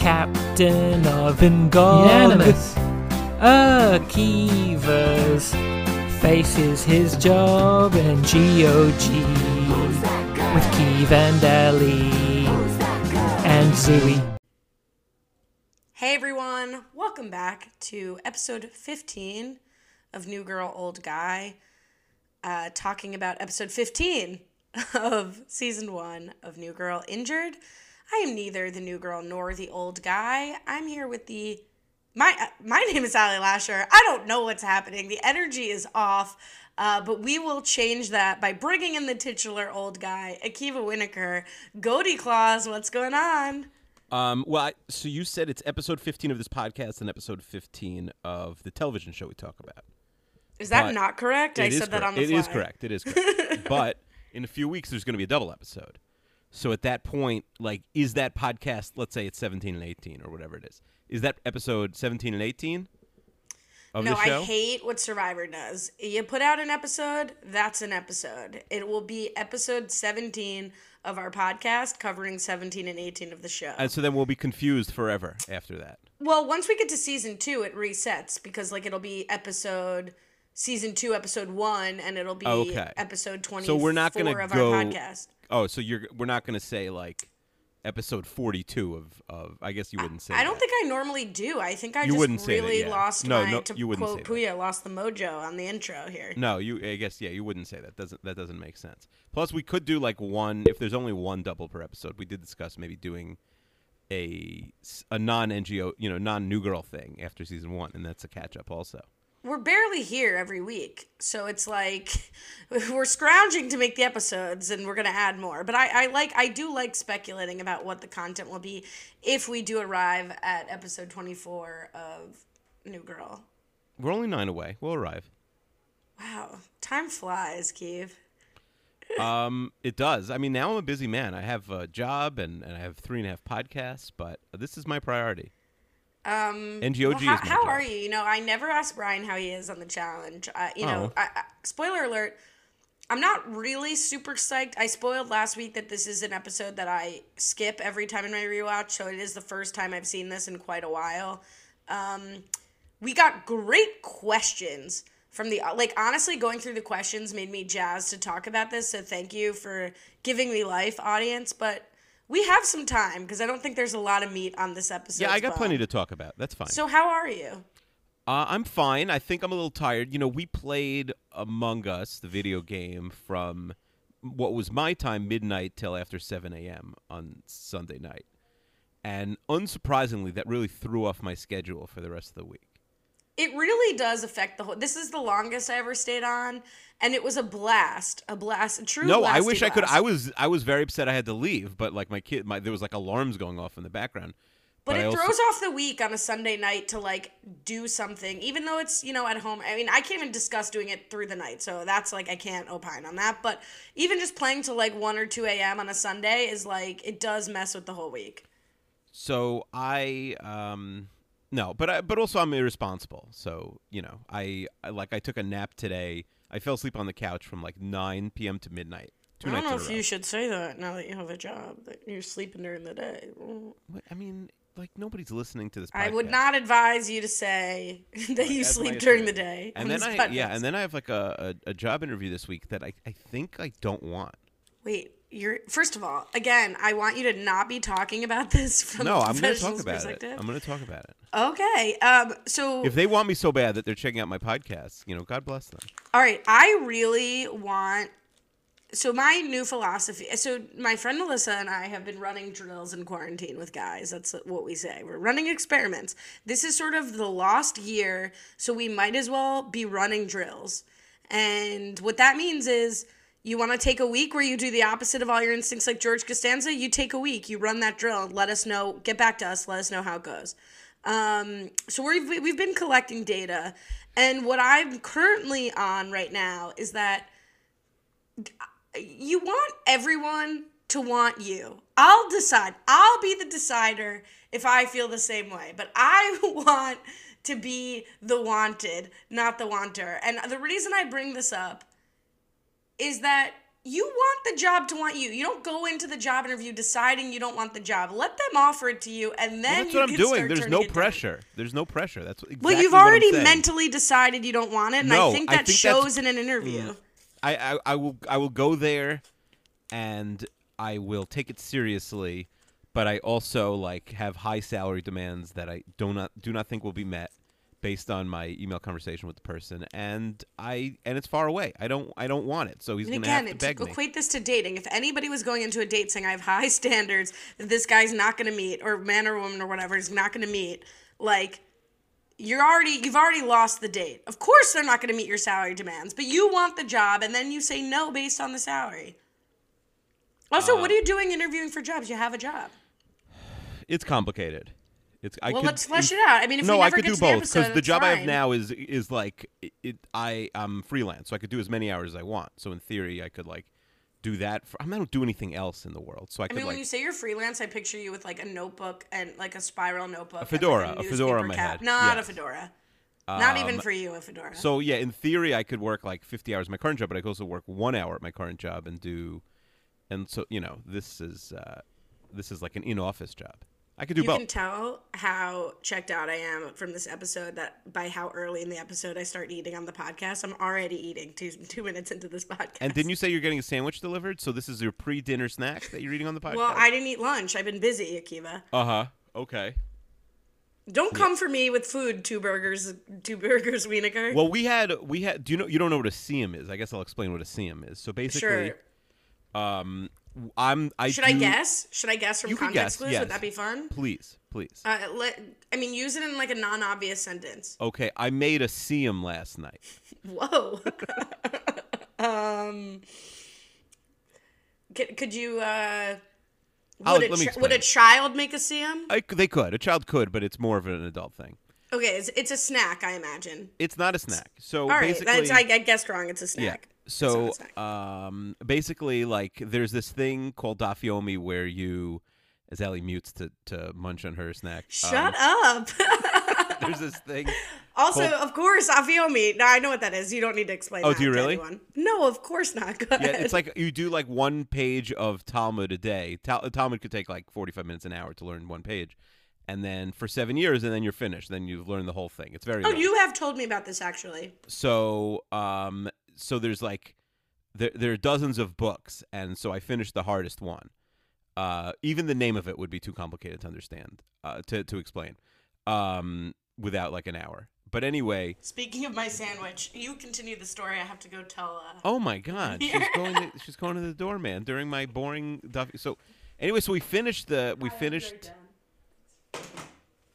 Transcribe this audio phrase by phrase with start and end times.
[0.00, 2.06] captain of Ingolimus.
[2.06, 2.74] Unanimous.
[3.98, 5.52] Akivas
[6.22, 9.04] faces his job in GOG
[10.54, 12.46] with Keeve and Ellie
[13.44, 14.38] and Zooey.
[15.92, 19.58] Hey everyone, welcome back to episode 15
[20.14, 21.56] of New Girl Old Guy,
[22.42, 24.40] uh, talking about episode 15
[24.94, 27.58] of season one of New Girl Injured.
[28.12, 30.56] I am neither the new girl nor the old guy.
[30.66, 31.60] I'm here with the
[32.14, 33.86] my uh, my name is Allie Lasher.
[33.90, 35.08] I don't know what's happening.
[35.08, 36.36] The energy is off,
[36.76, 41.44] uh, but we will change that by bringing in the titular old guy, Akiva Wienerkur.
[41.78, 43.66] Goaty Claus, what's going on?
[44.10, 48.10] Um, well, I, so you said it's episode 15 of this podcast and episode 15
[48.24, 49.84] of the television show we talk about.
[50.58, 51.60] Is that But not correct?
[51.60, 52.04] I said that correct.
[52.06, 52.38] on the It fly.
[52.40, 52.82] is correct.
[52.82, 53.68] It is correct.
[53.68, 53.98] but
[54.32, 56.00] in a few weeks, there's going to be a double episode.
[56.50, 58.92] So at that point, like, is that podcast?
[58.96, 60.80] Let's say it's 17 and 18 or whatever it is.
[61.08, 62.88] Is that episode 17 and 18
[63.94, 64.40] of No, the show?
[64.40, 65.90] I hate what Survivor does.
[65.98, 68.62] You put out an episode, that's an episode.
[68.70, 70.72] It will be episode 17
[71.04, 73.74] of our podcast covering 17 and 18 of the show.
[73.78, 75.98] and so then we'll be confused forever after that.
[76.18, 80.14] well, once we get to season 2, it resets because like it'll be episode
[80.52, 82.92] season 2 episode 1 and it'll be Okay.
[82.98, 85.28] episode 20 So we're not gonna of go- our podcast.
[85.50, 87.28] Oh, so you're we're not going to say like
[87.84, 90.34] episode 42 of of I guess you wouldn't say.
[90.34, 90.60] I don't that.
[90.60, 91.60] think I normally do.
[91.60, 92.88] I think I You just wouldn't say that, really yeah.
[92.88, 94.32] lost No, my no, to you wouldn't quote say.
[94.32, 96.32] Puya lost the mojo on the intro here.
[96.36, 96.76] No, you.
[96.82, 97.96] I guess yeah, you wouldn't say that.
[97.96, 99.08] Doesn't that doesn't make sense?
[99.32, 102.14] Plus, we could do like one if there's only one double per episode.
[102.18, 103.38] We did discuss maybe doing
[104.10, 104.72] a
[105.10, 108.28] a non NGO, you know, non New Girl thing after season one, and that's a
[108.28, 109.00] catch up also.
[109.42, 112.30] We're barely here every week so it's like
[112.90, 116.06] we're scrounging to make the episodes and we're going to add more but I, I
[116.08, 118.84] like i do like speculating about what the content will be
[119.22, 122.44] if we do arrive at episode 24 of
[122.84, 123.42] new girl
[123.98, 124.76] We're only nine away.
[124.80, 125.30] We'll arrive.
[126.18, 128.12] wow time flies Keeve.
[129.18, 130.30] Um, it does.
[130.30, 131.34] I mean, now I'm a busy man.
[131.34, 134.78] I have a job and, and I have three and a half podcasts, but this
[134.78, 135.50] is my priority.
[136.24, 137.68] Um, NGOG well, how, is my how job.
[137.68, 137.96] are you?
[137.96, 140.48] You know, I never asked Brian how he is on the challenge.
[140.54, 141.20] Uh, you know, Oh.
[141.20, 142.36] I, I, spoiler alert.
[143.08, 144.74] I'm not really super psyched.
[144.76, 148.30] I spoiled last week that this is an episode that I skip every time in
[148.30, 151.42] my rewatch, so it is the first time I've seen this in quite a while.
[151.88, 152.44] Um,
[153.00, 158.10] we got great questions from the like honestly going through the questions made me jazzed
[158.10, 159.92] to talk about this so thank you for
[160.22, 161.88] giving me life audience but
[162.30, 164.90] we have some time because i don't think there's a lot of meat on this
[164.90, 165.58] episode Yeah, I got well.
[165.58, 166.32] plenty to talk about.
[166.38, 166.68] That's fine.
[166.68, 167.64] so how are you
[168.26, 169.10] Uh, I'm fine.
[169.10, 170.12] I think I'm a little tired.
[170.12, 173.72] You know, we played Among Us, the video game, from
[174.20, 176.94] what was my time, midnight till after 7 a.m.
[177.08, 178.26] on Sunday night.
[179.02, 182.69] And unsurprisingly, that really threw off my schedule for the rest of the week.
[183.36, 184.76] It really does affect the whole.
[184.76, 186.62] This is the longest I ever stayed on,
[187.00, 189.06] and it was a blast, a blast, a true.
[189.06, 189.84] No, I wish I could.
[189.84, 192.60] I was I was very upset I had to leave, but like my kid, my
[192.60, 194.34] there was like alarms going off in the background.
[194.86, 197.32] But, I it also- throws off the week on a Sunday night to like
[197.64, 199.60] do something, even though it's you know at home.
[199.64, 202.36] I mean, I can't even discuss doing it through the night, so that's like I
[202.36, 203.38] can't opine on that.
[203.42, 203.62] But
[203.94, 205.80] even just playing till like one or two a.m.
[205.80, 208.44] on a Sunday is like it does mess with the whole week.
[209.12, 211.08] So I um
[211.52, 213.28] no, but I, but also I'm irresponsible.
[213.30, 216.24] So you know, I, I like I took a nap today.
[216.50, 218.58] I fell asleep on the couch from like 9 p.m.
[218.60, 219.12] to midnight.
[219.44, 222.00] I don't know if you should say that now that you have a job that
[222.06, 223.30] you're sleeping during the day.
[224.10, 225.90] I mean, like nobody's listening to this.
[225.94, 229.72] I would not advise you to say that you sleep during the day.
[229.76, 232.48] And then I yeah, and then I have like a, a, a job interview this
[232.48, 234.34] week that I, I think I don't want.
[234.84, 238.82] Wait, you're first of all, again, I want you to not be talking about this
[238.82, 240.22] from No, I'm going to talk about it.
[240.22, 241.16] I'm going to talk about it.
[241.34, 241.96] Okay.
[242.02, 242.34] Um.
[242.46, 245.22] So, If they want me so bad that they're checking out my podcast, you know,
[245.22, 245.80] God bless them.
[246.12, 248.10] all right, I really want.
[248.92, 250.26] So my new philosophy.
[250.34, 254.10] So my friend Melissa and I have been running drills in quarantine with guys.
[254.10, 255.02] That's what we say.
[255.04, 256.16] We're running experiments.
[256.44, 260.82] This is sort of the lost year, so we might as well be running drills.
[261.30, 263.06] And what that means is
[263.42, 265.86] you want to take a week where you do the opposite of all your instincts
[265.86, 269.16] like George Costanza, you take a week, you run that drill, let us know, get
[269.16, 270.54] back to us, let us know how it goes.
[271.04, 273.74] Um, so we've, we've been collecting data.
[274.16, 277.28] And what I'm currently on right now is that
[278.98, 281.80] you want everyone to want you.
[281.96, 282.74] I'll decide.
[282.86, 285.72] I'll be the decider if I feel the same way.
[285.74, 286.98] But I want
[287.44, 290.20] to be the wanted, not the wanter.
[290.22, 291.84] And the reason I bring this up
[293.00, 293.52] is that
[293.82, 295.30] you want the job to want you.
[295.30, 298.10] You don't go into the job interview deciding you don't want the job.
[298.12, 300.48] Let them offer it to you, and then Well, that's what I'm doing.
[300.48, 300.92] There's no it down.
[300.94, 301.40] pressure.
[301.56, 302.22] There's no pressure.
[302.22, 305.50] That's exactly Well, you've already mentally decided you don't want it, and No, I think
[305.50, 306.82] I that think shows in an interview.
[306.82, 306.96] Mm.
[307.42, 309.22] I, I I will I will go there,
[309.90, 310.44] and
[310.78, 312.48] I will take it seriously,
[312.92, 316.84] but I also like have high salary demands that I do not do not think
[316.84, 317.30] will be met
[317.82, 321.72] based on my email conversation with the person, and I and it's far away.
[321.80, 323.90] I don't I don't want it, so he's have again, to to beg me.
[323.90, 326.68] equate this to dating, if anybody was going into a date saying I have high
[326.80, 330.10] standards that this guy's not going to meet, or man or woman or whatever is
[330.10, 330.84] not going to meet,
[331.18, 331.60] like
[332.38, 334.22] you're already you've already lost the date.
[334.26, 337.22] Of course, they're not going to meet your salary demands, but you want the job,
[337.22, 339.16] and then you say no based on the salary.
[340.52, 342.10] Also, Uh, what are you doing interviewing for jobs?
[342.10, 342.70] You have a job.
[343.88, 344.72] It's complicated.
[345.22, 346.42] It's I Well, could, let's flesh it out.
[346.42, 347.86] I mean, if no, we I never could get do the both because the that's
[347.86, 349.50] job I have now is is like
[349.82, 349.96] it.
[350.14, 352.52] I I'm freelance, so I could do as many hours as I want.
[352.56, 353.66] So in theory, I could like
[354.22, 354.66] do that.
[354.66, 356.56] For, I, mean, I don't do anything else in the world, so I I could
[356.56, 359.32] mean, like when you say you're freelance, I picture you with like a notebook and
[359.38, 361.70] like a spiral notebook, A fedora, like, a newspaper fedora on my cap.
[361.70, 362.72] head, Not a fedora.
[363.28, 364.56] Not even Um, for you, a fedora.
[364.56, 367.16] So yeah, in theory, I could work like 50 hours at my current job, but
[367.16, 369.42] I could also work one hour at my current job and do,
[370.08, 371.82] and so you know, this is uh,
[372.32, 373.56] this is like an in-office job.
[374.00, 374.38] I could do you both.
[374.38, 378.70] can tell how checked out I am from this episode that by how early in
[378.70, 380.42] the episode I start eating on the podcast.
[380.42, 382.78] I'm already eating two two minutes into this podcast.
[382.80, 384.40] and didn't you say you're getting a sandwich delivered?
[384.40, 386.56] So this is your pre-dinner snack that you're eating on the podcast.
[386.56, 387.54] Well, I didn't eat lunch.
[387.54, 388.62] I've been busy, Akiva.
[388.72, 389.06] uh huh.
[389.36, 389.74] Okay.
[390.90, 392.24] Don't come for me with food.
[392.24, 394.34] Two burgers, two burgers, Wienerkur.
[394.34, 395.44] Well, we had we had.
[395.44, 395.66] Do you know?
[395.66, 396.70] You don't know what a siyum is?
[396.70, 397.98] I guess I'll explain what a siyum is.
[397.98, 398.72] So basically,
[399.54, 399.62] sure.
[399.62, 400.08] um,
[400.56, 400.90] I'm.
[400.98, 401.86] I Should I guess?
[401.90, 403.12] Should I guess from context guess, clues?
[403.12, 403.20] yes.
[403.20, 403.88] Would that be fun?
[403.88, 404.82] Please, please.
[404.84, 405.40] Uh, let,
[405.72, 407.76] I mean, use it in like a non-obvious sentence.
[407.80, 409.80] Okay, I made a siyum last night.
[410.28, 410.80] Whoa.
[412.18, 413.00] um,
[414.94, 415.60] could, could you?
[415.60, 416.16] Uh,
[417.04, 419.04] I'll- would, a let me chi- would a child make a siyum?
[419.10, 419.74] I, they could.
[419.74, 421.56] A child could, but it's more of an adult thing.
[421.92, 423.70] Okay, it's, it's a snack, I imagine.
[423.80, 424.52] It's not a snack.
[424.60, 426.28] So All right, basically, that's I, I guessed wrong.
[426.30, 426.84] It's a snack.
[426.84, 427.78] It's So not a snack.
[427.78, 432.22] um, basically, like there's this thing called daf yomi where you,
[432.70, 434.84] as Ellie mutes to to munch on her snack.
[434.88, 435.88] Shut um, up.
[436.80, 437.46] There's this thing.
[437.96, 439.54] also, called- of course, daf yomi.
[439.56, 440.32] Now I know what that is.
[440.32, 441.04] You don't need to explain.
[441.04, 441.54] Oh, do you really?
[441.54, 441.80] anyone.
[441.94, 442.98] No, of course not.
[443.06, 443.42] Go Yeah, ahead.
[443.42, 446.38] it's like you do like one page of Talmud a day.
[446.42, 449.14] Tal- Talmud could take like 45 minutes an hour to learn one page,
[449.68, 451.50] and then for seven years, and then you're finished.
[451.50, 452.52] Then you've learned the whole thing.
[452.54, 452.82] It's very.
[452.82, 452.98] Oh, long.
[452.98, 454.54] you have told me about this actually.
[454.66, 456.08] so um
[456.40, 457.14] so there's like
[457.74, 460.90] there there are dozens of books and so I finished the hardest one.
[461.56, 464.98] Uh even the name of it would be too complicated to understand uh to to
[464.98, 465.36] explain.
[465.86, 467.68] Um without like an hour.
[467.90, 471.00] But anyway, Speaking of my sandwich, you continue the story.
[471.00, 471.82] I have to go tell.
[471.84, 475.60] Uh, oh my god, she's going to, she's going to the doorman during my boring
[475.68, 475.98] Duffy.
[475.98, 476.16] So
[476.60, 478.52] anyway, so we finished the we finished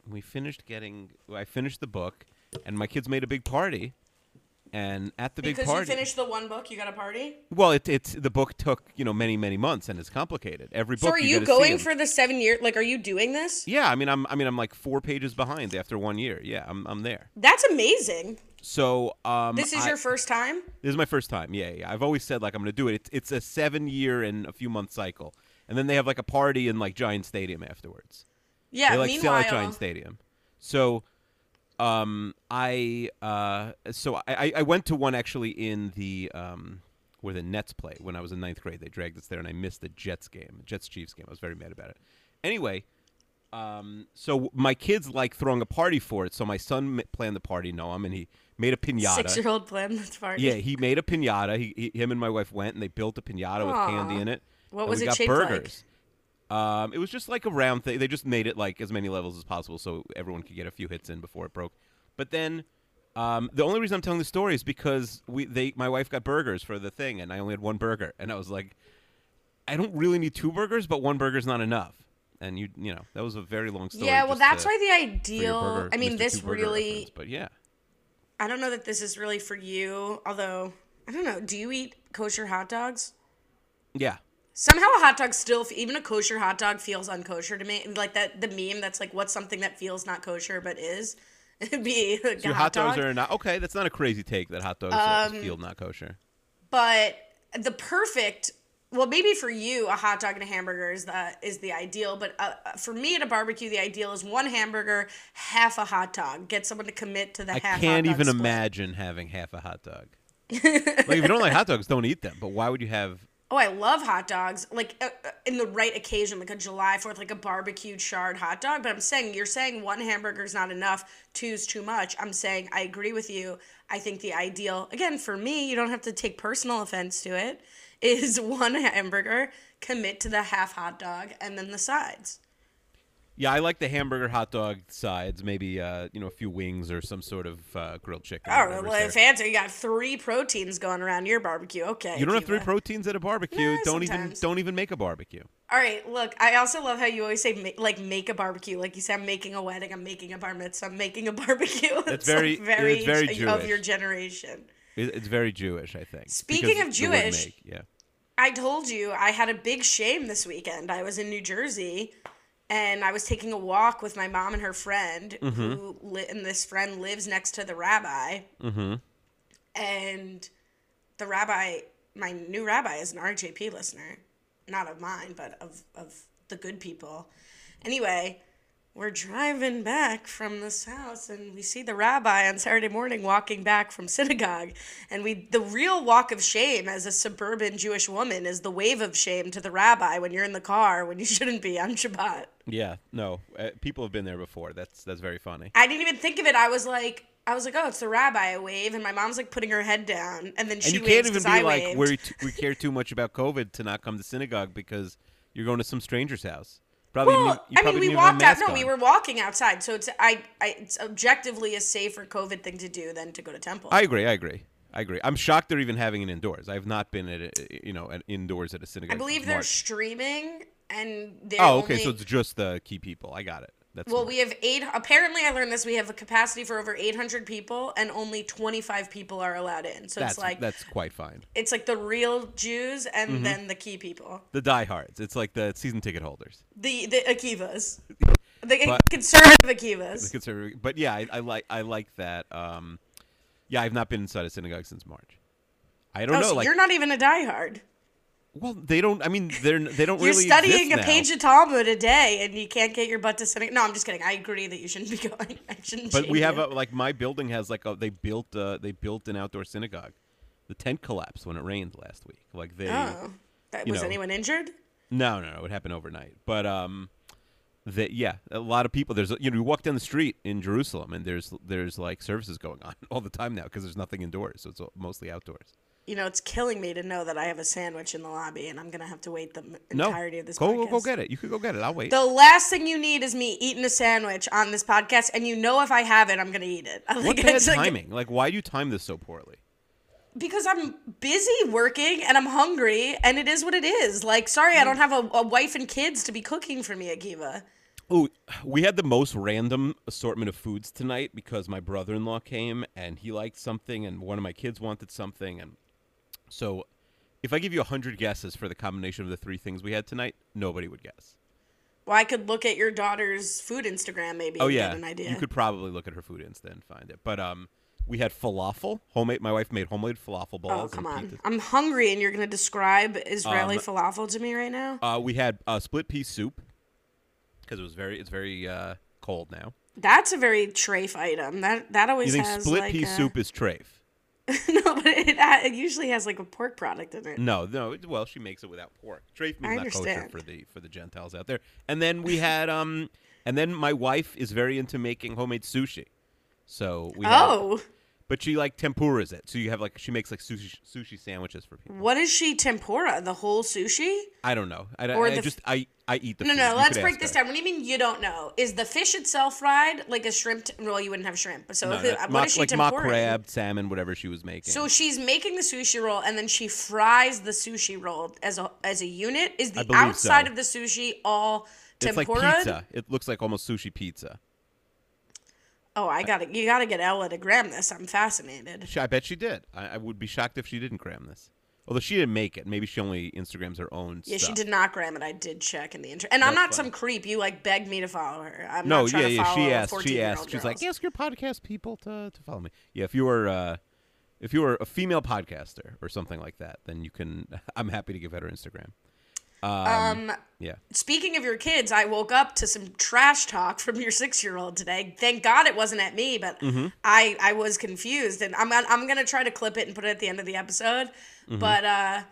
[0.08, 2.24] we finished getting I finished the book
[2.64, 3.94] and my kids made a big party.
[4.72, 5.66] And at the big party.
[5.70, 7.36] because you finished the one book, you got a party.
[7.50, 10.68] Well, it, it's the book took you know many many months and it's complicated.
[10.72, 11.08] Every book.
[11.08, 12.58] So are you, see going for the seven year?
[12.60, 13.66] Like, are you doing this?
[13.66, 16.40] Yeah, I mean I'm I mean I'm like four pages behind after one year.
[16.42, 17.30] Yeah, I'm I'm there.
[17.36, 18.38] That's amazing.
[18.62, 20.62] So um, This is I- your first time.
[20.82, 21.54] this is my first time.
[21.54, 21.92] Yeah, yeah.
[21.92, 22.94] I've always said like I'm gonna do it.
[22.94, 25.34] It's it's a seven year and a few month cycle,
[25.68, 28.26] and then they have like a party in like Giant Stadium afterwards.
[28.72, 28.90] Yeah.
[28.92, 30.18] they like sell meanwhile, at Giant Stadium.
[30.58, 31.04] So,
[31.78, 36.82] um, I uh, so I I- went to one actually in the um
[37.20, 38.80] where the Nets play when I was in ninth grade.
[38.80, 41.26] They dragged us there, and I missed the Jets game, Jets Chiefs game.
[41.28, 41.96] I was very mad about it.
[42.44, 42.84] Anyway,
[43.52, 46.34] um, so my kids like throwing a party for it.
[46.34, 48.28] So my son m- planned the party, Noam, and he
[48.58, 49.16] made a pinata.
[49.16, 50.42] six-year-old planned the party.
[50.42, 51.58] Yeah, he made a pinata.
[51.58, 54.28] He, he him and my wife went and they built a pinata with candy in
[54.28, 54.42] it.
[54.70, 55.72] What was we it got shaped like?
[56.50, 57.98] Um, it was just like a round thing.
[57.98, 60.70] They just made it like as many levels as possible so everyone could get a
[60.70, 61.72] few hits in before it broke.
[62.16, 62.64] But then,
[63.16, 66.22] um, the only reason I'm telling the story is because we they my wife got
[66.22, 68.76] burgers for the thing and I only had one burger and I was like,
[69.66, 71.94] I don't really need two burgers, but one burger's not enough.
[72.40, 74.06] And you you know that was a very long story.
[74.06, 75.60] Yeah, well, that's to- why the ideal.
[75.62, 76.18] burger- I mean, Mr.
[76.18, 77.08] this really.
[77.14, 77.48] but yeah.
[78.38, 80.20] I don't know that this is really for you.
[80.26, 80.74] Although
[81.08, 81.40] I don't know.
[81.40, 83.14] Do you eat kosher hot dogs?
[83.94, 84.18] Yeah.
[84.58, 87.86] Somehow a hot dog still, even a kosher hot dog feels unkosher to me.
[87.94, 91.14] Like that, the meme that's like, what's something that feels not kosher but is?
[91.70, 93.04] Be like So a hot, hot dogs dog.
[93.04, 93.58] Um, are not okay.
[93.58, 96.16] That's not a crazy take that hot dogs feel not kosher.
[96.70, 97.16] but
[97.58, 98.50] the perfect
[98.92, 102.16] well maybe for you a hot dog and a hamburger is the is the ideal
[102.16, 105.84] but uh, uh, for me at a barbecue the ideal is one hamburger half a
[105.84, 108.26] hot dog get someone to commit to the I half hot dog I can't even
[108.26, 108.40] split.
[108.40, 110.06] imagine having half a hot dog.
[110.50, 112.36] like if you don't like hot dogs, don't eat them.
[112.40, 114.66] But why would you have Oh, I love hot dogs.
[114.72, 118.36] Like uh, uh, in the right occasion, like a July 4th, like a barbecued shard
[118.36, 118.82] hot dog.
[118.82, 122.16] But I'm saying, you're saying one hamburger is not enough, two's too much.
[122.18, 123.58] I'm saying, I agree with you.
[123.88, 127.36] I think the ideal, again, for me, you don't have to take personal offense to
[127.36, 127.60] it,
[128.02, 132.40] is one hamburger, commit to the half hot dog, and then the sides.
[133.38, 136.90] Yeah, I like the hamburger hot dog sides, maybe uh, you know a few wings
[136.90, 138.50] or some sort of uh, grilled chicken.
[138.52, 139.44] Oh, well, fancy.
[139.44, 141.84] You got three proteins going around your barbecue.
[141.84, 142.18] Okay.
[142.18, 143.58] you don't have three proteins at a barbecue.
[143.74, 145.42] Nah, don't even don't even make a barbecue.
[145.70, 148.78] All right, look, I also love how you always say like make a barbecue.
[148.78, 151.32] Like you say, I'm making a wedding, I'm making a bar mitzvah, I'm making a
[151.32, 151.88] barbecue.
[152.06, 154.64] It's like very- very, it's very of your generation.
[154.96, 156.30] It's very Jewish, I think.
[156.30, 157.82] Speaking of Jewish- make, yeah.
[158.38, 160.90] I told you I had a big shame this weekend.
[160.90, 162.12] I was in New Jersey
[162.68, 165.72] and I was taking a walk with my mom and her friend Mm-hmm.
[165.72, 168.40] who li- and this friend lives next to the rabbi.
[168.62, 168.94] Mm-hmm.
[169.74, 170.48] And
[171.18, 171.78] the rabbi,
[172.14, 174.18] my new rabbi is an RJP listener,
[174.68, 176.14] not of mine, but of of
[176.48, 177.28] the good people.
[177.84, 178.40] Anyway,
[178.96, 183.62] we're driving back from this house and we see the rabbi on Saturday morning walking
[183.62, 184.70] back from synagogue
[185.10, 189.02] and we the real walk of shame as a suburban Jewish woman is the wave
[189.02, 191.90] of shame to the rabbi when you're in the car when you shouldn't be on
[191.90, 192.46] Shabbat.
[192.66, 194.72] Yeah, no, uh, people have been there before.
[194.72, 195.70] That's that's very funny.
[195.74, 196.54] I didn't even think of it.
[196.56, 199.36] I was like I was like, "Oh, it's the rabbi." I wave and my mom's
[199.36, 201.60] like putting her head down and then she And you waves can't even be I
[201.60, 205.18] like, we we care too much about COVID to not come to synagogue because
[205.52, 206.80] you're going to some stranger's house.
[207.16, 208.68] Probably, Well, I mean, we didn't even have a walked out.
[208.68, 212.76] No, we were walking outside, so it's I, I it's objectively a safer COVID thing
[212.76, 213.88] to do than to go to temple.
[213.90, 214.26] I agree.
[214.26, 214.64] I agree.
[214.92, 215.18] I agree.
[215.24, 216.68] I'm shocked they're even having it indoors.
[216.68, 219.14] I have not been at a, you know at indoors at a synagogue.
[219.14, 221.94] I believe they're streaming, and oh, they're Oh, okay.
[221.94, 223.32] only- So it's just the key people.
[223.34, 223.72] I got it.
[223.96, 224.28] That's well, smart.
[224.28, 224.84] we have eight.
[224.94, 225.84] Apparently, I learned this.
[225.84, 230.08] We have a capacity for over 800 people, and only 25 people are allowed in.
[230.08, 231.42] So that's it's like that's quite fine.
[231.54, 233.42] it's like the real Jews and Mm-hmm.
[233.42, 235.18] then the key people, The diehards.
[235.18, 236.62] It's like the season ticket holders.
[236.76, 238.00] the the Akivas,
[238.62, 240.30] the But- conservative The Akivas.
[240.30, 240.80] conservative.
[240.80, 242.46] But yeah, I, I like I like that.
[242.52, 242.98] Um,
[243.68, 245.38] yeah, I've not been inside a synagogue since March.
[246.14, 246.48] I don't Oh, know.
[246.50, 247.80] so like, you're not even a diehard.
[248.60, 249.24] Well, they don't.
[249.24, 250.44] I mean, they're they don't You're really.
[250.46, 251.02] studying exist a now.
[251.04, 253.74] page of Talmud a day, and you can't get your butt to synagogue.
[253.74, 254.22] No, I'm just kidding.
[254.22, 255.58] I agree that you shouldn't be going.
[255.68, 256.12] I shouldn't.
[256.12, 259.28] But we have a, like my building has like a they built uh they built
[259.28, 260.12] an outdoor synagogue.
[260.68, 262.40] The tent collapsed when it rained last week.
[262.52, 263.30] Like they Oh,
[263.70, 264.06] That- was know.
[264.06, 264.70] anyone injured?
[265.10, 266.34] no no no it happened overnight.
[266.46, 267.10] But um,
[267.84, 270.60] that yeah a lot of people there's you know you walk down the street in
[270.60, 274.22] Jerusalem and there's there's like services going on all the time now because there's nothing
[274.22, 275.72] indoors so it's mostly outdoors.
[276.06, 278.68] You know, it's killing me to know that I have a sandwich in the lobby,
[278.68, 280.56] and I'm gonna have to wait the No, entirety of this.
[280.56, 280.90] go go podcast.
[280.90, 281.30] go get it.
[281.32, 281.82] You could go get it.
[281.82, 282.10] I'll wait.
[282.10, 285.56] The last thing you need is me eating a sandwich on this podcast, and you
[285.56, 287.02] know if I have it, I'm gonna eat it.
[287.14, 288.10] Like, what bad it's like- timing?
[288.10, 289.56] Like why do you time this so poorly?
[290.38, 294.22] because I'm busy working and I'm hungry, and it is what it is.
[294.22, 297.06] Like, sorry, I don't have a, a wife and kids to be cooking for me,
[297.16, 297.62] Akiva.
[298.10, 298.28] Oh,
[298.62, 303.32] we had the most random assortment of foods tonight because my brother-in-law came and he
[303.32, 305.76] liked something and one of my kids wanted something and
[306.48, 306.86] so
[307.42, 310.06] if I give you 100 guesses for the combination of the three things we had
[310.06, 311.36] tonight, nobody would guess.
[312.06, 314.88] Well, I could look at your daughter's food Instagram maybe Oh and yeah.
[314.88, 315.30] get an idea.
[315.30, 317.20] You could probably look at her food Insta and find it.
[317.24, 317.68] But um
[318.08, 319.00] we had falafel.
[319.14, 321.38] Homemade my wife made homemade falafel balls Oh, and come on.
[321.44, 324.98] I'm hungry, and you're going to describe Israeli Um, falafel to me right now?
[325.02, 326.60] Uh we had uh, split pea soup
[327.62, 329.72] because it was very it's very uh cold now.
[329.96, 331.60] That's a very trafe item.
[331.62, 333.95] That that You always think has split like pea a- soup is trafe?
[334.68, 337.38] no, but it, it usually has like a pork product in it.
[337.38, 337.96] No, no.
[338.06, 339.22] Well, she makes it without pork.
[339.36, 341.58] Trafe I means not kosher for the for the Gentiles out there.
[341.88, 343.10] And then we had um,
[343.44, 346.04] and then my wife is very into making homemade sushi.
[346.64, 347.80] So we had- Oh,
[348.28, 349.42] but she like tempuras it.
[349.48, 351.96] So you have like she makes like sushi sushi sandwiches for people.
[351.96, 353.20] what is she tempura?
[353.22, 354.20] The whole sushi?
[354.42, 354.88] I don't know.
[354.98, 356.56] I, Or I the- just I I eat the No, food.
[356.58, 356.70] no.
[356.70, 357.34] You Let's break this her.
[357.40, 357.46] down.
[357.46, 358.52] What do you mean you don't know?
[358.56, 360.64] Is the fish itself fried like a shrimp?
[360.64, 361.74] T- well, you wouldn't have shrimp.
[361.74, 363.08] So No, if no, it- what mock, is she like mock tempura?
[363.10, 364.72] crab, salmon, whatever she was making.
[364.72, 368.70] So she's making the sushi roll and then she fries the sushi roll as a
[368.84, 369.54] as a unit.
[369.58, 370.50] Is the outside so.
[370.50, 371.66] of the sushi all
[372.00, 372.22] tempura?
[372.24, 372.84] it's like pizza.
[372.92, 374.38] It looks like almost sushi pizza.
[375.96, 377.90] Oh, I got to You got to get Ella to gram this.
[377.90, 378.88] I'm fascinated.
[378.88, 379.64] She- I bet she did.
[379.74, 381.50] I, I would be shocked if she didn't gram this.
[381.88, 382.66] Although she didn't make it.
[382.66, 384.48] Maybe she only Instagrams her own Yeah, stuff.
[384.48, 385.22] she did not gram it.
[385.22, 386.28] I did check in the intro.
[386.32, 387.24] And I'm That's not some creep.
[387.24, 388.68] You like begged me to follow her.
[388.70, 389.54] I'm No, not yeah, to yeah.
[389.54, 390.02] She asked.
[390.02, 390.50] She asked.
[390.50, 392.70] She's like, ask your podcast people to, to follow me.
[392.92, 393.76] Yeah, if you were uh,
[394.40, 397.46] if you were a female podcaster or something like that, then you can.
[397.76, 398.90] I'm happy to give out her Instagram.
[399.62, 400.76] Um, Yeah.
[400.92, 404.56] speaking of your kids, I woke up to some trash talk from your six year
[404.56, 405.14] old today.
[405.18, 406.86] Thank God it wasn't at me, but Mm-hmm.
[407.04, 410.08] I I was confused, and I'm I'm gonna try to clip it and put it
[410.08, 411.08] at the end of the episode.
[411.48, 411.58] Mm-hmm.
[411.58, 412.22] But uh,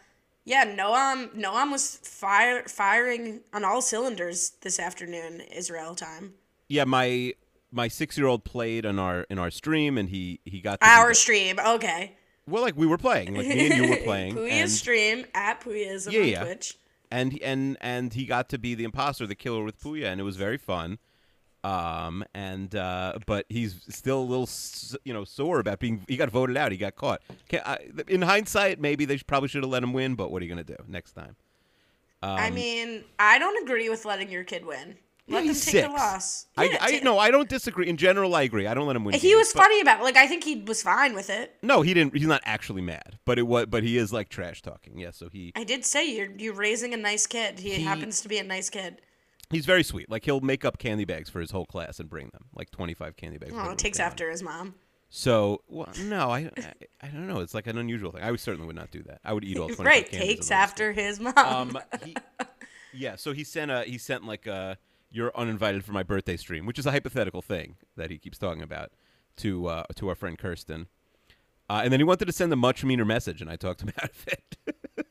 [0.45, 6.35] Yeah, Noam Noam was fire firing on all cylinders this afternoon, Israel time.
[6.69, 7.35] Yeah, my
[7.73, 11.13] my six year old played on our in our stream, and he he got Our
[11.15, 12.13] stream, okay.
[12.47, 15.61] well, like we were playing, like me and you were playing, Puya's and, stream at
[15.61, 16.45] Puya's Yeah, on yeah.
[16.45, 16.79] Twitch.
[17.11, 20.25] And and and he got to be the imposter, the killer with Puya, and it
[20.25, 20.99] was very fun.
[21.63, 24.49] Um, and uh, but he's still a little,
[25.05, 26.05] you know, sore about being.
[26.07, 26.73] He got voted out.
[26.73, 27.23] He got caught.
[27.49, 30.15] Can, I, in hindsight, maybe they probably should have let him win.
[30.15, 31.37] But what are you gonna do next time?
[32.23, 34.97] I mean, I don't agree with letting your kid win.
[35.27, 35.87] Let them take six.
[35.87, 36.47] the loss.
[36.57, 37.89] I, Yeah, I no, I don't disagree.
[37.89, 38.67] In general, I agree.
[38.67, 39.15] I don't let him win.
[39.15, 40.03] He games, was funny about it.
[40.03, 41.55] Like I think he was fine with it.
[41.63, 42.15] No, he didn't.
[42.15, 43.67] He's not actually mad, but it was.
[43.67, 44.99] But he is like trash talking.
[44.99, 47.59] Yeah, so he I did say you're you're raising a nice kid.
[47.61, 49.01] He, He- happens to be a nice kid.
[49.51, 50.11] he's very sweet.
[50.11, 52.93] Like he'll make up candy bags for his whole class and bring them, like twenty
[52.95, 53.55] five candy bags.
[53.57, 54.75] Oh, takes after his mom.
[55.17, 57.39] So, well, no, I, I, I don't know.
[57.39, 58.23] It's like an unusual thing.
[58.23, 59.21] I certainly would not do that.
[59.25, 61.37] I would eat all twenty Right, takes and let him after his mom.
[61.37, 62.17] Um, he,
[62.93, 63.15] yeah.
[63.17, 64.77] So he sent a he sent like a
[65.15, 68.63] you're uninvited for my birthday stream, which is a hypothetical thing that he keeps talking
[68.63, 68.91] about
[69.37, 70.89] to uh, to our friend Kirsten.
[71.71, 73.93] Uh, and then he wanted to send a much meaner message, and I talked him
[74.03, 75.07] out of it.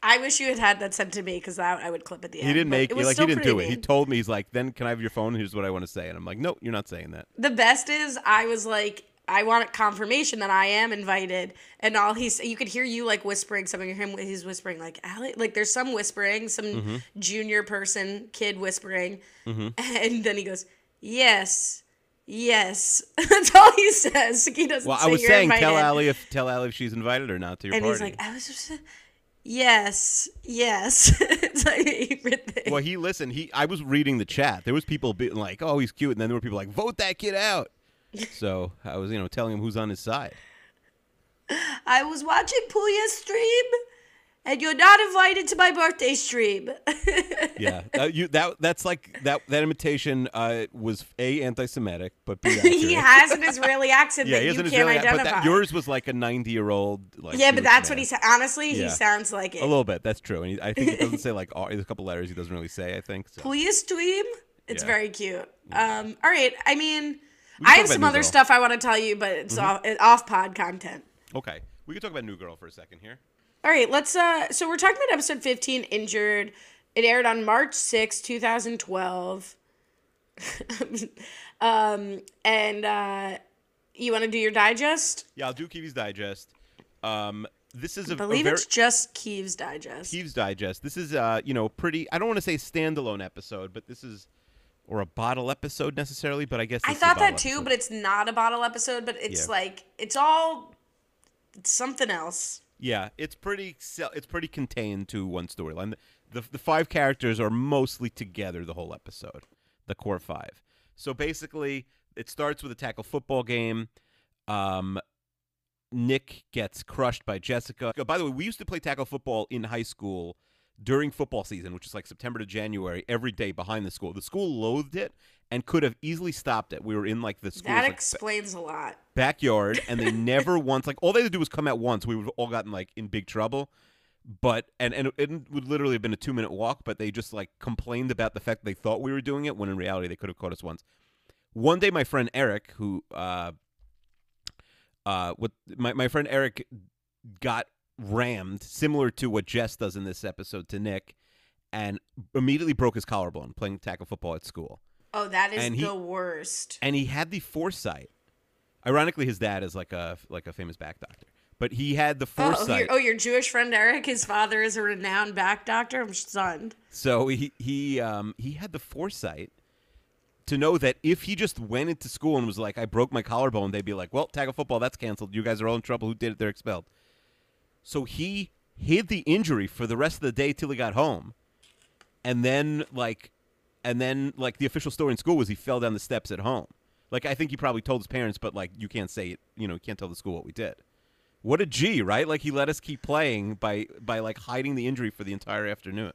[0.00, 2.38] I wish you had had that sent to me because I would clip at the
[2.38, 2.46] end.
[2.48, 3.68] he didn't make it like he didn't do it.
[3.68, 5.34] He told me he's like, then can I have your phone?
[5.34, 7.26] Here's what I want to say, and I'm like, no, you're not saying that.
[7.36, 12.14] the best is I was like, I want confirmation that I am invited, and all
[12.14, 13.94] he's you could hear you like whispering something.
[13.94, 16.96] Him he's whispering like Ali, like there's some whispering, some Mm-hmm.
[17.18, 20.66] junior person kid whispering, and then he goes,
[21.00, 21.82] yes.
[22.30, 24.44] Yes, that's all he says.
[24.54, 25.60] He doesn't Well, I was saying, invited.
[25.60, 28.04] tell Ali if tell Ali if she's invited or not to your and party.
[28.04, 28.72] And he's like, I was just,
[29.44, 31.16] yes, yes.
[31.20, 32.70] it's my favorite thing.
[32.72, 33.32] well, he listened.
[33.32, 34.64] He I was reading the chat.
[34.64, 36.98] There was people being like, "Oh, he's cute," and then there were people like, "Vote
[36.98, 37.70] that kid out."
[38.32, 40.34] So I was, you know, telling him who's on his side.
[41.86, 43.64] I was watching Puya's stream,
[44.44, 46.70] and you're not invited to my birthday stream.
[47.60, 52.50] Yeah, uh, you that that's like that that imitation uh, was a anti-Semitic, but B,
[52.60, 55.16] he has an Israeli accent yeah, that you an can't Israeli, identify.
[55.16, 57.00] but that, yours was like a ninety-year-old.
[57.18, 57.98] Like, yeah, but that's what man.
[57.98, 58.20] he said.
[58.24, 58.84] Honestly, Yeah.
[58.84, 59.62] he sounds like it.
[59.62, 60.04] A little bit.
[60.04, 62.28] That's true, and he, I think he doesn't say like all, there's a couple letters
[62.28, 62.96] he doesn't really say.
[62.96, 63.28] I think.
[63.28, 63.42] So.
[63.42, 64.24] Puya's stream.
[64.68, 64.86] It's Yeah.
[64.86, 65.48] very cute.
[65.72, 66.52] Um, all right.
[66.64, 67.18] I mean,
[67.64, 68.24] I have some other Girl.
[68.24, 71.04] stuff I want to tell you, but it's off off pod content.
[71.34, 73.18] Okay, we can talk about New Girl for a second here.
[73.64, 76.52] All right, let's uh so we're talking about episode 15 Injured.
[76.94, 79.56] It aired on March 6, 2012.
[81.60, 83.38] um and uh
[83.98, 85.26] you want to do your digest?
[85.34, 86.52] Yeah, I'll do Kiwi's Digest.
[87.02, 90.10] Um, this is a, I believe a very, it's just Keeves Digest.
[90.10, 90.82] Keeves Digest.
[90.82, 92.10] This is uh, you know, pretty.
[92.12, 94.26] I don't want to say standalone episode, but this is
[94.88, 96.44] or a bottle episode necessarily.
[96.46, 97.64] But I guess I thought that too, episode.
[97.64, 99.52] but it's not a bottle episode, but it's Yeah.
[99.52, 100.74] like it's all
[101.56, 102.60] it's something else.
[102.78, 103.76] yeah, it's pretty.
[104.14, 105.94] It's pretty contained to one storyline.
[106.30, 109.44] The, the the five characters are mostly together the whole episode.
[109.86, 110.62] The core five.
[110.96, 113.88] So basically, it starts with a tackle football game.
[114.48, 114.98] Um,
[115.90, 117.92] Nick gets crushed by Jessica.
[118.06, 120.36] By the way, we used to play tackle football in high school
[120.82, 124.12] during football season, which is like September to January, every day behind the school.
[124.12, 125.12] The school loathed it
[125.50, 126.84] and could have easily stopped it.
[126.84, 128.96] We were in like the school That like, explains a lot.
[129.14, 132.06] backyard, and they never once like all they had to do was come at once.
[132.06, 133.70] We would have all gotten like in big trouble.
[134.42, 137.32] But and and it would literally have been a two minute walk, but they just
[137.32, 140.16] like complained about the fact they thought we were doing it when in reality they
[140.16, 140.84] could have caught us once.
[141.54, 143.52] One day, my friend Eric, who uh,
[145.06, 146.66] uh, what my my friend Eric
[147.40, 147.66] got
[147.98, 151.14] rammed, similar to what Jess does in this episode to Nick,
[151.72, 151.98] and
[152.34, 154.80] immediately broke his collarbone playing tackle football at school.
[155.12, 156.78] Oh, that is And he- the worst.
[156.82, 158.10] And he had the foresight.
[158.86, 161.26] Ironically, his dad is like a like a famous back doctor,
[161.58, 162.86] but he had the Oh, foresight.
[162.86, 166.00] your, oh, your Jewish friend Eric, his father is a renowned back doctor.
[166.02, 166.76] I'm stunned.
[166.90, 169.50] So he he um he had the foresight
[170.46, 173.20] to know that if he just went into school and was like, "I broke my
[173.22, 175.34] collarbone," they'd be like, "Well, tackle football, that's canceled.
[175.34, 176.08] You guys are all in trouble.
[176.08, 176.38] Who did it?
[176.38, 176.86] They're expelled."
[177.88, 181.32] So he hid the injury for the rest of the day till he got home,
[182.22, 183.30] and then like,
[183.82, 186.40] and then like the official story in school was he fell down the steps at
[186.40, 186.66] home.
[187.10, 189.40] Like I think he probably told his parents, but like you can't say it.
[189.56, 190.74] You know, you can't tell the school what we did.
[191.40, 192.28] What a G, right?
[192.28, 195.66] Like he let us keep playing by by like hiding the injury for the entire
[195.66, 196.12] afternoon.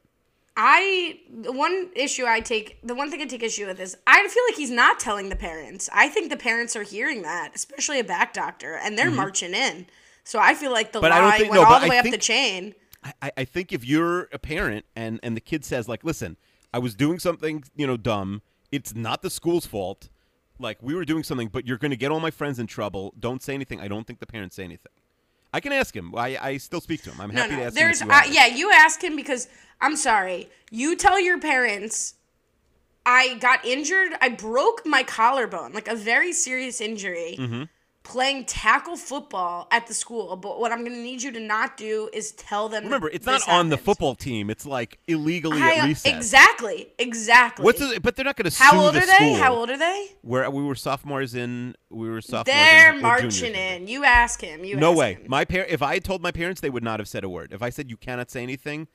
[0.56, 4.28] I the one issue I take the one thing I take issue with is I
[4.28, 5.90] feel like he's not telling the parents.
[5.92, 9.16] I think the parents are hearing that, especially a back doctor, and they're mm-hmm.
[9.16, 9.86] marching in.
[10.24, 11.00] So I feel like the.
[11.00, 12.74] But lie think- went no, all the I way up think- the chain.
[13.20, 16.36] I, I think if you're a parent and and the kid says like, listen,
[16.72, 18.40] I was doing something you know dumb.
[18.72, 20.08] It's not the school's fault.
[20.58, 23.12] Like we were doing something, but you're going to get all my friends in trouble.
[23.18, 23.80] Don't say anything.
[23.80, 24.92] I don't think the parents say anything.
[25.52, 26.14] I can ask him.
[26.16, 27.20] I, I still speak to him.
[27.20, 28.10] I'm No, happy to ask There's him.
[28.10, 28.46] uh, yeah.
[28.46, 29.48] You ask him because
[29.80, 30.48] I'm sorry.
[30.70, 32.14] You tell your parents.
[33.06, 34.12] I got injured.
[34.20, 37.64] I broke my collarbone, like a very serious injury, Mm-hmm.
[38.04, 40.36] Playing tackle football at the school.
[40.36, 42.84] But what I'm going to need you to not do is tell them.
[42.84, 44.50] Remember, it's not this on the football team.
[44.50, 46.14] It's like illegally I- at recess.
[46.14, 46.92] Exactly.
[46.98, 47.64] Exactly.
[47.64, 49.34] What's the, but they're not going to sue How old the are school.
[49.34, 49.40] they?
[49.40, 50.08] How old are they?
[50.22, 52.54] Where we were sophomores in, we were sophomores.
[52.54, 53.88] They're in, marching in.
[53.88, 54.64] You ask him.
[54.64, 55.14] You No way.
[55.14, 55.24] him.
[55.26, 57.52] My par- If I had told my parents, they would not have said a word.
[57.52, 58.86] If I said you cannot say anything,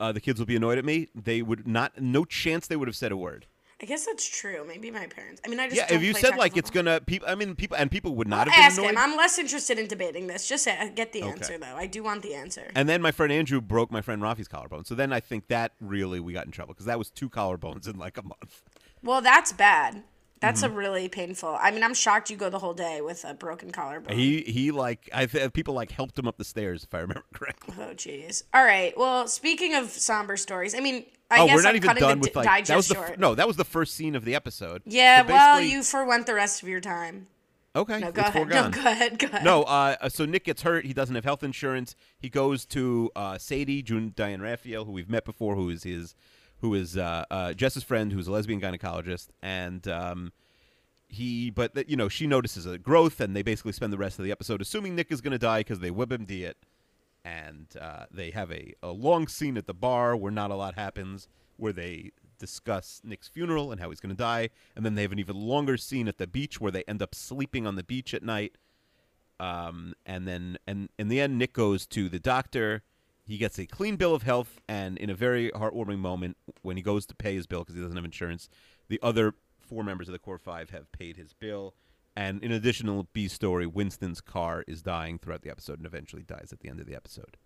[0.00, 1.08] uh, the kids will be annoyed at me.
[1.14, 2.00] They would not.
[2.00, 3.46] No chance they would have said a word.
[3.82, 4.64] I guess that's true.
[4.66, 5.40] Maybe my parents.
[5.44, 7.28] I mean, I just Yeah, if you said like it's gonna, people.
[7.28, 8.98] I mean, people and people would not I'll have ask been him.
[8.98, 10.48] I'm less interested in debating this.
[10.48, 11.74] Just say, get the answer though.
[11.76, 12.70] I do want the answer.
[12.74, 14.84] And then my friend Andrew broke my friend Rafi's collarbone.
[14.84, 17.88] So then I think that really we got in trouble because that was two collarbones
[17.88, 18.62] in like a month.
[19.02, 20.02] Well, that's bad.
[20.44, 20.72] That's Mm-hmm.
[20.74, 21.56] a really painful.
[21.60, 24.16] I mean, I'm shocked you go the whole day with a broken collarbone.
[24.16, 27.24] He he like I th- people like helped him up the stairs if I remember
[27.34, 27.74] correctly.
[27.78, 28.42] oh, jeez.
[28.52, 28.96] All right.
[28.96, 32.20] Well, speaking of somber stories, I mean, I oh, guess we're not I'm even done
[32.20, 33.18] with like digest that was the short.
[33.18, 34.82] no that was the first scene of the episode.
[34.86, 35.22] Yeah.
[35.26, 37.26] So well, you forwent the rest of your time.
[37.74, 37.98] okay.
[37.98, 38.32] No, go ahead.
[38.34, 38.70] foregone.
[38.70, 39.18] No, go ahead.
[39.18, 39.44] Go ahead.
[39.44, 40.84] No, uh, so Nick gets hurt.
[40.86, 41.96] He doesn't have health insurance.
[42.18, 46.14] He goes to uh, Sadie, June Diane Raphael, who we've met before, who is his,
[46.64, 50.32] who is uh, uh, Jess's friend, who's a lesbian gynecologist, and um,
[51.08, 54.24] he, but you know, she notices a growth, and they basically spend the rest of
[54.24, 56.56] the episode assuming Nick is going to die because they whip WebMD it,
[57.22, 60.74] and uh, they have a, a long scene at the bar where not a lot
[60.74, 65.02] happens, where they discuss Nick's funeral and how he's going to die, and then they
[65.02, 67.84] have an even longer scene at the beach where they end up sleeping on the
[67.84, 68.56] beach at night
[69.40, 72.82] um, and then and in the end, Nick goes to the doctor.
[73.26, 76.82] He gets a clean bill of health, and in a very heartwarming moment, when he
[76.82, 78.48] goes to pay his bill because he doesn't have insurance,
[78.88, 81.74] the other four members of the core five have paid his bill.
[82.16, 86.50] And in additional B story, Winston's car is dying throughout the episode and eventually dies
[86.52, 87.36] at the end of the episode.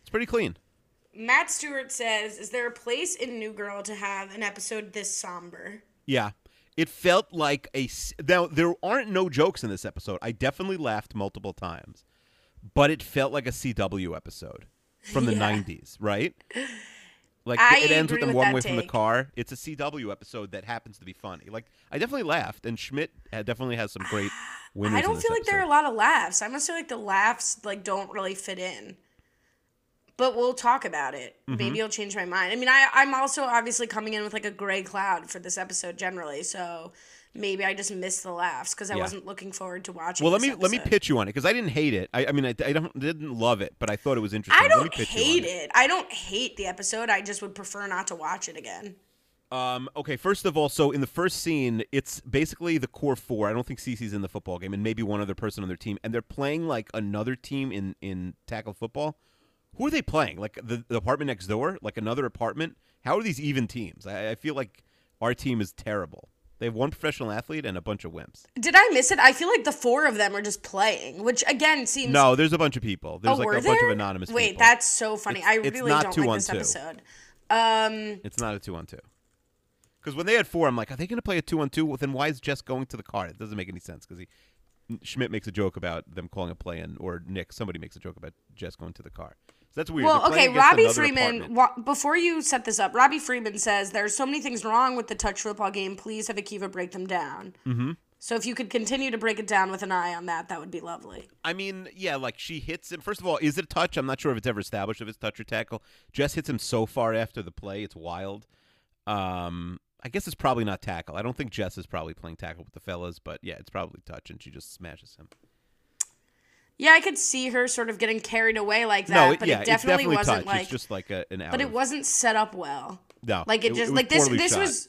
[0.00, 0.56] It's pretty clean.
[1.14, 5.16] Matt Stewart says, "Is there a place in New Girl to have an episode this
[5.16, 6.32] somber?" Yeah.
[6.76, 7.88] It felt like a.
[8.28, 10.18] Now, there aren't no jokes in this episode.
[10.20, 12.04] I definitely laughed multiple times,
[12.74, 14.66] but it felt like a CW episode
[15.00, 15.52] from the Yeah.
[15.52, 16.34] 90s, right?
[17.44, 19.28] Like I it ends with them with walking away from the car.
[19.36, 21.44] It's a CW episode that happens to be funny.
[21.48, 24.32] Like I definitely laughed, and Schmidt definitely has some great
[24.74, 24.98] winners.
[24.98, 26.42] I don't feel like there are a lot of laughs.
[26.42, 28.96] I must feel like the laughs like don't really fit in.
[30.18, 31.36] But we'll talk about it.
[31.48, 31.58] Mm-hmm.
[31.58, 32.52] Maybe I'll change my mind.
[32.52, 35.58] I mean, I I'm also obviously coming in with like a gray cloud for this
[35.58, 36.92] episode generally, so
[37.34, 39.02] maybe I just missed the laughs because I Yeah.
[39.02, 40.24] wasn't looking forward to watching.
[40.24, 42.08] Well, let me let me pitch you on it because I didn't hate it.
[42.14, 44.64] I, I mean, I, I don't didn't love it, but I thought it was interesting.
[44.64, 45.70] I don't pitch you on hate it.
[45.74, 47.10] I don't hate the episode.
[47.10, 48.96] I just would prefer not to watch it again.
[49.52, 53.48] Um, okay, first of all, so in the first scene, it's basically the core four.
[53.48, 55.76] I don't think Cece's in the football game, and maybe one other person on their
[55.76, 59.18] team, and they're playing like another team in in tackle football.
[59.76, 60.38] Who are they playing?
[60.38, 62.76] Like the, the apartment next door, like another apartment.
[63.04, 64.06] How are these even teams?
[64.06, 64.82] I, I feel like
[65.20, 66.28] our team is terrible.
[66.58, 68.44] They have one professional athlete and a bunch of wimps.
[68.58, 69.18] Did I miss it?
[69.18, 72.54] I feel like the four of them are just playing, which again seems No, there's
[72.54, 73.18] a bunch of people.
[73.18, 74.60] There's oh, like a bunch of anonymous Wait, people.
[74.60, 75.40] that's so funny.
[75.40, 76.56] It's- I really don't like this two.
[76.56, 77.02] episode.
[77.50, 78.98] Um, It's not a two on two.
[80.00, 81.68] Because when they had four, I'm like, are they going to play a two on
[81.68, 81.84] two?
[81.84, 83.26] Well, then why is Jess going to the car?
[83.26, 84.28] It doesn't make any sense because he
[85.02, 87.98] Schmidt makes a joke about them calling a play in, or Nick, somebody makes a
[87.98, 89.36] joke about Jess going to the car.
[89.76, 90.06] That's weird.
[90.06, 91.54] well, okay, Robbie Freeman.
[91.54, 95.06] Wa- before you set this up, Robbie Freeman says there's so many things wrong with
[95.06, 95.96] the touch football game.
[95.96, 97.54] Please have Akiva break them down.
[97.66, 97.92] Mm-hmm.
[98.18, 100.58] So if you could continue to break it down with an eye on that, that
[100.58, 101.28] would be lovely.
[101.44, 103.02] I mean, yeah, like she hits him.
[103.02, 103.98] First of all, is it a touch?
[103.98, 105.82] I'm not sure if it's ever established if it's touch or tackle.
[106.10, 108.46] Jess hits him so far after the play, it's wild.
[109.06, 111.16] Um, I guess it's probably not tackle.
[111.16, 114.00] I don't think Jess is probably playing tackle with the fellas, but yeah, it's probably
[114.06, 115.28] touch, and she just smashes him.
[116.78, 119.48] Yeah, I could see her sort of getting carried away like that, no, it, but
[119.48, 120.46] yeah, it definitely, it's definitely wasn't touch.
[120.46, 120.60] like.
[120.62, 123.00] it's just like a, an out but it wasn't set up well.
[123.22, 124.28] No, like it it- just it like this.
[124.28, 124.60] This shot.
[124.60, 124.88] was.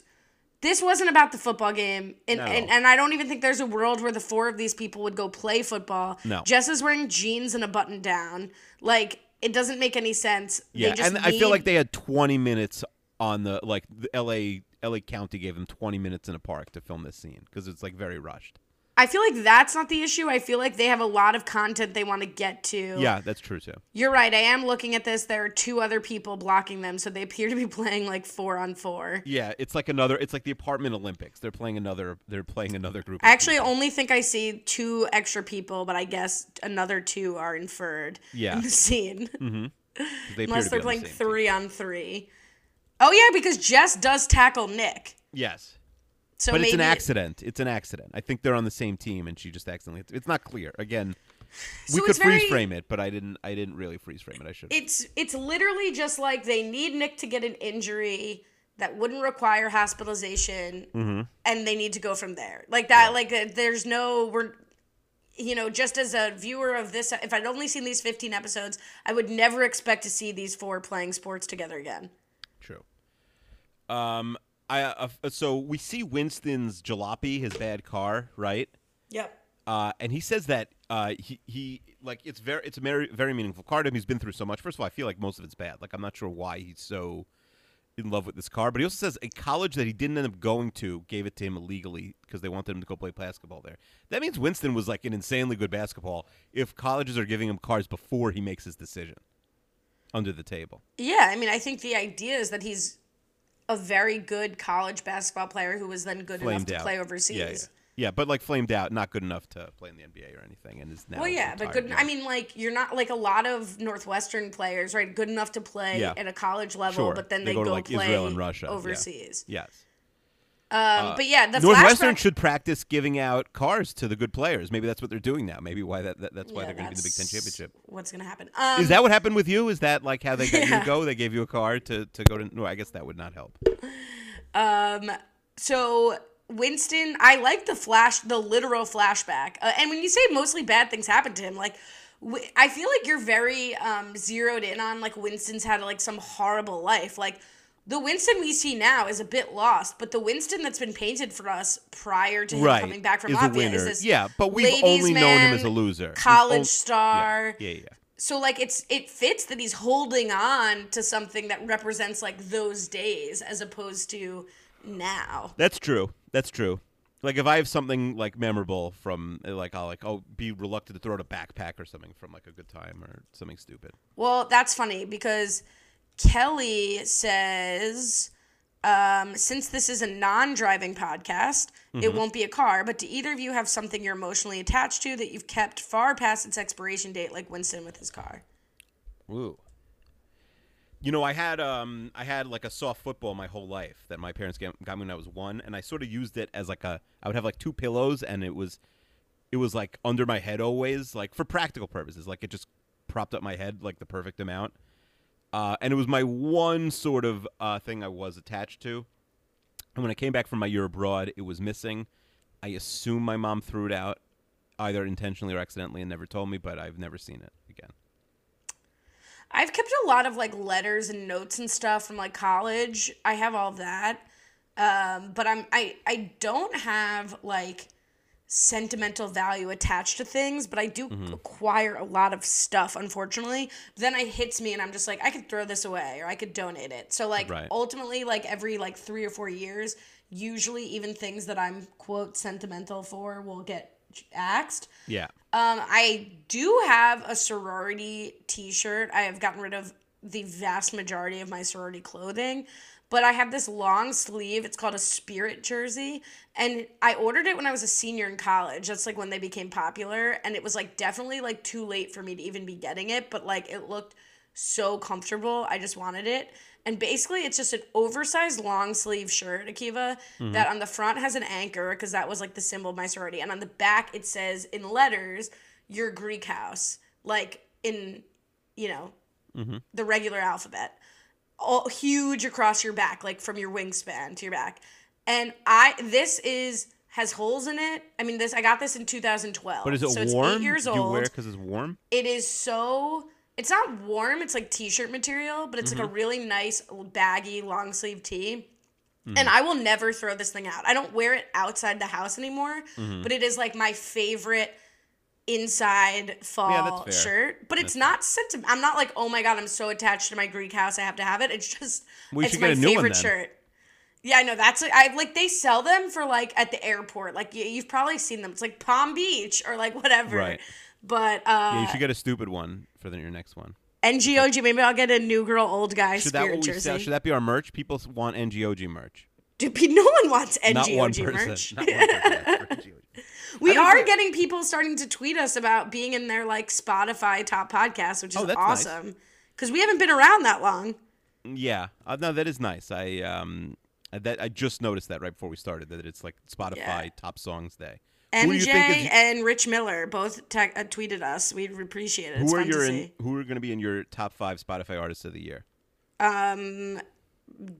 [0.59, 2.45] This wasn't about the football game, and, No.
[2.45, 5.03] and and I don't even think there's a world where the four of these people
[5.03, 6.17] would go play football.
[6.25, 6.41] No.
[6.45, 8.49] Jess is wearing jeans and a button down.
[8.81, 10.59] Like it doesn't make any sense.
[10.73, 12.83] Yeah, they just and I feel like they had 20 minutes
[13.19, 16.81] on the like the LA LA County gave them 20 minutes in a park to
[16.81, 18.57] film this scene because it's like very rushed.
[18.99, 20.27] I feel like that's not the issue.
[20.27, 22.97] I feel like they have a lot of content they want to get to.
[22.99, 23.73] Yeah, that's true too.
[23.93, 24.33] You're right.
[24.33, 25.25] I am looking at this.
[25.25, 28.57] There are two other people blocking them, so they appear to be playing like four
[28.57, 29.21] on four.
[29.25, 30.17] Yeah, it's like another.
[30.17, 31.39] It's like the apartment Olympics.
[31.39, 32.17] They're playing another.
[32.27, 33.21] They're playing another group.
[33.23, 33.69] I actually people.
[33.69, 38.55] only think I see two extra people, but I guess another two are inferred Yeah.
[38.55, 39.29] in the scene.
[39.39, 39.65] Mm-hmm.
[40.35, 41.09] They Unless to they're on the playing team.
[41.11, 42.29] three on three.
[42.99, 45.15] Oh yeah, because Jess does tackle Nick.
[45.33, 45.76] Yes.
[46.39, 47.41] So but it's an accident.
[47.43, 48.11] It's an accident.
[48.13, 50.03] I think they're on the same team, and she just accidentally.
[50.15, 50.71] It's not clear.
[50.77, 51.15] Again,
[51.93, 53.37] we could very- freeze frame it, but I didn't.
[53.43, 54.47] I didn't really freeze frame it.
[54.47, 54.71] I should.
[54.71, 58.43] It's it's literally just like they need Nick to get an injury
[58.77, 61.21] that wouldn't require hospitalization, Mm-hmm.
[61.45, 62.65] and they need to go from there.
[62.69, 63.13] Like that.
[63.13, 64.53] Like uh, there's no we're.
[65.39, 68.79] You know, just as a viewer of this, if I'd only seen these 15 episodes,
[69.05, 72.09] I would never expect to see these four playing sports together again.
[72.59, 72.83] True.
[73.87, 74.35] Um,
[74.69, 78.69] I uh, so we see Winston's jalopy, his bad car, right?
[79.09, 79.37] Yep.
[79.65, 83.33] Uh, and he says that uh, he he like it's very it's a very very
[83.33, 83.93] meaningful car to him.
[83.93, 84.61] He's been through so much.
[84.61, 85.77] First of all, I feel like most of it's bad.
[85.81, 87.25] Like I'm not sure why he's so
[87.97, 88.71] in love with this car.
[88.71, 91.35] But he also says a college that he didn't end up going to gave it
[91.37, 93.77] to him illegally because they wanted him to go play basketball there.
[94.09, 96.27] That means Winston was like an insanely good basketball.
[96.53, 99.15] If colleges are giving him cars before he makes his decision,
[100.13, 100.81] under the table.
[100.97, 102.97] Yeah, I mean, I think the idea is that he's
[103.69, 106.81] a very good college basketball player who was then good enough to out.
[106.83, 107.37] play overseas.
[107.37, 107.57] Yeah, yeah.
[107.99, 110.81] Yeah, but like flamed out, not good enough to play in the NBA or anything,
[110.81, 111.17] and is now.
[111.19, 111.89] Well, yeah, but good.
[111.89, 111.95] yeah.
[111.97, 115.13] I mean, like you're not like a lot of Northwestern players, right?
[115.15, 116.13] Good enough to play Yeah.
[116.15, 117.15] at a college level, Sure.
[117.15, 118.75] but then They they, go to, like, play Israel and Russia, yeah.
[118.75, 119.45] overseas.
[119.47, 119.69] yes.
[120.69, 124.69] Um, but yeah, the Northwestern flashback- should practice giving out cars to the good players.
[124.69, 125.59] Maybe that's what they're doing now.
[125.61, 127.25] Maybe why that, that that's why Yeah, they're going to be in the Big Ten
[127.25, 127.71] championship.
[127.83, 128.49] What's gonna happen?
[128.57, 129.69] Um, Is that what happened with you?
[129.69, 131.05] Is that like how they got you to go?
[131.05, 132.53] They gave you a car to, to go to.
[132.53, 133.57] No, I guess that would not help.
[134.53, 135.09] Um,
[135.57, 136.17] so
[136.49, 139.55] Winston, I like the flash, the literal flashback.
[139.61, 141.75] Uh, and when you say mostly bad things happen to him, like
[142.21, 146.17] w- I feel like you're very um zeroed in on like Winston's had like some
[146.17, 147.17] horrible life.
[147.17, 147.39] Like
[147.87, 151.31] the Winston we see now is a bit lost, but the Winston that's been painted
[151.31, 154.53] for us prior to him right, coming back from is Latvia is this yeah, but
[154.53, 156.13] we've only known him as a loser.
[156.15, 157.55] College on- star.
[157.59, 157.89] Yeah, yeah, yeah.
[158.17, 162.87] So like it's it fits that he's holding on to something that represents like those
[162.87, 164.47] days as opposed to
[164.83, 165.53] now.
[165.55, 166.11] That's true.
[166.31, 166.81] That's true.
[167.23, 170.99] Like if I have something like memorable from like I'll like I'll be reluctant to
[170.99, 173.91] throw out a backpack or something from like a good time or something stupid.
[174.15, 175.63] Well, that's funny because
[176.17, 178.31] Kelly says,
[178.83, 182.17] um, since this is a non driving podcast, it Mm-hmm.
[182.17, 185.15] won't be a car, but do either of you have something you're emotionally attached to
[185.15, 188.43] that you've kept far past its expiration date, like Winston with his car?
[189.31, 189.57] Ooh.
[190.99, 194.19] You know, I had um I had like a soft football my whole life that
[194.19, 196.49] my parents got got me when I was one, and I sort of used it
[196.53, 198.79] as like a I would have like two pillows, and it was
[199.51, 202.67] it was like under my head always, like for practical purposes, like it just
[203.07, 204.73] propped up my head like the perfect amount.
[205.53, 209.05] Uh, and it was my one sort of uh, thing I was attached to.
[209.95, 212.07] And when I came back from my year abroad, it was missing.
[212.61, 214.19] I assume my mom threw it out,
[214.77, 216.57] either intentionally or accidentally, and never told me.
[216.57, 217.91] But I've never seen it again.
[219.51, 223.11] I've kept a lot of like letters and notes and stuff from like college.
[223.23, 224.19] I have all that.
[224.75, 227.87] Um, but I'm I I don't have like
[228.47, 231.33] sentimental value attached to things, but I do Mm-hmm.
[231.33, 233.69] acquire a lot of stuff, unfortunately.
[233.95, 236.35] Then it hits me and I'm just like, I could throw this away or I
[236.35, 237.13] could donate it.
[237.13, 237.67] So like Right.
[237.71, 239.95] ultimately, like every like three or four years,
[240.29, 243.97] usually even things that I'm quote sentimental for will get
[244.33, 244.89] axed.
[245.07, 245.25] Yeah.
[245.53, 249.09] Um, I do have a sorority T-shirt.
[249.13, 252.65] I have gotten rid of the vast majority of my sorority clothing,
[253.09, 254.65] but I have this long sleeve.
[254.65, 256.21] It's called a Spirit jersey,
[256.55, 258.87] and I ordered it when I was a senior in college.
[258.87, 262.21] That's like when they became popular, and it was like definitely like too late for
[262.23, 264.15] me to even be getting it, but like it looked
[264.53, 265.67] so comfortable.
[265.69, 266.49] I just wanted it.
[266.85, 270.53] And basically, it's just an oversized long sleeve shirt, Akiva, mm-hmm.
[270.53, 273.07] that on the front has an anchor because that was like the symbol of my
[273.07, 273.41] sorority.
[273.41, 275.49] And on the back, it says in letters,
[275.89, 278.23] your Greek house, like in,
[278.77, 279.11] you know,
[279.55, 279.77] mm-hmm.
[279.93, 280.97] the regular alphabet.
[281.59, 284.79] All huge across your back, like from your wingspan to your back.
[285.25, 288.03] And I, this is, has holes in it.
[288.19, 289.83] I mean, this, I got this in 2012.
[289.83, 290.57] But is it so it's warm?
[290.57, 291.97] eight years Do old you wear it because it's warm?
[292.11, 296.13] it is so it's not warm it's like t-shirt material but it's like a mm-hmm.
[296.13, 298.67] really nice baggy long sleeve tee
[299.27, 299.37] mm-hmm.
[299.37, 302.37] and i will never throw this thing out i don't wear it outside the house
[302.37, 303.23] anymore mm-hmm.
[303.23, 304.73] but it is like my favorite
[305.47, 307.13] inside fall fair.
[307.13, 310.35] shirt but it's not senti- i'm not like oh my god i'm so attached to
[310.35, 312.75] my greek house i have to have it it's just you it's should my a
[312.75, 313.51] new favorite shirt
[314.23, 317.33] yeah, I know that's I like they sell them for like at the airport.
[317.33, 318.51] Like you, you've probably seen them.
[318.51, 320.35] It's like Palm Beach or like whatever.
[320.37, 320.59] Right.
[321.01, 323.75] But uh Yeah, you should get a stupid one for the, your next one.
[324.03, 324.61] NGOG.
[324.61, 326.79] Maybe I'll get a new girl, old guy Should that spirit what we jersey.
[326.81, 326.97] sell?
[326.97, 327.71] Should that be our merch?
[327.71, 329.29] People want NGOG merch.
[329.59, 331.47] Dude, no one wants Not one NGOG person.
[331.47, 331.73] merch.
[331.75, 332.93] Not one person.
[333.53, 333.61] asked for NGOG.
[333.61, 336.69] we think are we're- getting people starting to tweet us about being in their like
[336.69, 339.15] Spotify top podcast, which is Oh, awesome.
[339.55, 340.95] Because we haven't been around that long.
[341.43, 342.91] Yeah, uh, no, that is nice.
[342.91, 343.77] I um,
[344.13, 347.09] Uh, That I just noticed that right before we started that it's like Spotify Yeah.
[347.17, 347.99] top songs day.
[348.33, 351.53] Who do you MJ and Rich Miller both te- uh, tweeted us.
[351.53, 352.41] We'd appreciate it.
[352.41, 354.99] It's who are your in, who are going to be in your top five Spotify
[354.99, 355.65] artists of the year?
[356.19, 356.99] Um,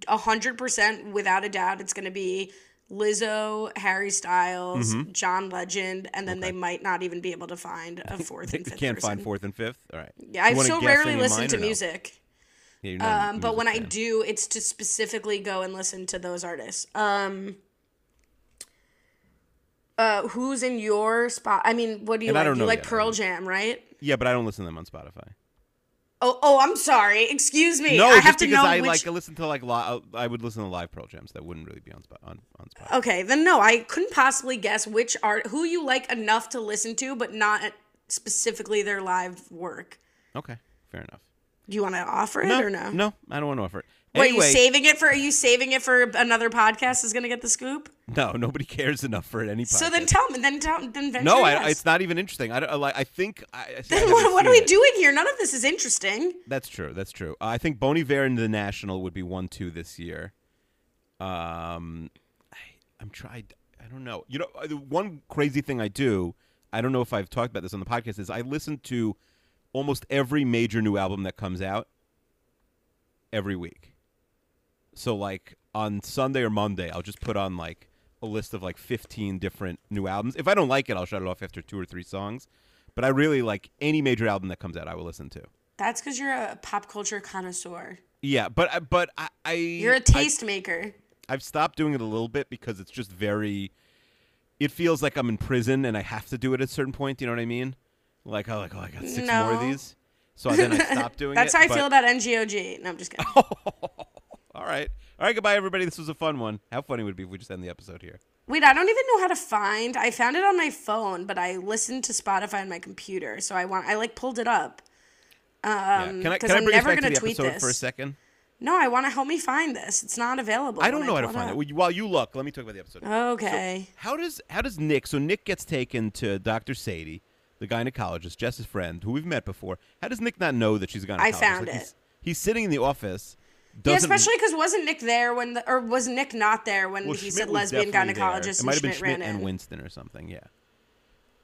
[0.08, 2.52] a hundred percent, without a doubt, it's going to be
[2.92, 8.02] Lizzo, Harry Styles, John Legend, and then they might not even be able to find
[8.06, 8.80] a fourth and You fifth.
[8.80, 9.10] can't person.
[9.10, 9.80] find fourth and fifth.
[9.94, 10.12] All right.
[10.18, 11.62] Yeah, I so rarely listen to no?
[11.66, 12.14] music.
[12.82, 16.86] Yeah, Um, but when I do, it's to specifically go and listen to those artists.
[16.96, 17.58] Um,
[19.98, 21.62] uh, who's in your spot?
[21.66, 22.56] I mean, what do you And I like?
[22.56, 23.84] You know like yet, Pearl Jam, right?
[24.00, 25.30] yeah, but I don't listen to them on Spotify.
[26.20, 27.26] Oh, oh, I'm sorry.
[27.30, 27.96] Excuse me.
[27.98, 28.88] No, I have to because know I which.
[29.06, 31.82] like listen to like li- I would listen to live Pearl Jams that wouldn't really
[31.82, 32.98] be on Spo- on on Spotify.
[32.98, 36.96] Okay, then no, I couldn't possibly guess which art who you like enough to listen
[36.96, 37.62] to, but not
[38.08, 40.00] specifically their live work.
[40.36, 40.56] Okay,
[40.92, 41.22] fair enough.
[41.70, 42.90] Do you want to offer it No, or no?
[42.92, 43.86] no, I don't want to offer it.
[44.18, 45.08] What, Anyway, are you saving it for?
[45.08, 47.04] Are you saving it for another podcast?
[47.04, 47.90] Is gonna get the scoop.
[48.16, 49.64] no, nobody cares enough for any.
[49.64, 49.68] Podcast.
[49.68, 50.40] So then tell me.
[50.40, 50.80] Then tell.
[50.80, 51.24] Then venture.
[51.24, 52.52] no, I, it's not even interesting.
[52.52, 52.98] I, don't, like.
[52.98, 53.44] I think.
[53.54, 54.68] I, I Then what, what are we it.
[54.68, 55.12] doing here?
[55.12, 56.34] None of this is interesting.
[56.48, 56.94] That's true.
[56.94, 57.36] That's true.
[57.42, 60.34] Uh, I think Bon Iver and the National would be one two this year.
[61.20, 62.10] Um,
[62.54, 62.58] I,
[63.00, 63.54] I'm tried.
[63.84, 64.26] I don't know.
[64.28, 66.36] You know, uh, the one crazy thing I do.
[66.74, 68.20] I don't know if I've talked about this on the podcast.
[68.20, 69.16] Is I listen to
[69.74, 71.88] almost every major new album that comes out
[73.34, 73.94] every week.
[74.98, 77.88] So like on Sunday or Monday, I'll just put on like
[78.22, 80.36] a list of like 15 different new albums.
[80.36, 82.48] If I don't like it, I'll shut it off after two or three songs.
[82.96, 85.42] But I really like any major album that comes out, I will listen to.
[85.78, 88.00] That's because you're a pop culture connoisseur.
[88.24, 90.94] Yeah, but I- but I, I You're a tastemaker.
[91.30, 93.72] I've stopped doing it a little bit because it's just very.
[94.60, 96.94] It feels like I'm in prison and I have to do it at a certain
[96.94, 97.22] point.
[97.22, 97.76] You know what I mean?
[98.26, 99.96] Like, oh, like, oh, I got six more of these.
[100.36, 101.54] So I then I stopped doing That's it.
[101.54, 102.82] That's how I but- feel about NGOG.
[102.82, 103.26] No, I'm just kidding.
[104.68, 105.34] All right, all right.
[105.34, 105.86] Goodbye, everybody.
[105.86, 106.60] This was a fun one.
[106.74, 108.20] How funny would it be if we just end the episode here?
[108.48, 109.96] Wait, I don't even know how to find.
[109.96, 113.56] I found it on my phone, but I listened to Spotify on my computer, so
[113.56, 113.86] I want.
[113.88, 114.82] I like pulled it up.
[115.64, 116.04] yeah.
[116.10, 117.64] Um, Can I can I I'm bring never back gonna the tweet episode this.
[117.64, 118.18] for a second?
[118.60, 120.04] No, I want to help me find this.
[120.04, 120.84] It's not available.
[120.84, 121.56] I don't know how to find it.
[121.56, 123.06] Well, While you look, let me talk about the episode.
[123.06, 123.88] Okay.
[123.96, 125.08] How does how does Nick?
[125.08, 126.74] So Nick gets taken to Dr.
[126.74, 127.22] Sadie,
[127.60, 129.80] the gynecologist, Jess's friend, who we've met before.
[130.02, 131.20] How does Nick not know that she's a gynecologist?
[131.22, 131.80] I found Like, it.
[131.80, 133.38] He's, he's sitting in the office.
[133.84, 137.14] Yeah, especially because wasn't Nick there when the or was Nick not there when well,
[137.14, 139.42] he Schmidt said lesbian gynecologist It might have been Schmidt and in?
[139.42, 140.30] Winston or something.
[140.30, 140.40] Yeah.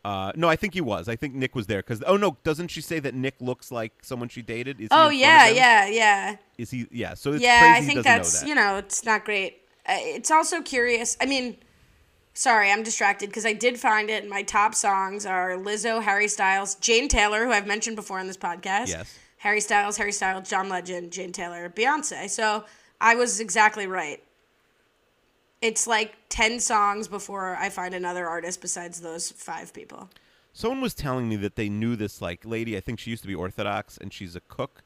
[0.06, 1.08] Uh, no, I think he was.
[1.08, 2.04] I think Nick was there because.
[2.06, 4.82] Oh no, doesn't she say that Nick looks like someone she dated?
[4.82, 6.36] Is Oh in front of yeah, yeah, yeah.
[6.58, 6.88] Is he?
[6.92, 7.14] Yeah.
[7.14, 8.50] So it's yeah, I think that's know that.
[8.50, 9.62] you know it's not great.
[9.88, 11.16] Uh, It's also curious.
[11.22, 11.58] I mean,
[12.34, 14.28] sorry, I'm distracted because I did find it.
[14.28, 18.38] My top songs are Lizzo, Harry Styles, Jane Taylor, who I've mentioned before on this
[18.38, 18.90] podcast.
[18.90, 19.18] Yes.
[19.44, 22.30] Harry Styles, Harry Styles, John Legend, Jane Taylor, Beyonce.
[22.30, 22.64] So
[23.02, 24.24] I was exactly right.
[25.62, 30.10] It's like ten songs before I find another artist besides those five people.
[30.54, 32.78] Someone was telling me that they knew this like lady.
[32.78, 34.82] I think she used to be Orthodox, and she's a cook,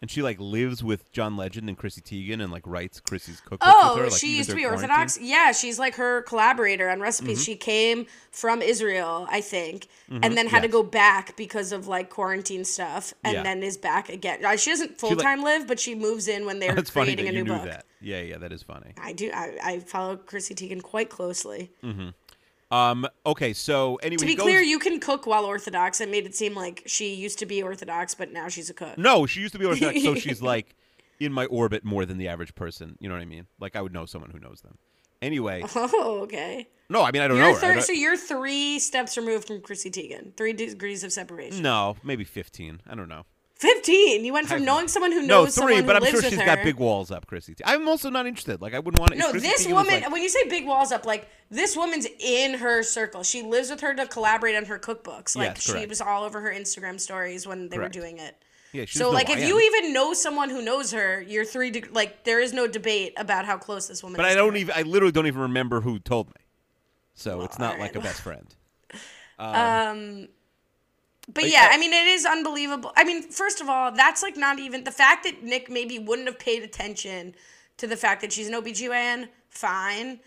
[0.00, 3.60] and she like lives with John Legend and Chrissy Teigen, and like writes Chrissy's cookbook
[3.62, 4.10] Oh, with her.
[4.10, 5.14] Like, she used to be during Orthodox.
[5.14, 5.30] quarantine.
[5.30, 7.38] Yeah, she's like her collaborator on recipes.
[7.38, 7.44] Mm-hmm.
[7.44, 12.10] She came from Israel, I think, and then had to go back because of like
[12.10, 13.42] quarantine stuff, and Yeah.
[13.42, 14.44] then is back again.
[14.44, 17.24] Uh, She doesn't full time live, but she moves in when they're That's funny creating
[17.26, 17.68] that a you new knew book.
[17.68, 17.84] that.
[18.00, 18.92] Yeah, yeah, that is funny.
[19.02, 19.30] I do.
[19.34, 21.72] I, I follow Chrissy Teigen quite closely.
[22.70, 23.06] Um.
[23.24, 23.52] Okay.
[23.54, 26.00] So anyway, To be goes- clear, you can cook while Orthodox.
[26.00, 28.98] I made it seem like she used to be Orthodox, but now she's a cook.
[28.98, 30.74] No, she used to be Orthodox, so she's like
[31.20, 32.96] in my orbit more than the average person.
[33.00, 33.46] You know what I mean?
[33.58, 34.76] Like I would know someone who knows them.
[35.20, 36.68] Anyway, Oh, okay.
[36.90, 37.66] no, I mean I don't You're know her.
[37.66, 40.36] I don't- so you're three steps removed from Chrissy Teigen.
[40.36, 41.62] Three degrees of separation.
[41.62, 42.80] no, maybe fifteen.
[42.86, 43.24] I don't know.
[43.58, 44.24] Fifteen.
[44.24, 46.44] You went from knowing someone who knows No, three, someone but I'm sure she's her.
[46.46, 47.56] got big walls up, Chrissy.
[47.56, 48.60] T- I'm also not interested.
[48.62, 49.18] Like I wouldn't want to.
[49.18, 50.04] No, this woman.
[50.12, 53.24] when you say big walls up, like this woman's in her circle.
[53.24, 55.34] She lives with her to collaborate on her cookbooks.
[55.34, 57.96] Like Yes, she was all over her Instagram stories when they Correct.
[57.96, 58.36] were doing it.
[58.72, 61.72] yeah, she So like, if you even know someone who knows her, you're three.
[61.72, 64.18] De- like there is no debate about how close this woman.
[64.18, 64.72] but I don't even.
[64.76, 66.40] I literally don't even remember who told me.
[67.14, 67.92] So it's not alright.
[67.92, 68.54] like a best friend.
[69.40, 70.28] Um, um,
[71.32, 72.92] But yeah, I mean, it is unbelievable.
[72.96, 76.26] I mean, first of all, that's like not even the fact that Nick maybe wouldn't
[76.26, 77.34] have paid attention
[77.76, 80.20] to the fact that she's an OBGYN, fine.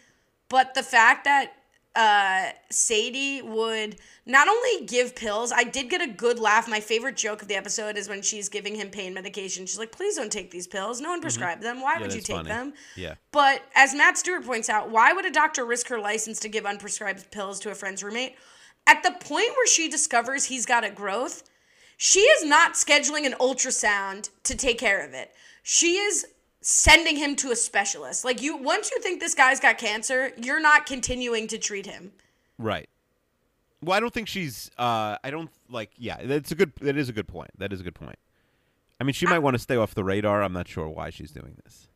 [0.47, 1.53] But the fact that
[1.95, 6.69] uh, Sadie would not only give pills, I did get a good laugh.
[6.69, 9.65] My favorite joke of the episode is when she's giving him pain medication.
[9.65, 11.01] She's like, please don't take these pills.
[11.01, 11.81] No one prescribed them.
[11.81, 12.01] Why Mm-hmm.
[12.01, 12.49] Yeah, would you take funny.
[12.49, 12.73] them?
[12.95, 13.15] Yeah.
[13.31, 16.63] But as Matt Stewart points out, why would a doctor risk her license to give
[16.63, 18.35] unprescribed pills to a friend's roommate?
[18.91, 21.49] At the point where she discovers he's got a growth,
[21.95, 25.31] she is not scheduling an ultrasound to take care of it.
[25.63, 26.25] She is
[26.59, 28.25] sending him to a specialist.
[28.25, 32.11] Like you once you think this guy's got cancer, you're not continuing to treat him.
[32.57, 32.89] Right.
[33.81, 34.69] Well, I don't think she's.
[34.77, 35.91] Uh, I don't like.
[35.97, 36.73] Yeah, that's a good.
[36.81, 37.51] That is a good point.
[37.59, 38.19] That is a good point.
[38.99, 40.43] I mean, she might want to stay off the radar.
[40.43, 41.87] I'm not sure why she's doing this.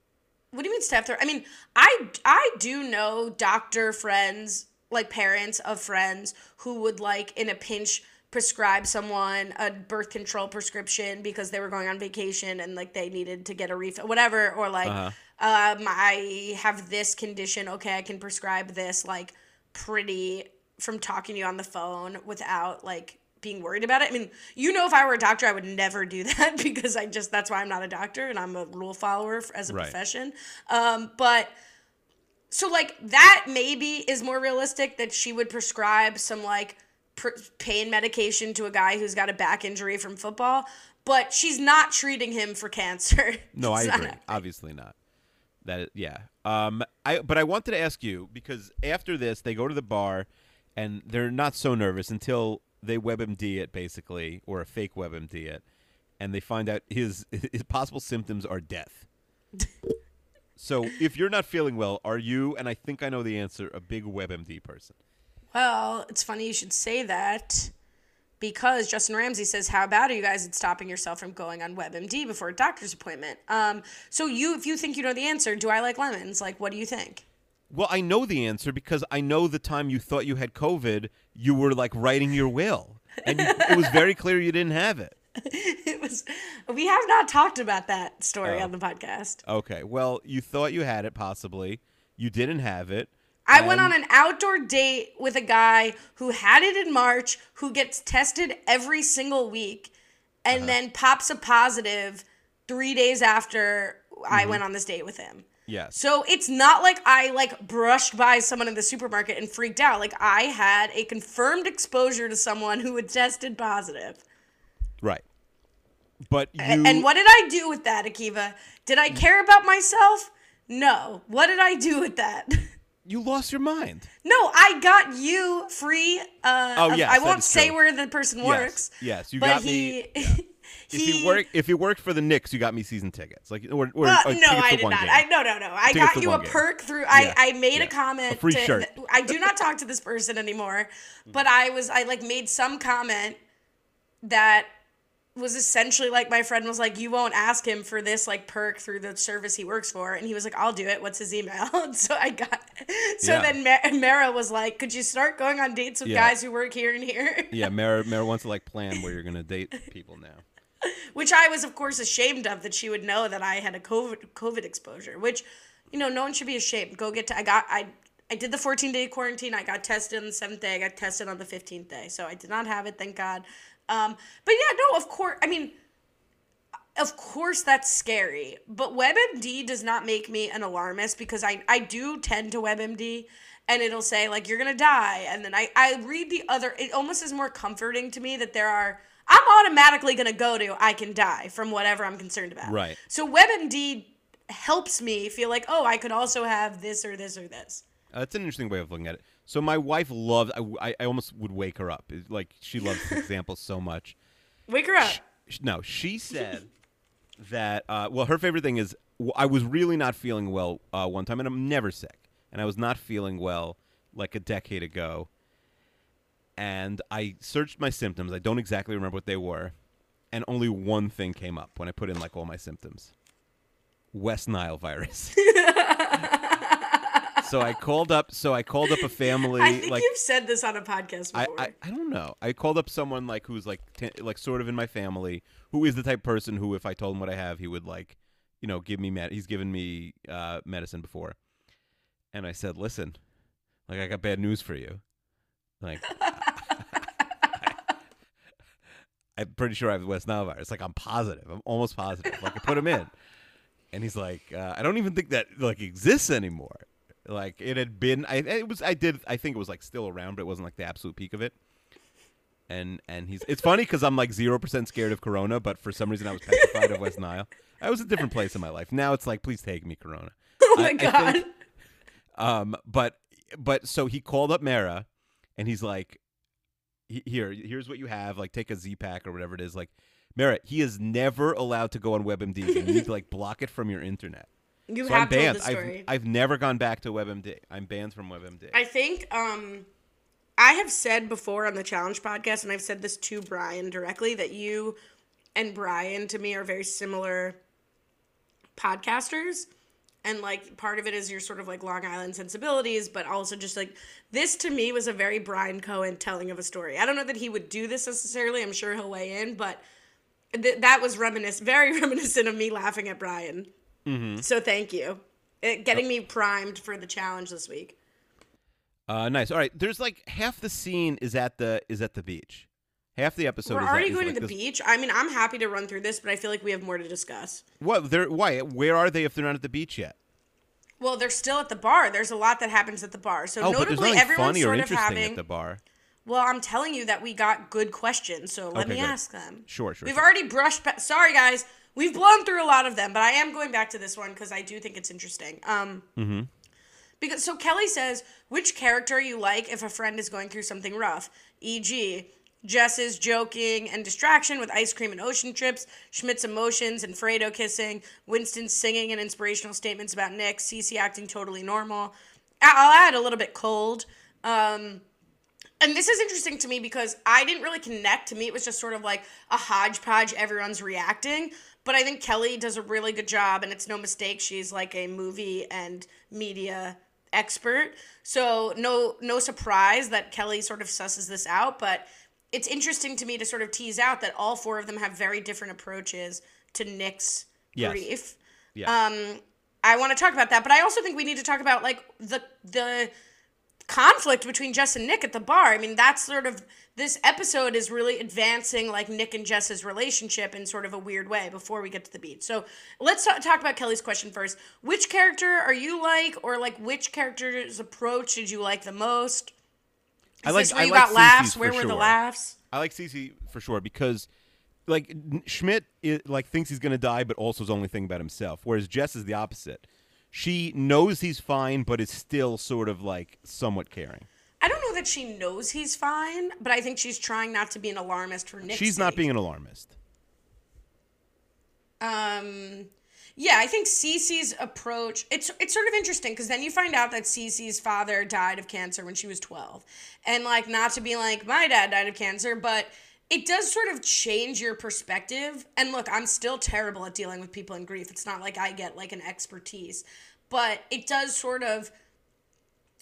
[0.52, 1.18] What do you mean step through?
[1.20, 1.44] I mean,
[1.76, 7.56] I I do know doctor friends, like parents of friends who would like in a
[7.56, 12.94] pinch prescribe someone a birth control prescription because they were going on vacation and like
[12.94, 15.12] they needed to get a refill, whatever, or like Uh-huh.
[15.40, 19.34] um I have this condition, okay, I can prescribe this like
[19.74, 20.46] pretty
[20.80, 24.10] from talking to you on the phone without like being worried about it.
[24.10, 26.98] I mean, you know, if I were a doctor, I would never do that because
[26.98, 29.74] I just that's why I'm not a doctor and I'm a rule follower as a
[29.74, 29.84] Right.
[29.84, 30.34] profession.
[30.70, 31.48] Um, but
[32.56, 36.78] so like that maybe is more realistic that she would prescribe some like
[37.18, 40.64] pr- pain medication to a guy who's got a back injury from football,
[41.04, 43.36] but she's not treating him for cancer.
[43.54, 44.12] No, I It's not agree.
[44.30, 44.96] Obviously not.
[45.66, 46.18] That is- yeah.
[46.46, 46.82] Um.
[47.06, 50.26] I but I wanted to ask you because after this they go to the bar,
[50.78, 55.62] and they're not so nervous until they WebMD it basically or a fake WebMD it,
[56.22, 59.06] and they find out his his possible symptoms are death.
[60.56, 62.56] so if you're not feeling well, are you?
[62.56, 63.70] And I think I know the answer.
[63.74, 64.96] A big WebMD person.
[65.54, 67.72] Well, it's funny you should say that
[68.40, 71.76] because Justin Ramsey says, "How bad are you guys at stopping yourself from going on
[71.76, 75.56] WebMD before a doctor's appointment?" Um, so you, if you think you know the answer,
[75.56, 76.42] do I like lemons?
[76.42, 77.26] Like, what do you think?
[77.72, 81.10] Well, I know the answer because I know the time you thought you had COVID,
[81.34, 85.00] you were like writing your will, and you, it was very clear you didn't have
[85.00, 85.18] it.
[85.46, 86.24] it was.
[86.74, 88.64] We have not talked about that story Oh.
[88.64, 89.46] on the podcast.
[89.48, 89.84] Okay.
[89.84, 91.80] Well, you thought you had it possibly.
[92.18, 93.10] You didn't have it.
[93.48, 97.72] I went on an outdoor date with a guy who had it in March, who
[97.72, 99.92] gets tested every single week,
[100.44, 100.66] and Uh-huh.
[100.66, 102.24] then pops a positive
[102.68, 104.34] three days after Mm-hmm.
[104.34, 105.44] I went on this date with him.
[105.68, 105.98] Yes.
[106.00, 110.00] So it's not like I like brushed by someone in the supermarket and freaked out.
[110.00, 114.24] Like I had a confirmed exposure to someone who had tested positive.
[116.30, 118.54] But you And what did I do with that, Akiva?
[118.86, 120.32] Did I care about myself?
[120.68, 121.22] No.
[121.28, 122.48] What did I do with that?
[123.06, 124.08] you lost your mind.
[124.24, 126.20] No, I got you free.
[126.44, 127.76] Uh, Oh, yes, I won't say true.
[127.76, 128.92] where the person works.
[129.02, 130.48] Yes, you but got he, me.
[130.92, 133.50] If he, you work, if you worked for the Knicks, you got me season tickets.
[133.50, 135.00] Like or, or, Well, or no, I did not.
[135.00, 135.10] game.
[135.12, 135.72] I no, no, no.
[135.74, 136.48] I Tickets got you a game.
[136.52, 137.06] perk through.
[137.08, 137.84] I, Yeah, I made yeah.
[137.84, 138.34] a comment.
[138.36, 138.86] A free to- shirt.
[139.12, 140.88] I do not talk to this person anymore,
[141.26, 143.36] but I was I like made some comment
[144.24, 144.68] that
[145.36, 148.78] was essentially like my friend was like, you won't ask him for this like perk
[148.80, 151.02] through the service he works for, and he was like, I'll do it.
[151.02, 151.70] What's his email?
[151.74, 152.62] And so I got.
[153.20, 153.42] So Yeah.
[153.52, 156.30] then Ma- Mara was like, could you start going on dates with Yeah.
[156.30, 157.46] guys who work here and here?
[157.52, 160.90] Yeah, Mara, Mara wants to like plan where you're gonna date people now.
[161.14, 163.80] which I was, of course, ashamed of that she would know that I had a
[163.80, 165.20] COVID COVID exposure.
[165.20, 165.44] Which,
[165.92, 166.98] you know, no one should be ashamed.
[166.98, 167.30] Go get.
[167.32, 167.66] I got.
[167.70, 167.88] I.
[168.32, 169.54] I did the 14 day quarantine.
[169.54, 170.74] I got tested on the seventh day.
[170.74, 172.08] I got tested on the 15th day.
[172.08, 173.44] So I did not have it, thank God.
[173.90, 174.16] Um,
[174.46, 175.38] but yeah, no, of course.
[175.42, 175.72] I mean,
[176.98, 178.58] of course that's scary.
[178.68, 183.26] But WebMD does not make me an alarmist because I, I do tend to WebMD
[183.68, 185.26] and it'll say like you're gonna die.
[185.28, 188.54] And then I, I read the other it almost is more comforting to me that
[188.54, 192.72] there are I'm automatically gonna go to I can die from whatever I'm concerned about.
[192.72, 192.98] Right.
[193.08, 194.06] So WebMD
[194.50, 197.84] helps me feel like, oh, I could also have this or this or this.
[198.14, 199.22] Uh, that's an interesting way of looking at it.
[199.46, 200.52] So my wife loves.
[200.82, 202.06] I, I, almost would wake her up.
[202.10, 204.16] It- Like she loves this example so much.
[204.68, 205.12] Wake her up.
[205.48, 206.68] Sh- No, she said
[207.50, 207.84] that.
[207.88, 208.96] Uh, well, her favorite thing is
[209.36, 212.66] I was really not feeling well uh, one time, and I'm never sick, and I
[212.66, 213.78] was not feeling well
[214.14, 215.30] like a decade ago.
[216.58, 218.32] And I searched my symptoms.
[218.32, 219.74] I don't exactly remember what they were,
[220.32, 223.12] and only one thing came up when I put in like all my symptoms:
[224.14, 225.36] West Nile virus.
[227.50, 228.32] so I called up.
[228.32, 229.62] So I called up a family.
[229.62, 231.62] I think like you've said this on a podcast I, before.
[231.62, 232.36] I, I don't know.
[232.42, 235.86] I called up someone like who's like t- like sort of in my family who
[235.86, 237.86] is the type of person who if I told him what I have he would
[237.86, 238.18] like
[238.62, 241.36] you know give me med- he's given me uh, medicine before,
[242.34, 243.16] and I said listen,
[243.88, 245.02] like I got bad news for you,
[245.82, 246.02] like.
[249.38, 250.72] I'm pretty sure I have West Nile virus.
[250.72, 251.44] Like I'm positive.
[251.52, 252.42] I'm almost positive.
[252.42, 253.06] Like I put him in,
[253.92, 256.88] and he's like, uh, I don't even think that like exists anymore.
[257.28, 258.26] Like it had been.
[258.26, 258.82] I it was.
[258.82, 259.20] I did.
[259.28, 261.42] I think it was like still around, but it wasn't like the absolute peak of
[261.42, 261.54] it.
[262.70, 263.44] And and he's.
[263.48, 266.32] It's funny because I'm like zero percent scared of Corona, but for some reason I
[266.32, 267.48] was petrified of West Nile.
[267.82, 268.92] I was a different place in my life.
[268.92, 270.32] Now it's like, please take me, Corona.
[270.64, 271.34] oh my I- I god.
[271.34, 271.48] think-
[272.38, 273.20] Um, but
[273.58, 275.06] but so he called up Mara,
[275.58, 276.20] and he's like,
[277.08, 278.38] "Here, here's what you have.
[278.38, 279.76] Like, take a Z pack or whatever it is.
[279.76, 279.90] Like,
[280.36, 282.58] Mara, he is never allowed to go on WebMD.
[282.58, 284.48] You need to like block it from your internet.
[284.88, 285.58] You so have I'm banned.
[285.58, 286.04] told the story.
[286.08, 287.58] I've I've never gone back to WebMD.
[287.72, 288.70] I'm banned from WebMD.
[288.74, 289.86] I think um
[290.58, 294.36] I have said before on the challenge podcast and I've said this to Brian directly
[294.36, 294.96] that you
[295.56, 297.56] and Brian to me are very similar
[298.78, 299.66] podcasters
[300.24, 303.56] and like part of it is your sort of like Long Island sensibilities but also
[303.56, 303.96] just like
[304.32, 306.98] this to me was a very Brian Cohen telling of a story.
[306.98, 308.62] I don't know that he would do this necessarily.
[308.62, 309.82] I'm sure he'll weigh in but
[310.54, 313.66] th- that was reminiscent very reminiscent of me laughing at Brian.
[314.42, 315.20] So thank you.
[315.62, 317.98] It, getting me primed for the challenge this week.
[319.08, 319.52] Uh, nice.
[319.52, 319.72] All right.
[319.78, 322.68] There's like half the scene is at the is at the beach.
[323.18, 323.76] Half the episode.
[323.76, 324.82] We're is already at, is going like to the this- beach.
[324.86, 326.98] I mean, I'm happy to run through this, but I feel like we have more
[326.98, 327.64] to discuss.
[327.80, 328.10] What?
[328.12, 328.60] They're why?
[328.60, 330.18] Where are they if they're not at the beach yet?
[331.00, 332.10] Well, they're still at the bar.
[332.12, 333.48] There's a lot that happens at the bar.
[333.48, 335.32] So Oh, notably, everyone's sort of having.
[335.32, 335.80] at the bar.
[336.26, 339.10] Well, I'm telling you that we got good questions, so let Okay, me good.
[339.10, 339.64] ask them.
[339.68, 340.24] Sure, sure, We've sure.
[340.24, 340.84] already brushed.
[340.84, 341.66] Ba- Sorry, guys.
[341.96, 344.32] We've blown through a lot of them, but I am going back to this one
[344.32, 345.60] because I do think it's interesting.
[345.66, 346.42] Um, Mm-hmm.
[347.20, 350.96] because so Kelly says, which character you like if a friend is going through something
[350.96, 351.30] rough,
[351.62, 352.30] e.g.
[352.66, 358.02] Jess's joking and distraction with ice cream and ocean trips, Schmidt's emotions and Fredo kissing,
[358.26, 362.14] Winston's singing and inspirational statements about Nick, Cece acting totally normal.
[362.62, 364.06] I'll add a little bit cold.
[364.44, 365.02] Um,
[365.82, 368.30] and this is interesting to me because I didn't really connect.
[368.30, 370.34] To me, it was just sort of like a hodgepodge.
[370.34, 371.52] Everyone's reacting,
[371.86, 374.42] but I think Kelly does a really good job, and it's no mistake.
[374.42, 376.98] She's like a movie and media
[377.32, 377.92] expert,
[378.24, 381.80] so no no surprise that Kelly sort of susses this out.
[381.80, 382.06] But
[382.52, 385.18] it's interesting to me to sort of tease out that all four of them have
[385.18, 386.42] very different approaches
[386.74, 387.92] to Nick's Yes.
[387.92, 388.36] grief.
[388.74, 388.90] Yeah.
[389.08, 389.40] Um,
[389.84, 391.84] I want to talk about that, but I also think we need to talk about
[391.84, 393.12] like the the
[393.88, 395.68] conflict between Jess and Nick at the bar.
[395.74, 396.66] I mean, that's sort of
[396.96, 401.30] this episode is really advancing like Nick and Jess's relationship in sort of a weird
[401.30, 402.44] way before we get to the beat.
[402.44, 402.66] So
[403.00, 404.58] let's ta- talk about Kelly's question first.
[404.82, 409.52] Which character are you like, or like which character's approach did you like the most?
[410.44, 411.58] Is I like- where I you like got laughs?
[411.58, 412.56] Where were the laughs?
[412.72, 414.28] I like Cece for sure because,
[414.88, 415.16] like,
[415.46, 418.62] Schmidt i like thinks he's gonna die, but also is only thinking about himself.
[418.64, 419.86] Whereas Jess is the opposite.
[420.38, 424.26] She knows he's fine, but is still sort of like somewhat caring.
[424.62, 427.80] I don't know that she knows he's fine, but I think she's trying not to
[427.80, 428.76] be an alarmist for Nick.
[428.76, 429.96] She's not being an alarmist.
[432.02, 432.88] Um,
[433.38, 437.12] yeah, I think Cece's approach it's it's sort of interesting because then you find out
[437.12, 439.86] that Cece's father died of cancer when she was twelve,
[440.26, 442.88] and like not to be like my dad died of cancer, but
[443.30, 445.66] it does sort of change your perspective.
[445.78, 448.12] And look, I'm still terrible at dealing with people in grief.
[448.12, 450.04] It's not like I get like an expertise,
[450.50, 451.92] but it does sort of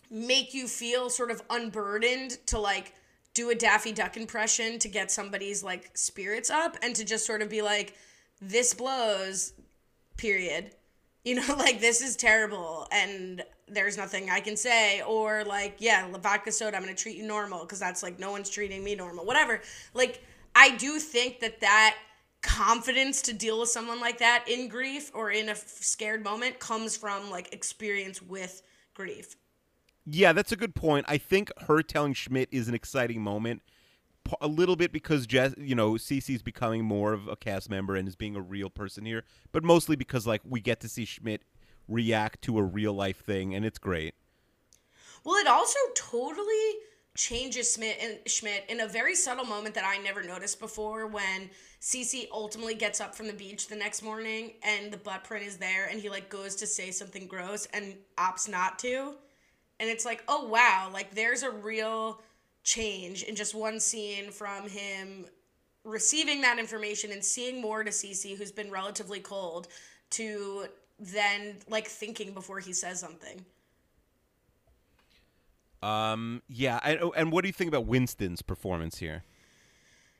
[0.09, 2.93] make you feel sort of unburdened to like
[3.33, 7.41] do a Daffy Duck impression to get somebody's like spirits up and to just sort
[7.41, 7.95] of be like,
[8.41, 9.53] this blows,
[10.17, 10.71] period.
[11.23, 13.43] You know, like this is terrible and
[13.73, 15.01] there's nothing I can say.
[15.01, 18.49] Or like, yeah, vodka soda, I'm gonna treat you normal because that's like no one's
[18.49, 19.25] treating me normal.
[19.25, 19.61] Whatever.
[19.93, 20.23] Like,
[20.55, 21.95] I do think that that
[22.41, 26.95] confidence to deal with someone like that in grief or in a scared moment comes
[26.97, 28.61] from like experience with
[28.93, 29.35] grief.
[30.05, 31.05] Yeah, that's a good point.
[31.07, 33.61] I think her telling Schmidt is an exciting moment,
[34.41, 38.07] A little bit because Jess, you know, Cece's becoming more of a cast member and
[38.07, 41.41] is being a real person here, but mostly because like we get to see Schmidt
[41.87, 44.15] react to a real life thing, and it's great.
[45.23, 46.77] Well, it also totally
[47.15, 51.49] changes Schmidt and Schmidt in a very subtle moment that I never noticed before when
[51.79, 55.57] Cece ultimately gets up from the beach the next morning and the butt print is
[55.57, 59.13] there and he like goes to say something gross and opts not to.
[59.79, 62.19] And it's like, oh wow, like there's a real
[62.63, 65.25] change in just one scene from him
[65.83, 69.67] receiving that information and seeing more to Cece, who's been relatively cold,
[70.11, 70.65] to
[71.07, 73.45] then like thinking before he says something.
[75.81, 79.23] Um, yeah, I, oh, and what do you think about Winston's performance here?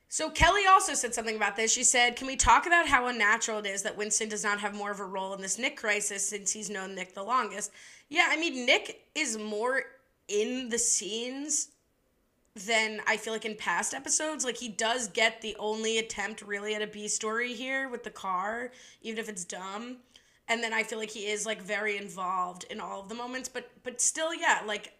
[0.09, 1.71] So Kelly also said something about this.
[1.71, 4.75] She said, "Can we talk about how unnatural it is that Winston does not have
[4.75, 7.71] more of a role in this Nick crisis since he's known Nick the longest?"
[8.09, 9.83] Yeah, I mean Nick is more
[10.27, 11.69] in the scenes
[12.55, 14.45] than I feel like in past episodes.
[14.45, 18.11] Like he does get the only attempt really at a B story here with the
[18.11, 18.71] car,
[19.01, 19.97] even if it's dumb.
[20.47, 23.47] And then I feel like he is like very involved in all of the moments,
[23.49, 24.93] but but still, yeah, like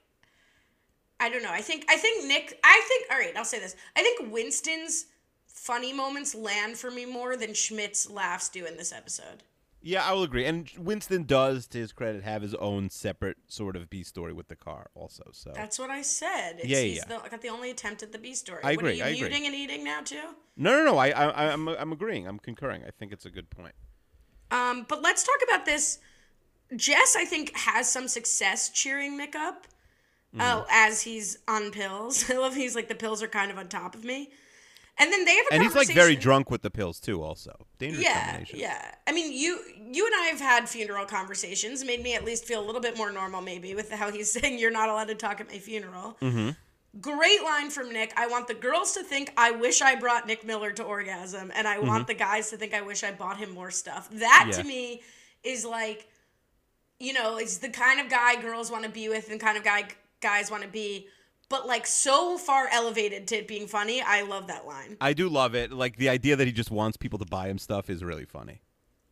[1.20, 1.52] I don't know.
[1.52, 2.60] I think I think Nick.
[2.64, 3.36] I think all right.
[3.36, 3.76] I'll say this.
[3.96, 5.06] I think Winston's
[5.48, 9.44] funny moments land for me more than Schmidt's laughs do in this episode.
[9.86, 10.46] Yeah, I will agree.
[10.46, 14.48] And Winston does, to his credit, have his own separate sort of B story with
[14.48, 15.24] the car, also.
[15.34, 16.60] So That's what I said.
[16.60, 17.04] It's, Yeah, yeah, he's.
[17.04, 18.62] The, got the only attempt at the B story.
[18.64, 19.30] I What agree, are I you agree.
[19.30, 20.22] muting and eating now too?
[20.56, 20.98] no, no, no.
[20.98, 22.28] I, I, I'm, I'm agreeing.
[22.28, 22.84] I'm concurring.
[22.88, 23.76] I think it's a good point.
[24.54, 26.00] Um, but let's talk about this
[26.76, 29.68] Jess, I think, has some success cheering Nick up.
[30.36, 30.42] Mm-hmm.
[30.42, 32.30] Oh, as he's on pills.
[32.32, 34.32] I love he's like the pills are kind of on top of me.
[35.00, 37.24] And then they have a And he's like very drunk with the pills too.
[37.24, 38.60] Also, dangerous Yeah, combination.
[38.60, 38.92] yeah.
[39.08, 39.60] I mean, you
[39.92, 41.84] you and I have had funeral conversations.
[41.84, 44.60] Made me at least feel a little bit more normal, maybe, with how he's saying
[44.60, 46.18] you're not allowed to talk at my funeral.
[46.22, 46.50] Mm-hmm.
[47.02, 48.14] Great line from Nick.
[48.16, 51.68] I want the girls to think I wish I brought Nick Miller to orgasm, and
[51.68, 52.08] I want mm-hmm.
[52.08, 54.10] the guys to think I wish I bought him more stuff.
[54.12, 54.58] That Yeah.
[54.58, 55.02] to me
[55.44, 56.08] is like,
[57.00, 59.64] you know, it's the kind of guy girls want to be with, and kind of
[59.64, 59.88] guy
[60.22, 61.08] guys want to be.
[61.50, 64.98] But like so far elevated to it being funny, I love that line.
[65.02, 65.72] I do love it.
[65.72, 68.62] Like the idea that he just wants people to buy him stuff is really funny.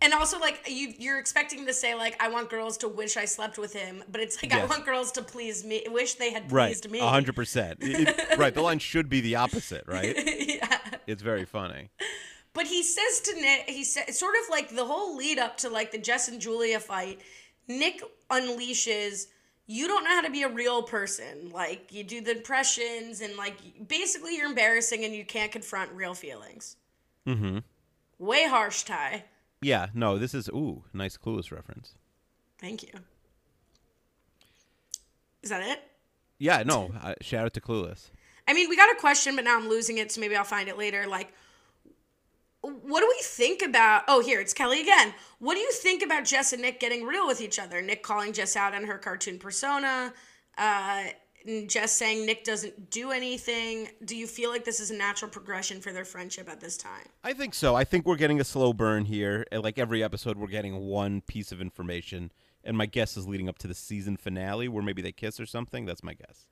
[0.01, 3.25] And also, like you, you're expecting to say like, "I want girls to wish I
[3.25, 6.51] slept with him," but it's like, "I want girls to please me, wish they had
[6.51, 7.83] Right, pleased me." a hundred percent.
[8.37, 10.15] Right, the line should be the opposite, right?
[10.47, 10.77] yeah.
[11.05, 11.89] It's very funny.
[12.53, 15.69] But he says to Nick, he said, sort of like the whole lead up to
[15.69, 17.19] like the Jess and Julia fight.
[17.67, 19.27] Nick unleashes,
[19.67, 21.51] "You don't know how to be a real person.
[21.51, 26.15] Like you do the impressions, and like basically you're embarrassing, and you can't confront real
[26.15, 26.75] feelings."
[27.27, 27.59] Mm-hmm.
[28.17, 29.25] Way harsh, Tai.
[29.61, 31.95] Yeah, no, this is ooh, nice clueless reference.
[32.59, 32.89] Thank you.
[35.43, 35.83] Is that it?
[36.37, 38.09] Yeah, no, uh, shout out to Clueless.
[38.47, 40.67] I mean, we got a question, but now I'm losing it, so maybe I'll find
[40.67, 41.05] it later.
[41.07, 41.33] Like,
[42.61, 44.03] what do we think about?
[44.07, 45.13] Oh, here it's Kelly again.
[45.39, 47.81] What do you think about Jess and Nick getting real with each other?
[47.81, 50.13] Nick calling Jess out on her cartoon persona.
[50.57, 51.03] Uh,
[51.67, 53.89] Jess saying Nick doesn't do anything.
[54.05, 57.05] Do you feel like this is a natural progression for their friendship at this time?
[57.23, 57.75] I think so.
[57.75, 59.45] I think we're getting a slow burn here.
[59.51, 62.31] Like every episode, we're getting one piece of information,
[62.63, 65.45] and my guess is leading up to the season finale, where maybe they kiss or
[65.45, 65.85] something.
[65.85, 66.47] That's my guess.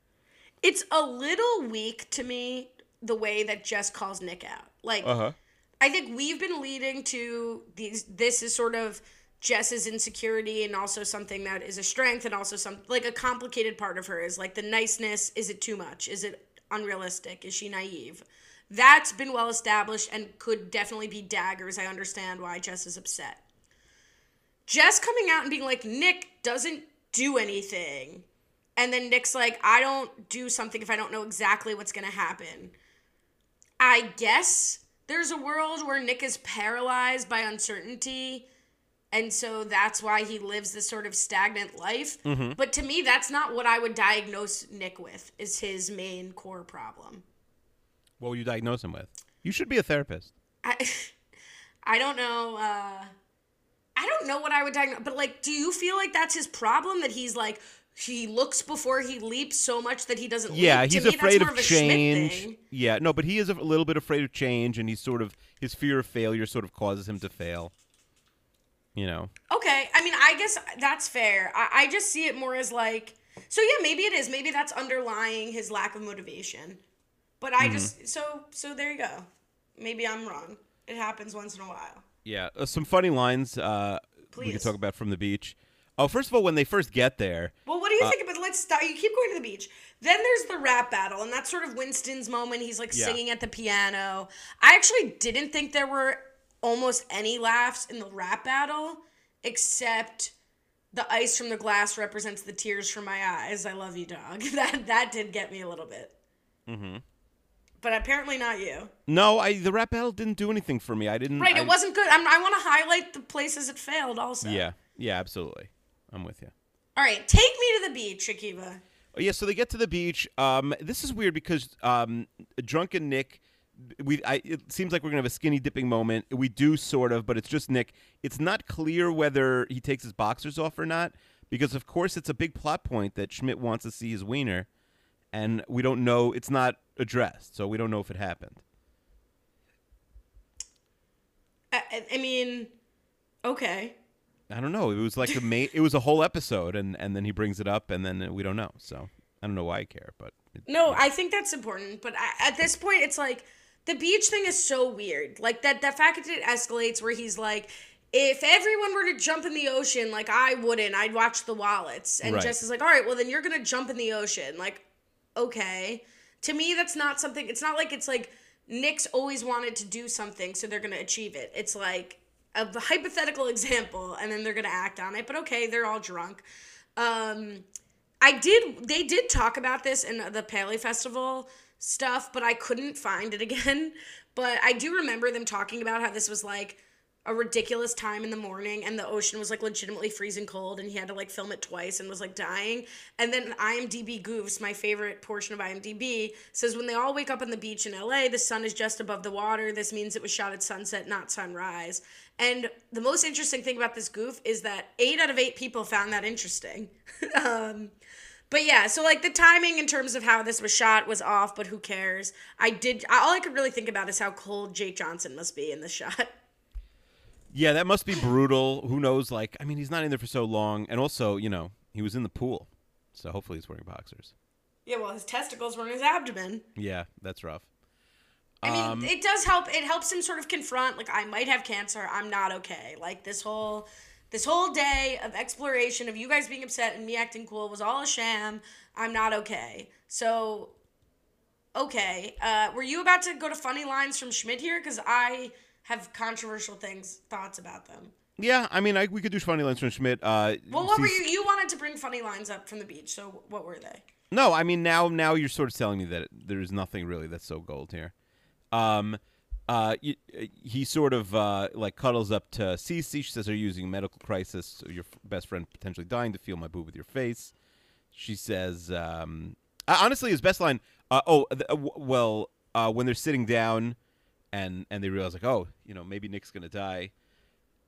[0.63, 2.69] It's a little weak to me
[3.01, 4.65] the way that Jess calls Nick out.
[4.83, 5.31] Like, uh-huh.
[5.79, 8.03] I think we've been leading to these.
[8.03, 9.01] This is sort of
[9.41, 13.77] Jess's insecurity, and also something that is a strength, and also some like a complicated
[13.77, 15.31] part of her is like the niceness.
[15.35, 16.07] Is it too much?
[16.07, 17.45] Is it unrealistic?
[17.45, 18.23] Is she naive?
[18.71, 21.79] That's been well established and could definitely be daggers.
[21.79, 23.37] I understand why Jess is upset.
[24.67, 28.23] Jess coming out and being like, Nick doesn't do anything.
[28.77, 32.05] And then Nick's like, I don't do something if I don't know exactly what's going
[32.05, 32.69] to happen.
[33.79, 38.45] I guess there's a world where Nick is paralyzed by uncertainty.
[39.11, 42.17] And so that's why he lives this sort of stagnant life.
[42.23, 46.63] But to me, that's not what I would diagnose Nick with, is his main core
[46.63, 47.23] problem.
[48.19, 49.07] What would you diagnose him with?
[49.41, 50.33] You should be a therapist.
[50.63, 50.75] I,
[51.83, 52.57] I don't know.
[52.57, 53.05] Uh,
[53.97, 54.99] I don't know what I would diagnose.
[55.03, 57.01] But like, do you feel like that's his problem?
[57.01, 57.59] That he's like,
[57.97, 60.91] he looks before he leaps so much that he doesn't Yeah, leap?
[60.91, 62.31] To he's me, that's afraid of a change.
[62.33, 62.57] thing.
[62.69, 65.35] Yeah, no, but he is a little bit afraid of change, and he's sort of
[65.59, 67.73] his fear of failure sort of causes him to fail.
[68.95, 69.29] You know.
[69.55, 71.51] Okay, I mean, I guess that's fair.
[71.55, 73.15] I, I just see it more as like,
[73.47, 74.29] so yeah, maybe it is.
[74.29, 76.77] Maybe that's underlying his lack of motivation.
[77.39, 77.63] But Mm-hmm.
[77.63, 79.23] I just so so there you go.
[79.77, 80.57] Maybe I'm wrong.
[80.87, 82.03] It happens once in a while.
[82.25, 83.99] Yeah, uh, some funny lines uh,
[84.37, 85.55] we could talk about from the beach.
[85.97, 88.41] Oh, first of all, when they first get there, Well, what do you think about?
[88.41, 88.83] Let's start.
[88.83, 89.69] You keep going to the beach.
[90.01, 92.61] Then there's the rap battle, and that's sort of Winston's moment.
[92.61, 93.05] He's like Yeah.
[93.05, 94.29] singing at the piano.
[94.61, 96.17] I actually didn't think there were
[96.61, 98.97] almost any laughs in the rap battle,
[99.43, 100.31] except
[100.93, 103.65] the ice from the glass represents the tears from my eyes.
[103.65, 104.41] I love you, dog.
[104.53, 106.11] That that did get me a little bit.
[106.67, 106.97] Mm-hmm.
[107.81, 108.89] But apparently not you.
[109.07, 111.07] no, I the rap battle didn't do anything for me.
[111.07, 111.39] I didn't.
[111.39, 112.07] Right, I- it wasn't good.
[112.09, 114.19] I'm, I want to highlight the places it failed.
[114.19, 114.49] Also.
[114.49, 115.69] Yeah, yeah, absolutely.
[116.11, 116.49] I'm with you.
[116.97, 118.81] All right, take me to the beach, Akiva.
[119.15, 120.27] Oh, yeah, so they get to the beach.
[120.37, 122.27] Um, this is weird because um,
[122.63, 123.39] drunken Nick.
[124.03, 126.25] We, I, it seems like we're gonna have a skinny dipping moment.
[126.31, 127.93] We do sort of, but it's just Nick.
[128.23, 131.13] It's not clear whether he takes his boxers off or not,
[131.49, 134.67] because of course it's a big plot point that Schmidt wants to see his wiener,
[135.31, 136.33] and we don't know.
[136.33, 138.61] It's not addressed, so we don't know if it happened.
[141.71, 142.67] I, I- mean,
[143.45, 143.93] okay.
[144.51, 144.89] I don't know.
[144.89, 145.69] It was like the main.
[145.73, 148.41] It was a whole episode, and and then he brings it up, and then we
[148.41, 148.71] don't know.
[148.77, 149.07] So
[149.43, 152.47] I don't know why I care, but it, No, I think that's important, but I,
[152.49, 153.45] at this point, it's like
[153.89, 155.39] the beach thing is so weird.
[155.39, 157.69] Like that, the fact that it escalates where he's like,
[158.13, 162.19] if everyone were to jump in the ocean, like I wouldn't, I'd watch the wallets.
[162.19, 162.43] And Right.
[162.43, 164.59] Jess is like, all right, well then you're gonna jump in the ocean.
[164.59, 164.85] Like,
[165.35, 166.03] okay.
[166.43, 167.49] To me, that's not something.
[167.49, 168.31] It's not like it's like
[168.67, 171.51] Nick's always wanted to do something, so they're gonna achieve it.
[171.55, 172.19] It's like
[172.53, 175.25] a hypothetical example, and then they're gonna act on it.
[175.25, 176.43] But okay, they're all drunk.
[176.95, 177.63] Um,
[178.21, 178.87] I did.
[178.87, 181.49] They did talk about this in the Paley Festival
[181.79, 183.93] stuff, but I couldn't find it again.
[184.35, 186.77] But I do remember them talking about how this was like
[187.25, 190.89] a ridiculous time in the morning and the ocean was like legitimately freezing cold and
[190.89, 192.85] he had to like film it twice and was like dying.
[193.17, 197.41] And then IMDb goofs, my favorite portion of IMDb, says when they all wake up
[197.41, 199.73] on the beach in LA, the sun is just above the water.
[199.73, 202.01] This means it was shot at sunset, not sunrise.
[202.39, 205.83] And the most interesting thing about this goof is that eight out of eight people
[205.83, 206.89] found that interesting.
[207.43, 207.89] um,
[208.49, 211.55] but yeah, so like the timing in terms of how this was shot was off,
[211.55, 212.33] but who cares?
[212.57, 215.71] I did all I could really think about is how cold Jake Johnson must be
[215.71, 216.27] in the shot.
[217.51, 218.87] Yeah, that must be brutal.
[218.87, 219.31] Who knows?
[219.31, 222.01] Like, I mean, he's not in there for so long, and also, you know, he
[222.01, 222.67] was in the pool,
[223.13, 224.33] so hopefully he's wearing boxers.
[224.85, 226.61] Yeah, well, his testicles were in his abdomen.
[226.75, 227.63] Yeah, that's rough.
[228.61, 229.67] I mean, Um, it does help.
[229.69, 232.07] It helps him sort of confront, like, I might have cancer.
[232.11, 232.95] I'm not okay.
[232.99, 233.87] Like this whole,
[234.31, 237.81] this whole day of exploration of you guys being upset and me acting cool was
[237.81, 238.61] all a sham.
[238.95, 239.89] I'm not okay.
[240.07, 240.69] So,
[241.75, 242.35] okay.
[242.41, 244.79] Uh, were you about to go to funny lines from Schmidt here?
[244.79, 245.51] Because I
[245.83, 248.11] have controversial things, thoughts about them.
[248.37, 250.19] Yeah, I mean, I, we could do funny lines from Schmidt.
[250.23, 251.23] Uh, Well, what were you?
[251.25, 253.09] You wanted to bring funny lines up from the beach.
[253.13, 254.03] So, what were they?
[254.31, 257.45] No, I mean now now you're sort of telling me that there's nothing really that's
[257.45, 258.13] so gold here.
[258.71, 259.17] Um,
[259.69, 259.95] uh,
[260.63, 263.23] he sort of uh, like cuddles up to Cece.
[263.23, 264.83] She says, "Are you using medical crisis?
[264.89, 267.53] Your best friend potentially dying to feel my boob with your face."
[268.09, 269.55] She says, um,
[269.87, 270.79] uh, "Honestly, his best line.
[271.11, 273.95] Uh, oh, th- uh, well, uh, when they're sitting down,
[274.51, 277.11] and and they realize like, oh, you know, maybe Nick's gonna die."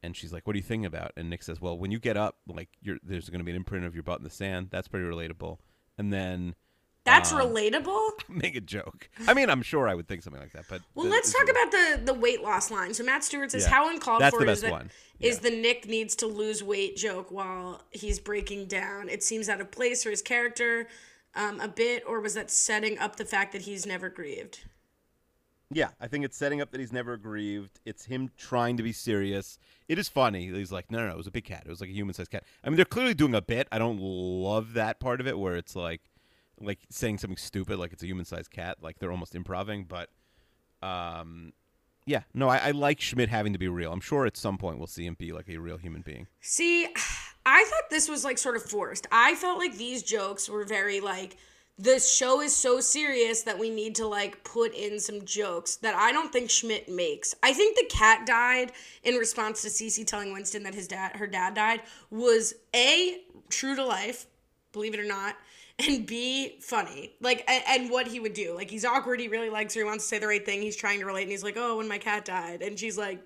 [0.03, 2.15] And she's like, "What are you thinking about?" And Nick says, "Well, when you get
[2.15, 2.69] up, like,
[3.01, 4.67] there's going to be an imprint of your butt in the sand.
[4.69, 5.57] That's pretty relatable."
[5.97, 6.53] And then
[7.03, 8.09] That's Um, relatable.
[8.29, 9.09] make a joke.
[9.27, 11.49] I mean, I'm sure I would think something like that, but Well, the- let's talk
[11.49, 12.93] about the the weight loss line.
[12.93, 13.69] So Matt Stewart says Yeah.
[13.69, 14.91] how uncalled That's for the is best that one.
[15.19, 15.49] is Yeah.
[15.49, 19.09] the Nick needs to lose weight joke while he's breaking down.
[19.09, 20.87] It seems out of place for his character
[21.33, 24.59] um, a bit, or was that setting up the fact that he's never grieved?
[25.73, 27.79] Yeah, I think it's setting up that he's never grieved.
[27.85, 29.57] It's him trying to be serious.
[29.87, 30.51] It is funny.
[30.51, 31.63] He's like, no, no, no, it was a big cat.
[31.65, 32.43] It was like a human-sized cat.
[32.65, 33.69] I mean, they're clearly doing a bit.
[33.71, 36.01] I don't love that part of it where it's like,
[36.61, 38.77] like saying something stupid, like it's a human-sized cat.
[38.81, 40.09] Like they're almost improving, but,
[40.81, 41.53] um,
[42.05, 43.91] yeah, no, I, I like Schmidt having to be real.
[43.91, 46.27] I'm sure at some point we'll see him be like a real human being.
[46.41, 46.85] See,
[47.45, 49.07] I thought this was like sort of forced.
[49.11, 51.37] I felt like these jokes were very like
[51.81, 55.95] the show is so serious that we need to like put in some jokes that
[55.95, 57.33] I don't think Schmidt makes.
[57.41, 58.71] I think the cat died
[59.03, 61.81] in response to Cece telling Winston that his dad her dad died
[62.11, 64.27] was a true to life,
[64.73, 65.35] believe it or not,
[65.87, 67.13] and B funny.
[67.21, 68.53] Like and, and what he would do.
[68.55, 70.75] Like he's awkward, he really likes her, he wants to say the right thing, he's
[70.75, 73.19] trying to relate and he's like, "Oh, when my cat died." And she's like,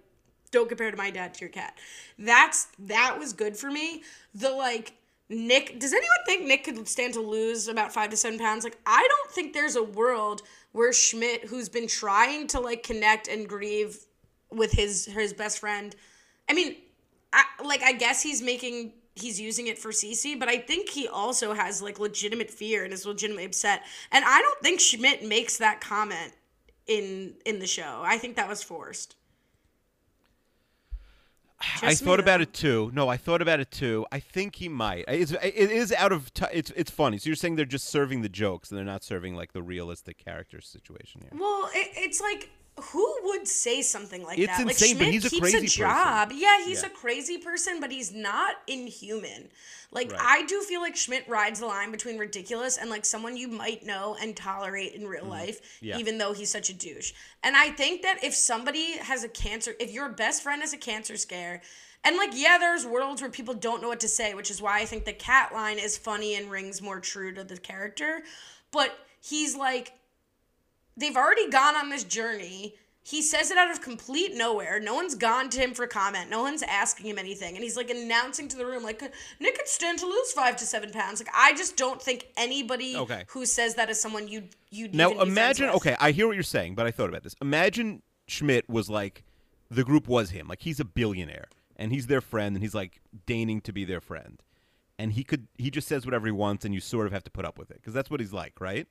[0.56, 1.78] don't compare to my dad to your cat.
[2.18, 4.04] That's that was good for me.
[4.34, 4.94] The like
[5.30, 8.64] Nick, does anyone think Nick could stand to lose about five to seven pounds?
[8.64, 13.28] Like, I don't think there's a world where Schmidt, who's been trying to like connect
[13.28, 13.98] and grieve
[14.52, 15.96] with his his best friend,
[16.50, 16.76] I mean,
[17.34, 21.08] I like I guess he's making he's using it for Cece, but I think he
[21.08, 23.84] also has like legitimate fear and is legitimately upset.
[24.12, 26.34] And I don't think Schmidt makes that comment
[26.88, 28.02] in in the show.
[28.04, 29.16] I think that was forced.
[31.82, 32.92] I Just me, thought about it too.
[32.94, 34.06] No, I thought about it too.
[34.12, 35.06] I think he might.
[35.08, 36.34] It's, it is out of.
[36.34, 37.18] T- it's it's funny.
[37.18, 40.18] So you're saying they're just serving the jokes and they're not serving like the realistic
[40.18, 41.32] character situation here.
[41.40, 42.50] Well, it, it's like
[42.92, 44.62] who would say something like It's that?
[44.68, 45.68] insane, like but Schmidt he's a keeps a person.
[45.68, 46.32] job.
[46.36, 46.88] Yeah, he's Yeah.
[46.88, 49.50] a crazy person, but he's not inhuman.
[49.92, 50.22] Like Right.
[50.22, 53.86] I do feel like Schmidt rides the line between ridiculous and like someone you might
[53.86, 55.86] know and tolerate in real life, Mm-hmm.
[55.86, 55.98] Yeah.
[56.00, 57.14] even though he's such a douche.
[57.44, 60.78] And I think that if somebody has a cancer, if your best friend has a
[60.78, 61.62] cancer scare.
[62.04, 64.80] And like, yeah, there's worlds where people don't know what to say, which is why
[64.80, 68.22] I think the cat line is funny and rings more true to the character.
[68.72, 69.94] But he's like,
[70.98, 72.76] they've already gone on this journey.
[73.04, 74.80] He says it out of complete nowhere.
[74.80, 76.32] No one's gone to him for comment.
[76.32, 77.54] No one's asking him anything.
[77.54, 79.00] And he's like announcing to the room, like,
[79.40, 81.22] Nick could stand to lose five to seven pounds.
[81.22, 83.26] Like, I just don't think anybody Okay.
[83.28, 85.70] who says that is someone you you Now imagine.
[85.70, 87.36] Okay, I hear what you're saying, but I thought about this.
[87.42, 89.24] Imagine Schmidt was like,
[89.70, 90.48] the group was him.
[90.48, 94.02] Like he's a billionaire and he's their friend and he's like deigning to be their
[94.02, 94.42] friend,
[94.98, 97.30] and he could he just says whatever he wants and you sort of have to
[97.32, 98.88] put up with it because that's what he's like, right?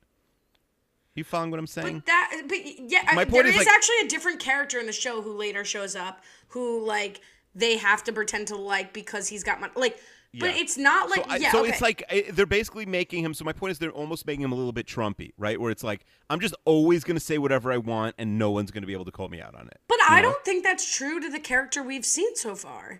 [1.15, 1.99] You following what I'm saying?
[1.99, 4.79] But that, but yeah, My I, point there is, is like- actually a different character
[4.79, 7.21] in the show who later shows up, who like
[7.55, 9.71] they have to pretend to like because he's got money.
[9.77, 9.97] Like,
[10.37, 11.51] but it's not like so I- yeah.
[11.53, 11.69] so okay.
[11.69, 13.33] it's like eh, they're basically making him.
[13.33, 15.59] So my point is, they're almost making him a little bit Trumpy, right?
[15.59, 18.71] Where it's like I'm just always going to say whatever I want, and no one's
[18.71, 19.79] going to be able to call me out on it.
[19.87, 20.31] But I know?
[20.31, 22.99] don't think that's true to the character we've seen so far.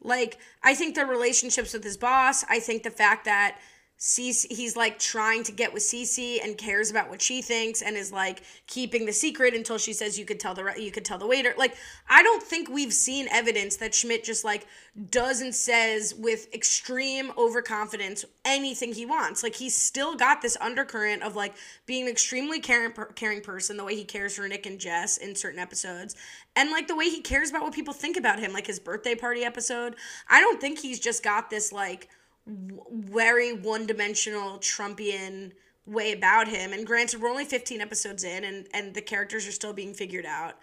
[0.00, 3.58] Like, I think the relationships with his boss, I think the fact that
[4.04, 8.10] He's like trying to get with Cece and cares about what she thinks and is
[8.10, 11.26] like keeping the secret until she says you could tell the you could tell the
[11.26, 11.54] waiter.
[11.56, 11.76] Like
[12.10, 14.66] I don't think we've seen evidence that Schmidt just like
[15.10, 19.44] does and says with extreme overconfidence anything he wants.
[19.44, 21.54] Like he's still got this undercurrent of like
[21.86, 25.36] being an extremely caring caring person, the way he cares for Nick and Jess in
[25.36, 26.16] certain episodes,
[26.56, 29.14] and like the way he cares about what people think about him, like his birthday
[29.14, 29.94] party episode.
[30.28, 32.08] I don't think he's just got this like
[32.46, 35.52] very one-dimensional Trumpian
[35.86, 36.72] way about him.
[36.72, 40.26] And granted, we're only 15 episodes in, and and the characters are still being figured
[40.26, 40.58] out.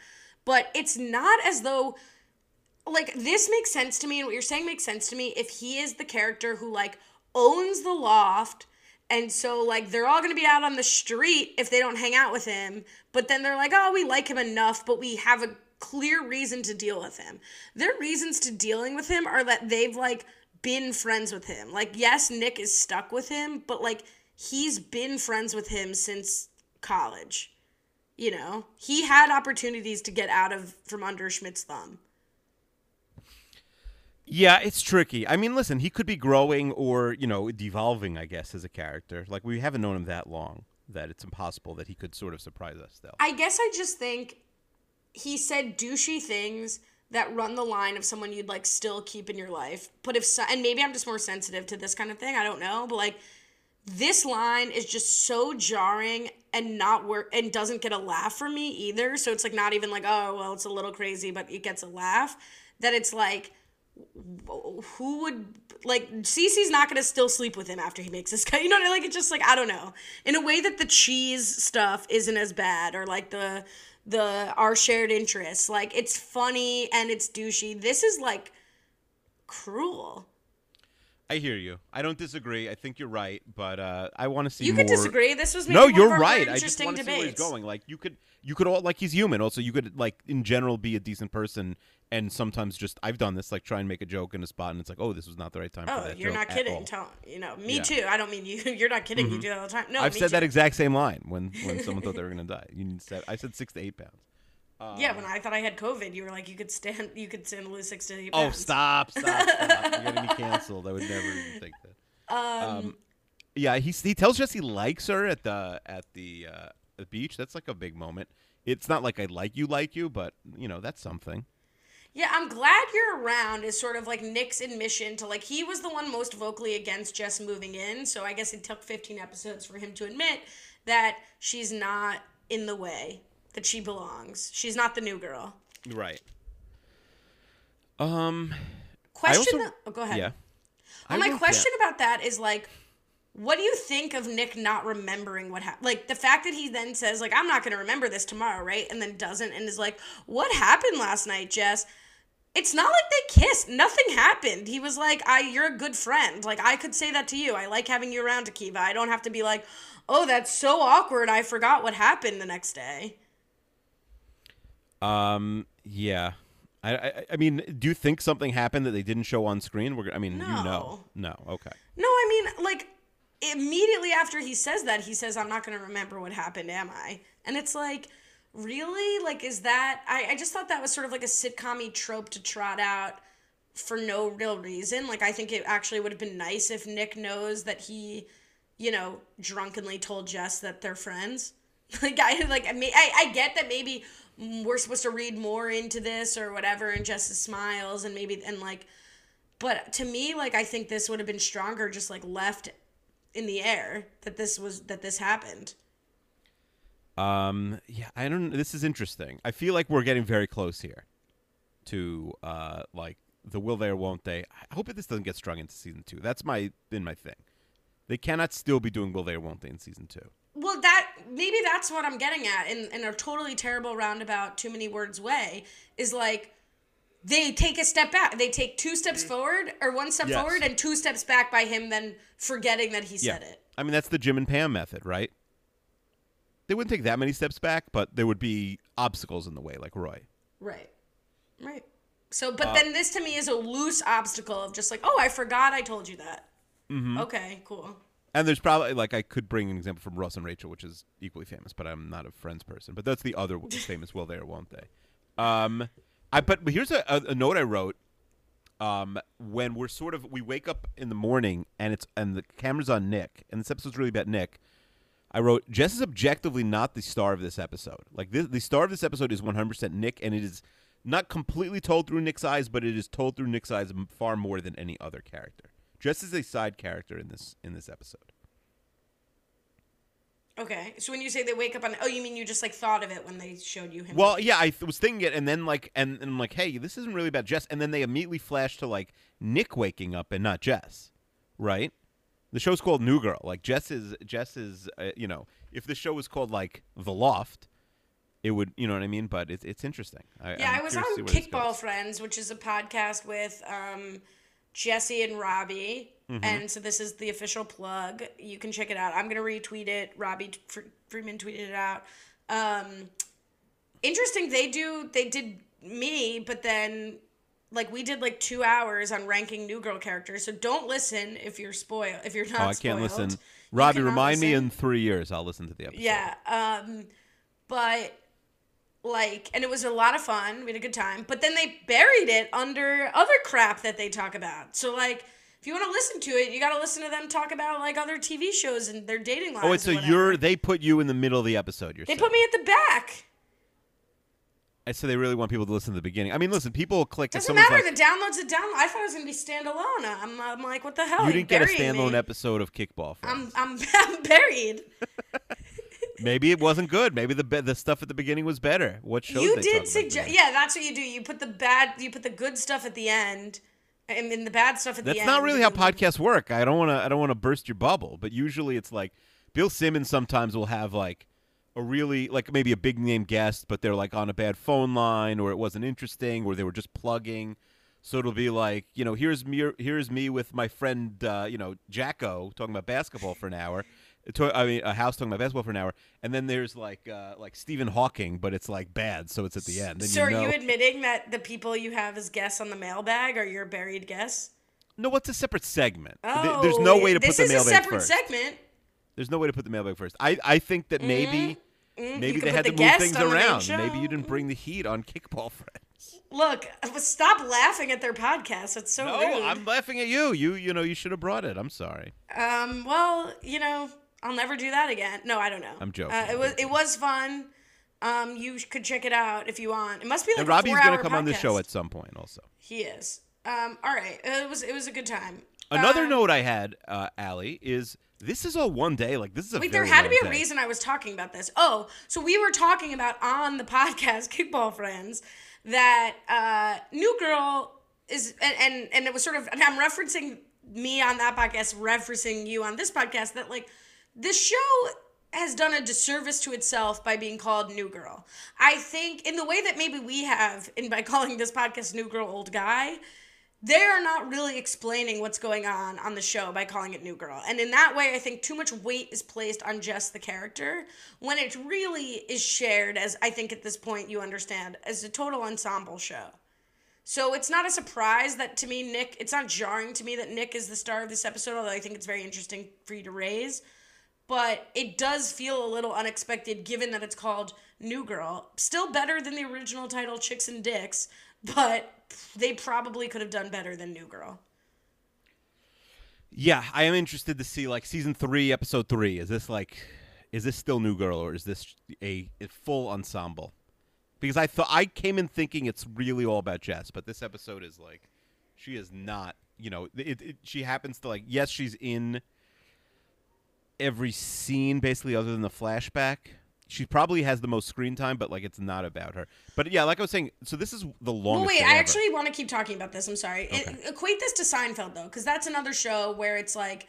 [0.45, 1.95] But it's not as though
[2.91, 5.49] like this makes sense to me and what you're saying makes sense to me if
[5.49, 6.97] he is the character who like
[7.35, 8.65] owns the loft
[9.09, 12.15] and so like they're all to be out on the street if they don't hang
[12.15, 15.43] out with him but then they're like oh we like him enough but we have
[15.43, 17.39] a clear reason to deal with him
[17.75, 20.25] their reasons to dealing with him are that they've like
[20.61, 21.71] been friends with him.
[21.71, 24.03] Like, yes, Nick is stuck with him, but like
[24.35, 26.49] he's been friends with him since
[26.81, 27.53] college.
[28.17, 31.99] You know, he had opportunities to get out of from under Schmidt's thumb.
[34.25, 35.27] Yeah, it's tricky.
[35.27, 38.69] I mean, listen, he could be growing or, you know, devolving, I guess, as a
[38.69, 39.25] character.
[39.27, 42.41] Like, we haven't known him that long that it's impossible that he could sort of
[42.41, 43.13] surprise us though.
[43.19, 44.37] I guess I just think
[45.13, 46.79] he said douchey things
[47.11, 49.89] that run the line of someone you'd like still keep in your life.
[50.03, 52.43] But if so, and maybe I'm just more sensitive to this kind of thing, I
[52.43, 53.17] don't know, but like
[53.85, 58.53] this line is just so jarring and not work and doesn't get a laugh from
[58.53, 59.17] me either.
[59.17, 61.83] So it's like not even like, oh, well, it's a little crazy, but it gets
[61.83, 62.37] a laugh.
[62.79, 63.51] That it's like
[64.47, 65.45] who would
[65.85, 68.61] like Cece's not gonna still sleep with him after he makes this cut.
[68.61, 68.91] You know, what I mean?
[68.91, 69.93] like it's just like I don't know.
[70.25, 73.65] In a way that the cheese stuff isn't as bad, or like the
[74.09, 75.69] the our shared interests.
[75.69, 77.79] Like it's funny and it's douchey.
[77.79, 78.51] This is like
[79.47, 80.25] cruel.
[81.31, 81.77] I hear you.
[81.93, 82.69] I don't disagree.
[82.69, 84.65] I think you're right, but uh, I want to see.
[84.65, 84.83] You more...
[84.83, 85.35] could disagree.
[85.35, 86.49] This was no, you're right.
[86.49, 87.63] I just want to see where he's going.
[87.63, 89.39] Like you could, you could all like he's human.
[89.39, 91.75] Also, you could like in general be a decent person,
[92.11, 94.71] and sometimes just I've done this, like try and make a joke in a spot,
[94.71, 95.85] and it's like, oh, this was not the right time.
[95.87, 96.83] Oh, for that you're not kidding.
[96.83, 97.83] Tell you know, me yeah.
[97.83, 98.05] too.
[98.09, 98.57] I don't mean you.
[98.79, 99.27] You're not kidding.
[99.27, 99.35] Mm-hmm.
[99.35, 99.85] You do that all the time.
[99.91, 100.29] No, I've said too.
[100.29, 102.65] that exact same line when when someone thought they were gonna die.
[102.73, 104.28] You said I said six to eight pounds.
[104.81, 107.27] Um, yeah, when I thought I had COVID, you were like, you could stand, you
[107.27, 108.55] could stand lose six to eight oh, pounds.
[108.55, 109.91] Oh, stop, stop, stop!
[109.91, 110.87] You're gonna be canceled.
[110.87, 112.33] I would never even think that.
[112.33, 112.95] Um, um,
[113.55, 117.35] yeah, he he tells Jess he likes her at the at the uh, the beach.
[117.35, 118.29] That's like a big moment.
[118.65, 121.45] It's not like I like you, like you, but you know that's something.
[122.13, 123.65] Yeah, I'm glad you're around.
[123.65, 127.15] Is sort of like Nick's admission to like he was the one most vocally against
[127.15, 128.05] Jess moving in.
[128.05, 130.39] So I guess it took 15 episodes for him to admit
[130.85, 132.19] that she's not
[132.49, 133.21] in the way
[133.59, 134.49] that she belongs.
[134.53, 135.53] She's not the new girl.
[135.91, 136.21] Right.
[137.99, 138.55] Um.
[139.13, 139.59] Question.
[139.59, 140.17] Also, oh, go ahead.
[140.17, 140.31] Yeah.
[141.09, 142.69] Well, my question about that is like,
[143.33, 145.83] what do you think of Nick not remembering what happened?
[145.85, 148.63] Like the fact that he then says like, "I'm not going to remember this tomorrow,"
[148.63, 148.87] right?
[148.89, 151.85] And then doesn't, and is like, "What happened last night, Jess?"
[152.55, 153.67] It's not like they kissed.
[153.67, 154.69] Nothing happened.
[154.69, 156.45] He was like, "I, you're a good friend.
[156.45, 157.55] Like I could say that to you.
[157.55, 158.77] I like having you around, Akiva.
[158.77, 159.65] I don't have to be like,
[160.07, 161.27] oh, that's so awkward.
[161.27, 163.17] I forgot what happened the next day."
[165.01, 165.65] Um.
[165.83, 166.33] Yeah.
[166.81, 169.95] I, I, I mean, do you think something happened that they didn't show on screen?
[169.95, 170.11] We're.
[170.11, 170.47] I mean, no.
[170.47, 171.03] you know.
[171.15, 171.35] No.
[171.47, 171.71] Okay.
[171.97, 172.25] No, I
[172.55, 172.87] mean, like
[173.41, 176.89] immediately after he says that, he says, "I'm not going to remember what happened, am
[176.89, 178.07] I?" And it's like,
[178.53, 180.01] really, like, is that?
[180.07, 183.15] I I just thought that was sort of like a sitcom trope to trot out
[183.73, 185.07] for no real reason.
[185.07, 188.27] Like, I think it actually would have been nice if Nick knows that he,
[188.77, 191.53] you know, drunkenly told Jess that they're friends.
[192.03, 194.03] Like I like I mean I, I get that maybe
[194.39, 198.59] we're supposed to read more into this or whatever and Justice smiles and maybe and
[198.59, 198.87] like
[199.59, 202.69] but to me like I think this would have been stronger just like left
[203.33, 205.73] in the air that this was that this happened.
[207.17, 209.39] Um yeah, I don't this is interesting.
[209.43, 211.05] I feel like we're getting very close here
[211.85, 214.45] to uh like the will they or won't they.
[214.71, 216.19] I hope that this doesn't get strung into season 2.
[216.21, 217.35] That's my been my thing.
[218.07, 220.19] They cannot still be doing will they or won't they in season 2
[220.59, 224.69] well that maybe that's what i'm getting at in, in a totally terrible roundabout too
[224.69, 225.63] many words way
[225.97, 226.53] is like
[227.23, 229.33] they take a step back they take two steps mm-hmm.
[229.33, 230.39] forward or one step yes.
[230.39, 233.33] forward and two steps back by him then forgetting that he yeah.
[233.33, 235.31] said it i mean that's the jim and pam method right
[236.67, 239.75] they wouldn't take that many steps back but there would be obstacles in the way
[239.79, 240.19] like roy
[240.59, 240.89] right
[241.61, 241.83] right
[242.31, 245.17] so but uh, then this to me is a loose obstacle of just like oh
[245.19, 246.45] i forgot i told you that
[246.89, 247.17] mm-hmm.
[247.17, 247.95] okay cool
[248.33, 251.05] and there's probably like I could bring an example from Ross and Rachel, which is
[251.21, 252.93] equally famous, but I'm not a Friends person.
[252.93, 254.13] But that's the other famous.
[254.13, 254.83] Will they or won't they?
[255.43, 255.89] Um,
[256.31, 257.95] I but, but here's a, a, a note I wrote.
[258.79, 262.43] um, when we're sort of we wake up in the morning and it's and the
[262.57, 264.59] camera's on Nick, and this episode's really about Nick.
[265.31, 268.03] I wrote Jess is objectively not the star of this episode.
[268.15, 270.61] Like this, the star of this episode is 100% Nick, and it is
[271.05, 274.59] not completely told through Nick's eyes, but it is told through Nick's eyes far more
[274.59, 275.68] than any other character.
[275.99, 278.31] Jess as a side character in this in this episode.
[280.59, 280.93] Okay.
[280.97, 283.03] So when you say they wake up on, oh, you mean you just like thought
[283.03, 284.17] of it when they showed you him?
[284.17, 286.77] Well, yeah, I th- was thinking it, and then like, and, and I'm like, hey,
[286.77, 290.33] this isn't really about Jess, and then they immediately flash to like Nick waking up
[290.33, 291.11] and not Jess,
[291.57, 291.93] right?
[292.51, 293.39] The show's called New Girl.
[293.41, 297.13] Like Jess is Jess is, uh, you know, if the show was called like The
[297.13, 297.69] Loft,
[298.43, 299.27] it would, you know what I mean?
[299.27, 300.23] But it's it's interesting.
[300.41, 301.75] I, yeah, I'm I was on see where this Kickball.
[301.75, 304.21] Friends, which is a podcast with um,
[304.79, 306.13] Jesse and Robbie.
[306.31, 306.43] Mm-hmm.
[306.45, 308.23] And so this is the official plug.
[308.37, 309.13] You can check it out.
[309.13, 310.13] I'm gonna retweet it.
[310.15, 310.51] Robbie
[311.09, 312.03] Freeman tweeted it out.
[312.47, 313.09] Um,
[314.01, 314.49] interesting.
[314.49, 315.09] They do.
[315.11, 317.17] They did me, but then
[317.73, 320.45] like we did like two hours on ranking New Girl characters.
[320.45, 322.21] So don't listen if you're spoiled.
[322.23, 322.61] If you're not.
[322.61, 323.01] Oh, I can't spoiled.
[323.01, 323.39] listen.
[323.73, 325.29] Robbie, remind me in three years.
[325.29, 326.01] I'll listen to the episode.
[326.01, 326.35] Yeah.
[326.47, 327.05] Um,
[327.67, 328.17] but
[329.03, 330.61] like, and it was a lot of fun.
[330.65, 331.25] We had a good time.
[331.27, 334.75] But then they buried it under other crap that they talk about.
[334.75, 335.23] So like,
[335.61, 337.79] if you want to listen to it, you got to listen to them talk about
[337.79, 339.65] like other TV shows and their dating lives.
[339.65, 341.97] Oh, wait, so you're they put you in the middle of the episode.
[341.97, 342.19] You're They saying.
[342.19, 343.25] put me at the back.
[344.87, 346.31] And so they really want people to listen to the beginning.
[346.33, 347.29] I mean, listen, people click.
[347.31, 347.75] Doesn't matter.
[347.75, 348.73] like, the download's a download.
[348.75, 350.23] I thought it was gonna be standalone.
[350.23, 351.27] I'm, I'm like, what the hell?
[351.27, 352.17] you didn't get a standalone me.
[352.17, 353.17] episode of Kickball.
[353.21, 354.81] I'm, I'm, I'm buried.
[356.21, 357.13] Maybe it wasn't good.
[357.15, 358.99] Maybe the be- the stuff at the beginning was better.
[359.01, 360.29] What shows you did suggest.
[360.29, 361.01] Yeah, that's what you do.
[361.01, 361.99] You put the bad.
[361.99, 363.59] You put the good stuff at the end,
[364.07, 365.19] and then the bad stuff at the end.
[365.19, 366.51] That's not really how podcasts work.
[366.51, 366.95] I don't want to.
[366.95, 369.13] I don't want to burst your bubble, but usually it's like
[369.53, 371.27] Bill Simmons sometimes will have like
[371.75, 374.93] a really like maybe a big name guest, but they're like on a bad phone
[374.93, 377.55] line, or it wasn't interesting, or they were just plugging.
[378.01, 381.57] So it'll be like, you know, here's me, here's me with my friend, uh, you
[381.57, 383.83] know, Jacko talking about basketball for an hour.
[384.35, 387.07] To- I mean, a house talking about basketball for an hour, and then there's like,
[387.09, 390.01] uh, like Stephen Hawking, but it's like bad, so it's at the end.
[390.01, 392.69] Then So you know, are you admitting that the people you have as guests on
[392.69, 394.51] the mailbag are your buried guests?
[394.97, 396.17] no, what's a separate segment?
[396.25, 397.49] Oh, there's no way to put the mailbag first.
[397.49, 398.07] This is a separate first.
[398.07, 398.57] segment.
[399.15, 400.15] There's no way to put the mailbag first.
[400.19, 401.57] I, I think that maybe
[401.97, 403.67] Mm, maybe they had put to move things the around.
[403.67, 406.15] Maybe you didn't bring the heat on Kickball Friends.
[406.31, 406.65] Look,
[406.97, 408.77] stop laughing at their podcast.
[408.77, 409.43] It's so No, rude.
[409.43, 410.31] I'm laughing at you.
[410.31, 411.57] You you know you should have brought it.
[411.57, 412.13] I'm sorry.
[412.37, 413.89] Um, well, you know,
[414.23, 415.21] I'll never do that again.
[415.25, 415.75] No, I don't know.
[415.79, 416.15] I'm joking.
[416.15, 417.45] Uh, it was it was fun.
[418.01, 420.01] Um, you could check it out if you want.
[420.01, 422.15] It must be like And Robbie's four-hour gonna come on the show at some point
[422.15, 422.41] also.
[422.57, 423.21] He is.
[423.45, 424.19] Um, all right.
[424.23, 425.41] It was it was a good time.
[425.71, 429.17] Another Um, note I had, uh, Allie, is this is all one day.
[429.17, 430.29] Like this is a Wait, there had to be a day.
[430.31, 431.51] reason I was talking about this.
[431.55, 435.21] Oh, so we were talking about on the podcast Kickball Friends
[435.65, 437.73] that uh, New Girl
[438.07, 440.37] is, and, and and it was sort of, and I'm referencing
[440.73, 443.33] me on that podcast, referencing you on this podcast.
[443.33, 443.67] That like
[444.15, 444.89] this show
[445.31, 448.25] has done a disservice to itself by being called New Girl.
[448.59, 452.09] I think in the way that maybe we have, in by calling this podcast New
[452.09, 452.97] Girl Old Guy,
[453.61, 457.15] they are not really explaining what's going on on the show by calling it New
[457.15, 457.43] Girl.
[457.45, 460.85] And in that way, I think too much weight is placed on just the character
[461.19, 465.09] when it really is shared, as I think at this point you understand, as a
[465.09, 466.27] total ensemble show.
[467.03, 470.31] So it's not a surprise that to me, Nick, it's not jarring to me that
[470.31, 473.03] Nick is the star of this episode, although I think it's very interesting for you
[473.03, 473.61] to raise.
[474.29, 478.51] But it does feel a little unexpected given that it's called New Girl.
[478.57, 481.09] Still better than the original title, Chicks and Dicks,
[481.43, 481.91] but
[482.35, 484.39] they probably could have done better than New Girl.
[486.29, 489.17] Yeah, I am interested to see like season three, episode three.
[489.17, 489.83] Is this like,
[490.31, 493.53] is this still New Girl or is this a, a full ensemble?
[494.19, 497.63] Because I thought I came in thinking it's really all about Jess, but this episode
[497.63, 498.03] is like,
[498.55, 499.35] she is not.
[499.57, 501.23] You know, it, it, she happens to like.
[501.25, 502.21] Yes, she's in
[503.79, 506.17] every scene basically, other than the flashback.
[506.71, 509.27] She probably has the most screen time, but like it's not about her.
[509.55, 511.47] But yeah, like I was saying, so this is the Well, longest.
[511.47, 511.79] wait, I ever.
[511.79, 513.07] actually want to keep talking about this.
[513.07, 513.45] I'm sorry.
[513.51, 513.87] It- Okay.
[513.89, 516.87] equate this to Seinfeld, though, because that's another show where it's like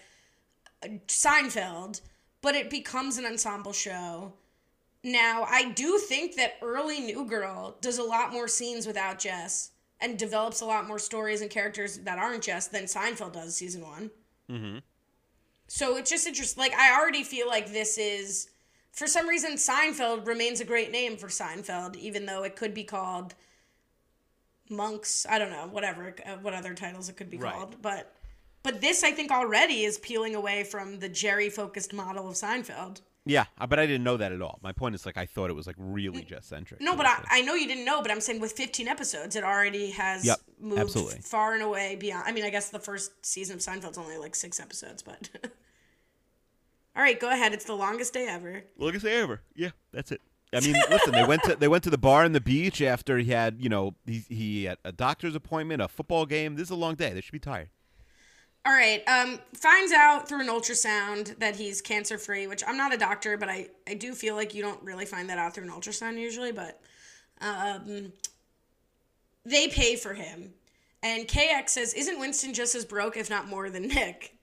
[0.83, 2.01] uh, Seinfeld,
[2.43, 4.35] but it becomes an ensemble show.
[5.03, 9.71] Now, I do think that early New Girl does a lot more scenes without Jess
[9.99, 13.83] and develops a lot more stories and characters that aren't Jess than Seinfeld does season
[13.83, 14.11] one.
[14.51, 14.79] Mm-hmm.
[15.73, 16.61] So it's just interesting.
[16.61, 18.51] Like, I already feel like this is,
[18.91, 22.83] for some reason, Seinfeld remains a great name for Seinfeld, even though it could be
[22.83, 23.37] called
[24.69, 25.27] Monks.
[25.31, 27.55] I don't know, whatever, uh, what other titles it could be Right.
[27.55, 27.81] called.
[27.81, 28.13] But
[28.65, 33.01] But this, I think, already is peeling away from the Jerry focused model of Seinfeld.
[33.27, 34.59] Yeah, uh, but I didn't know that at all.
[34.63, 36.81] My point is like I thought it was like really Jess centric.
[36.81, 39.45] No, but I, I know you didn't know, but I'm saying with 15 episodes, it
[39.45, 41.21] already has Yep, moved absolutely.
[41.21, 42.25] far and away beyond.
[42.27, 45.29] I mean, I guess the first season of Seinfeld's only like six episodes, but.
[46.97, 47.53] All right, go ahead.
[47.53, 48.65] It's the longest day ever.
[48.77, 49.43] Longest day ever.
[49.55, 50.21] Yeah, that's it.
[50.53, 53.19] I mean, listen, they went to they went to the bar and the beach after
[53.19, 56.57] he had you know he he had a doctor's appointment, a football game.
[56.57, 57.13] This is a long day.
[57.13, 57.69] They should be tired.
[58.67, 59.03] All right.
[59.09, 63.37] Um, finds out through an ultrasound that he's cancer free, which I'm not a doctor,
[63.39, 66.19] but I, I do feel like you don't really find that out through an ultrasound
[66.19, 66.53] usually.
[66.53, 66.81] But
[67.41, 68.13] um,
[69.45, 70.53] they pay for him.
[71.03, 74.37] And KX says, Isn't Winston just as broke, if not more, than Nick?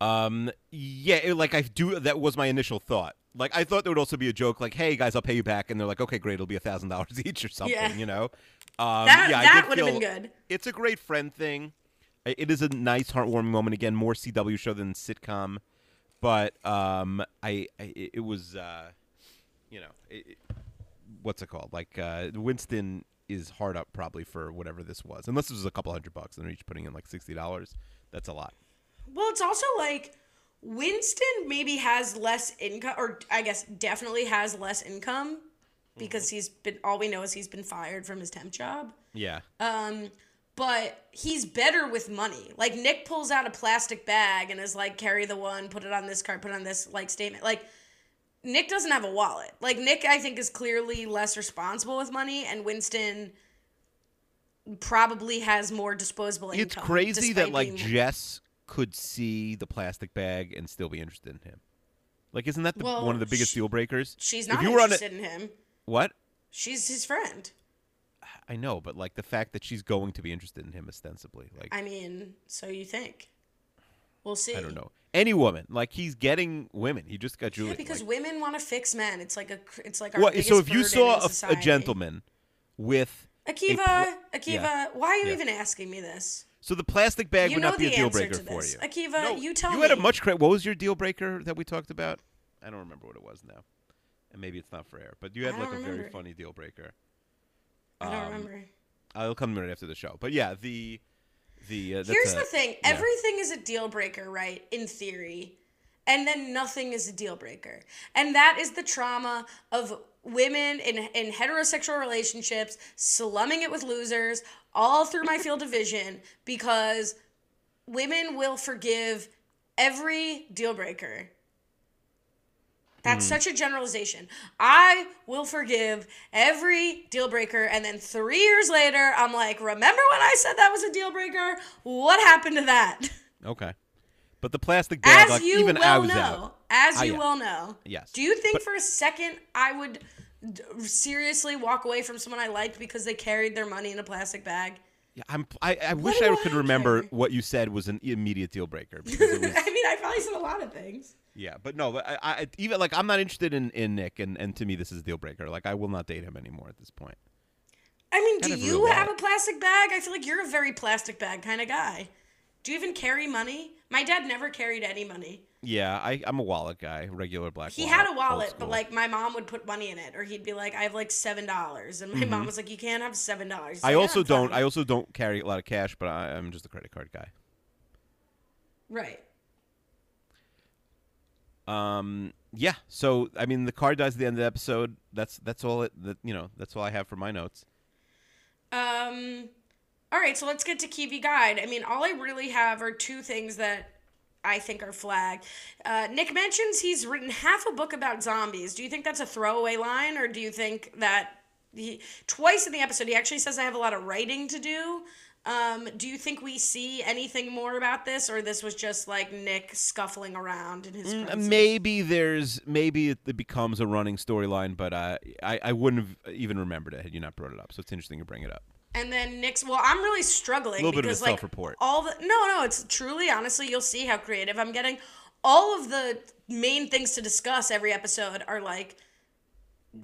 [0.00, 2.00] Um, yeah, like I do.
[2.00, 3.14] That was my initial thought.
[3.36, 5.44] Like I thought there would also be a joke, like, "Hey guys, I'll pay you
[5.44, 7.94] back," and they're like, "Okay, great, it'll be a thousand dollars each or something," Yeah.
[7.94, 8.30] you know.
[8.82, 10.30] Um, That- yeah, that would've been good.
[10.48, 11.72] It's a great friend thing.
[12.24, 13.74] It is a nice, heartwarming moment.
[13.74, 15.56] Again, more CW show than sitcom,
[16.20, 18.90] but um, I, I it it was, uh,
[19.70, 20.38] you know, it, it-
[21.22, 21.70] what's it called?
[21.72, 25.70] Like uh, Winston is hard up probably for whatever this was, unless this was a
[25.70, 27.74] couple hundred bucks, and they're each putting in like sixty dollars.
[28.12, 28.54] That's a lot.
[29.12, 30.14] Well, it's also like
[30.62, 35.38] Winston maybe has less income, or I guess definitely has less income
[35.98, 38.92] because he's been, all we know is he's been fired from his temp job.
[39.14, 39.40] Yeah.
[39.60, 40.10] Um,
[40.56, 42.52] but he's better with money.
[42.56, 45.92] Like Nick pulls out a plastic bag and is like, carry the one, put it
[45.92, 47.42] on this card, put it on this like statement.
[47.44, 47.62] Like
[48.44, 49.52] Nick doesn't have a wallet.
[49.60, 53.32] Like Nick, I think, is clearly less responsible with money, and Winston
[54.80, 56.62] probably has more disposable income.
[56.66, 61.48] It's crazy that like Jess could see the plastic bag and still be interested in
[61.50, 61.60] him.
[62.32, 64.16] Like, isn't that the, Well, one of the biggest sh- deal breakers?
[64.18, 65.50] she's If not you were on a- interested in him.
[65.84, 66.12] What?
[66.50, 67.50] She's his friend.
[68.48, 71.50] I know, but like the fact that she's going to be interested in him ostensibly,
[71.58, 73.30] like I, mean, so you think?
[74.24, 74.54] We'll see.
[74.54, 75.66] I don't know any woman.
[75.68, 77.04] Like he's getting women.
[77.06, 77.70] He just got Julie.
[77.70, 79.20] Yeah, because like, women want to fix men.
[79.20, 80.44] It's like a, it's like our what?
[80.44, 82.22] So if you saw a, a gentleman
[82.76, 85.34] with Akiva, pla- Akiva, yeah, why are you yeah.
[85.34, 86.46] even asking me this?
[86.60, 88.78] so the plastic bag You would not be a deal breaker for you.
[88.78, 89.82] Akiva, No, you tell you me.
[89.82, 90.22] had a much.
[90.22, 92.20] Cra- what was your deal breaker that we talked about?
[92.64, 93.64] I don't remember what it was now,
[94.32, 95.14] and maybe it's not for air.
[95.20, 96.92] But you had I like a don't very funny deal breaker.
[98.00, 98.64] I don't um, remember.
[99.14, 100.16] I'll come right after the show.
[100.18, 101.00] But yeah, the
[101.68, 102.90] the uh, Here's a- the thing: yeah.
[102.90, 104.64] everything is a deal breaker, right?
[104.70, 105.58] In theory,
[106.06, 107.80] and then nothing is a deal breaker,
[108.14, 114.42] and that is the trauma of women in in heterosexual relationships slumming it with losers
[114.74, 117.14] all through my field of vision because
[117.86, 119.28] women will forgive
[119.76, 121.28] every deal breaker.
[123.02, 123.34] That's Mm-hmm.
[123.34, 124.28] such a generalization.
[124.60, 130.20] I will forgive every deal breaker, and then three years later, I'm like, remember when
[130.20, 131.56] I said that was a deal breaker?
[131.82, 133.00] What happened to that?
[133.44, 133.72] Okay,
[134.40, 136.56] but the plastic bag, As like you even I well was know, out.
[136.70, 137.76] as you well know.
[137.84, 138.12] Yes.
[138.12, 139.98] Do you think But- for a second I would
[140.52, 144.04] d- seriously walk away from someone I liked because they carried their money in a
[144.04, 144.74] plastic bag?
[145.16, 145.46] Yeah, I'm.
[145.60, 149.02] I, I wish I I could remember what you said was an immediate deal breaker
[149.04, 149.14] was.
[149.20, 151.16] I mean, I probably said a lot of things.
[151.34, 154.38] Yeah, but no, but I, I even like I'm not interested in in Nick, and
[154.38, 155.48] and to me this is a deal breaker.
[155.48, 157.16] Like I will not date him anymore at this point.
[158.12, 159.90] I mean, Kind do you real have a plastic bag?
[159.92, 162.08] I feel like you're a very plastic bag kind of guy.
[162.62, 163.72] Do you even carry money?
[163.90, 165.42] My dad never carried any money.
[165.62, 167.72] Yeah, I I'm a wallet guy, regular black.
[167.72, 170.24] He wallet, had a wallet, but like my mom would put money in it, or
[170.24, 173.02] he'd be like, "I have like seven dollars," and my mom was like, "You can't
[173.02, 173.86] have seven dollars." Mm-hmm.
[173.86, 174.52] I also don't.
[174.52, 177.10] I also don't carry a lot of cash, but I, I'm just a credit card
[177.12, 177.28] guy.
[178.90, 179.20] right.
[181.72, 182.32] Um.
[182.52, 182.74] Yeah.
[182.88, 184.96] So I mean, the card dies at the end of the episode.
[185.12, 185.92] That's that's all it.
[186.02, 186.50] That you know.
[186.56, 187.64] That's all I have for my notes.
[188.72, 189.48] Um,
[190.10, 191.60] all right, so let's get to Kiwi Guide.
[191.62, 193.90] I mean, all I really have are two things that
[194.44, 195.44] I think are flagged.
[195.84, 198.74] Uh, Nick mentions he's written half a book about zombies.
[198.74, 201.30] Do you think that's a throwaway line, or do you think that
[201.74, 204.58] he twice in the episode he actually says I have a lot of writing to
[204.58, 205.02] do?
[205.44, 209.32] Um, do you think we see anything more about this, or this was just like
[209.32, 211.12] Nick scuffling around in his?
[211.12, 211.48] Mm.
[211.48, 216.58] Maybe there's maybe it, becomes a running storyline, but uh, I I wouldn't have even
[216.60, 217.72] remembered it had you not brought it up.
[217.72, 218.62] So it's interesting to bring it up.
[218.94, 219.64] And then Nick's.
[219.64, 221.76] Well, I'm really struggling A Little bit of a because like self-report.
[221.80, 222.62] all the no, no.
[222.62, 224.98] It's truly, honestly, you'll see how creative I'm getting.
[225.42, 228.96] All of the main things to discuss every episode are like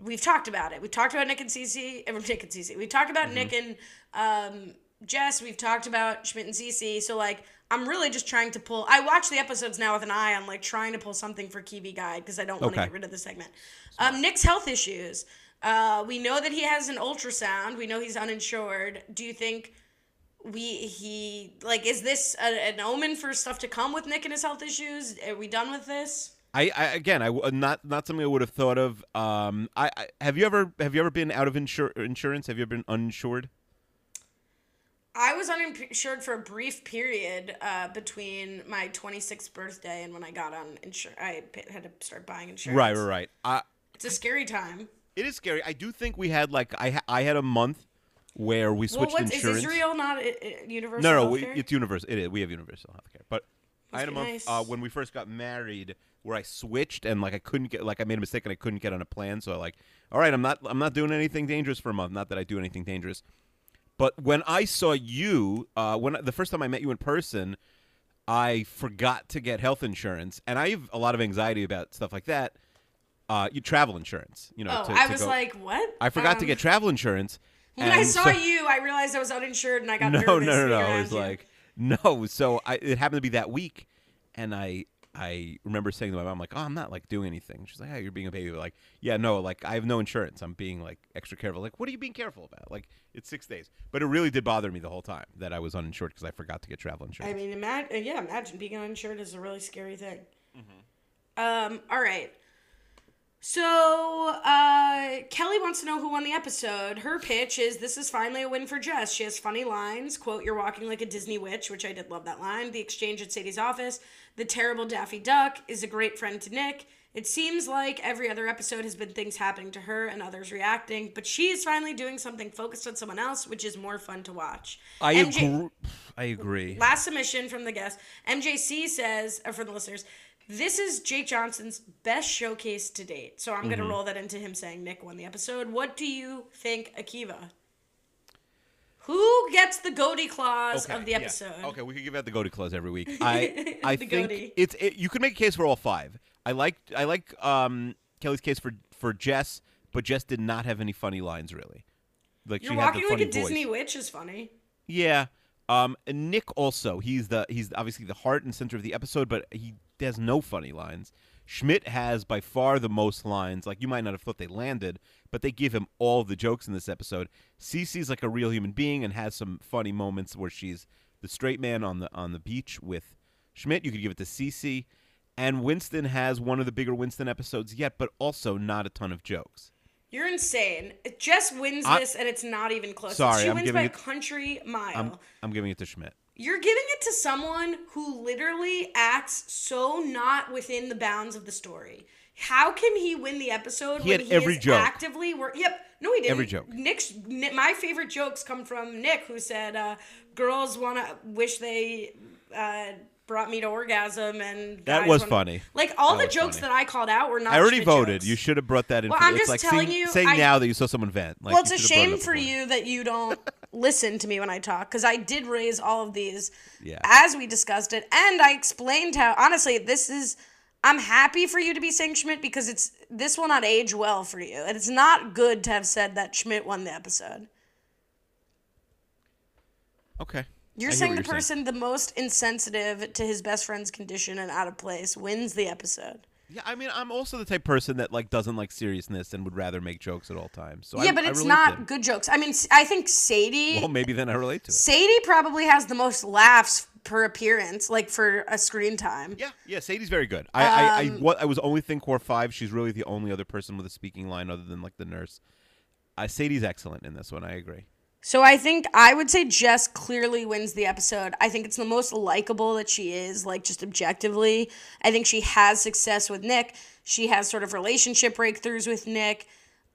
[0.02, 0.82] we've talked about it.
[0.82, 2.06] We've talked about Nick and Cece.
[2.28, 2.76] Nick and Cece.
[2.76, 3.34] We talked about Mm-hmm.
[3.34, 3.76] Nick and
[4.14, 4.74] um,
[5.04, 5.40] Jess.
[5.42, 7.02] We've talked about Schmidt and Cece.
[7.02, 8.86] So like, I'm really just trying to pull.
[8.88, 11.60] I watch the episodes now with an eye on like trying to pull something for
[11.60, 12.86] Kiwi Guide because I don't want to Okay.
[12.88, 13.50] get rid of the segment.
[13.98, 15.26] Um, Nick's health issues.
[15.62, 17.76] Uh, we know that he has an ultrasound.
[17.76, 19.02] We know he's uninsured.
[19.12, 19.72] Do you think
[20.44, 24.32] we he like is this a, an omen for stuff to come with Nick and
[24.32, 25.16] his health issues?
[25.26, 26.32] Are we done with this?
[26.54, 29.04] I, I again, I not not something I would have thought of.
[29.14, 32.46] Um, I, I have you ever have you ever been out of insur- insurance?
[32.46, 33.50] Have you ever been uninsured?
[35.20, 40.30] I was uninsured for a brief period uh, between my 26th birthday and when I
[40.30, 41.18] got on insurance.
[41.20, 42.76] I had to start buying insurance.
[42.78, 43.30] Right, right, right.
[43.44, 43.62] I,
[43.94, 44.88] It's a scary time.
[45.16, 45.60] it is scary.
[45.64, 47.84] I do think we had like I ha- I had a month
[48.34, 49.58] where we Well, switched is insurance.
[49.64, 50.22] Israel not
[50.70, 51.02] universal?
[51.02, 52.08] no, no, we, it's universal.
[52.08, 52.28] It is.
[52.28, 53.44] We have universal healthcare, but
[53.92, 54.44] I had a month nice.
[54.46, 58.00] uh, when we first got married where I switched and like I couldn't get like
[58.00, 59.40] I made a mistake and I couldn't get on a plan.
[59.40, 59.74] So I like,
[60.12, 62.12] all right, I'm not I'm not doing anything dangerous for a month.
[62.12, 63.24] Not that I do anything dangerous,
[63.98, 67.56] but when I saw you, uh, when the first time I met you in person,
[68.26, 72.12] I forgot to get health insurance, and I have a lot of anxiety about stuff
[72.12, 72.52] like that.
[73.28, 74.82] Uh, you travel insurance, you know.
[74.84, 75.94] Oh, to, I to was go- like, what?
[76.00, 77.38] I forgot to Um, get travel insurance.
[77.74, 80.46] When I saw so- you, I realized I was uninsured and I got no, nervous.
[80.46, 80.96] no, no, no.
[80.96, 81.18] It was you.
[81.18, 81.46] like
[81.76, 82.26] no.
[82.26, 83.86] So I, it happened to be that week,
[84.34, 84.86] and I
[85.18, 87.90] I remember saying to my mom like, "Oh, I'm not like doing anything." She's like,
[87.92, 90.42] "Oh, you're being a baby." Like, yeah, no, like I have no insurance.
[90.42, 91.60] I'm being like extra careful.
[91.60, 92.70] Like, what are you being careful about?
[92.70, 95.58] Like, it's six days, but it really did bother me the whole time that I
[95.58, 97.34] was uninsured because I forgot to get travel insurance.
[97.34, 100.20] I mean, imagine, yeah, imagine being uninsured is a really scary thing.
[100.56, 101.74] Mm-hmm.
[101.74, 102.32] Um, all right.
[103.40, 106.98] So, uh, Kelly wants to know who won the episode.
[106.98, 109.12] Her pitch is this is finally a win for Jess.
[109.12, 110.16] She has funny lines.
[110.18, 112.72] Quote, You're walking like a Disney witch, which I did love that line.
[112.72, 114.00] The exchange at Sadie's office.
[114.36, 116.86] The terrible Daffy Duck is a great friend to Nick.
[117.14, 121.10] It seems like every other episode has been things happening to her and others reacting,
[121.14, 124.32] but she is finally doing something focused on someone else, which is more fun to
[124.32, 124.78] watch.
[125.00, 125.68] I MJ agree.
[126.16, 126.76] I agree.
[126.78, 127.98] Last submission from the guest.
[128.28, 130.04] MJC says, uh, for the listeners,
[130.48, 133.40] this is Jake Johnson's best showcase to date.
[133.40, 133.68] So I'm Mm-hmm.
[133.68, 135.70] going to roll that into him saying Nick won the episode.
[135.70, 137.36] What do you think, Akiva?
[139.02, 141.18] Who gets the goatee clause of the yeah.
[141.18, 141.52] episode?
[141.64, 143.08] Okay, we could give out the goatee clause every week.
[143.20, 144.52] I I The think goatee.
[144.56, 146.18] it's it, you could make a case for all five.
[146.44, 149.62] I like I like um, Kelly's case for for Jess,
[149.92, 151.84] but Jess did not have any funny lines really.
[152.46, 154.50] Like You're she had the walking like a Disney witch is funny.
[154.86, 155.26] Yeah.
[155.70, 159.28] Um, and Nick also he's the he's obviously the heart and center of the episode,
[159.28, 159.74] but he
[160.06, 161.12] has no funny lines.
[161.44, 163.66] Schmidt has by far the most lines.
[163.66, 164.98] Like you might not have thought they landed,
[165.30, 167.28] but they give him all the jokes in this episode.
[167.58, 170.86] Cece's like a real human being and has some funny moments where she's
[171.22, 173.16] the straight man on the on the beach with
[173.54, 173.84] Schmidt.
[173.84, 174.84] You could give it to Cece.
[175.38, 179.12] And Winston has one of the bigger Winston episodes yet, but also not a ton
[179.12, 179.70] of jokes.
[180.10, 180.94] You're insane.
[181.18, 183.16] Jess wins I- this, and it's not even close.
[183.16, 184.92] Sorry, she I'm wins giving by a country mile.
[184.94, 185.12] I'm
[185.42, 186.14] I'm giving it to Schmidt.
[186.38, 191.52] You're giving it to someone who literally acts so not within the bounds of the
[191.52, 192.06] story.
[192.36, 194.80] How can he win the episode He when he every is joke.
[194.80, 195.54] actively work?
[195.56, 196.30] Yep, no, he didn't.
[196.30, 196.68] Every joke.
[196.68, 199.96] Nick's Nick, my favorite jokes come from Nick, who said, uh,
[200.36, 202.12] "Girls want to wish they
[202.56, 202.92] uh,
[203.26, 205.62] brought me to orgasm," and That was wanna-" funny.
[205.74, 206.70] Like all That the jokes funny.
[206.72, 207.52] that I called out were not.
[207.54, 208.20] I already voted.
[208.20, 208.26] jokes.
[208.30, 209.10] You should have brought that in.
[209.10, 210.86] Well, for- I'm it's just like telling saying, you, saying I- now that you saw
[210.86, 211.42] someone vent.
[211.42, 212.36] Like, well, it's a shame for before.
[212.36, 213.36] you that you don't
[213.72, 216.50] listen to me when I talk because I did raise all of these
[216.82, 217.00] Yeah.
[217.04, 220.36] as we discussed it, and I explained how honestly this is.
[220.84, 224.22] I'm happy for you to be saying Schmidt because it's this will not age well
[224.22, 227.48] for you, and it's not good to have said that Schmidt won the episode.
[230.20, 230.44] Okay.
[230.76, 234.78] You're saying the person the most insensitive to his best friend's condition and out of
[234.78, 236.20] place wins the episode.
[236.50, 239.44] Yeah, I mean, I'm also the type of person that like doesn't like seriousness and
[239.44, 240.88] would rather make jokes at all times.
[240.88, 241.84] So yeah, I, but it's not to him.
[241.84, 242.28] good jokes.
[242.30, 243.78] I mean, I think Sadie.
[243.78, 244.74] Well, maybe then I relate to it.
[244.74, 249.34] Sadie probably has the most laughs per appearance, like for a screen time.
[249.38, 249.80] Yeah, yeah.
[249.80, 250.46] Sadie's very good.
[250.54, 252.54] I, I, I, Um, what, I was only think core five.
[252.54, 255.40] She's really the only other person with a speaking line other than like the nurse.
[256.16, 257.44] Uh, Sadie's excellent in this one.
[257.44, 257.84] I agree.
[258.20, 261.34] So I think I would say Jess clearly wins the episode.
[261.40, 264.70] I think it's the most likable that she is, like just objectively.
[265.02, 266.74] I think she has success with Nick.
[267.04, 269.46] She has sort of relationship breakthroughs with Nick.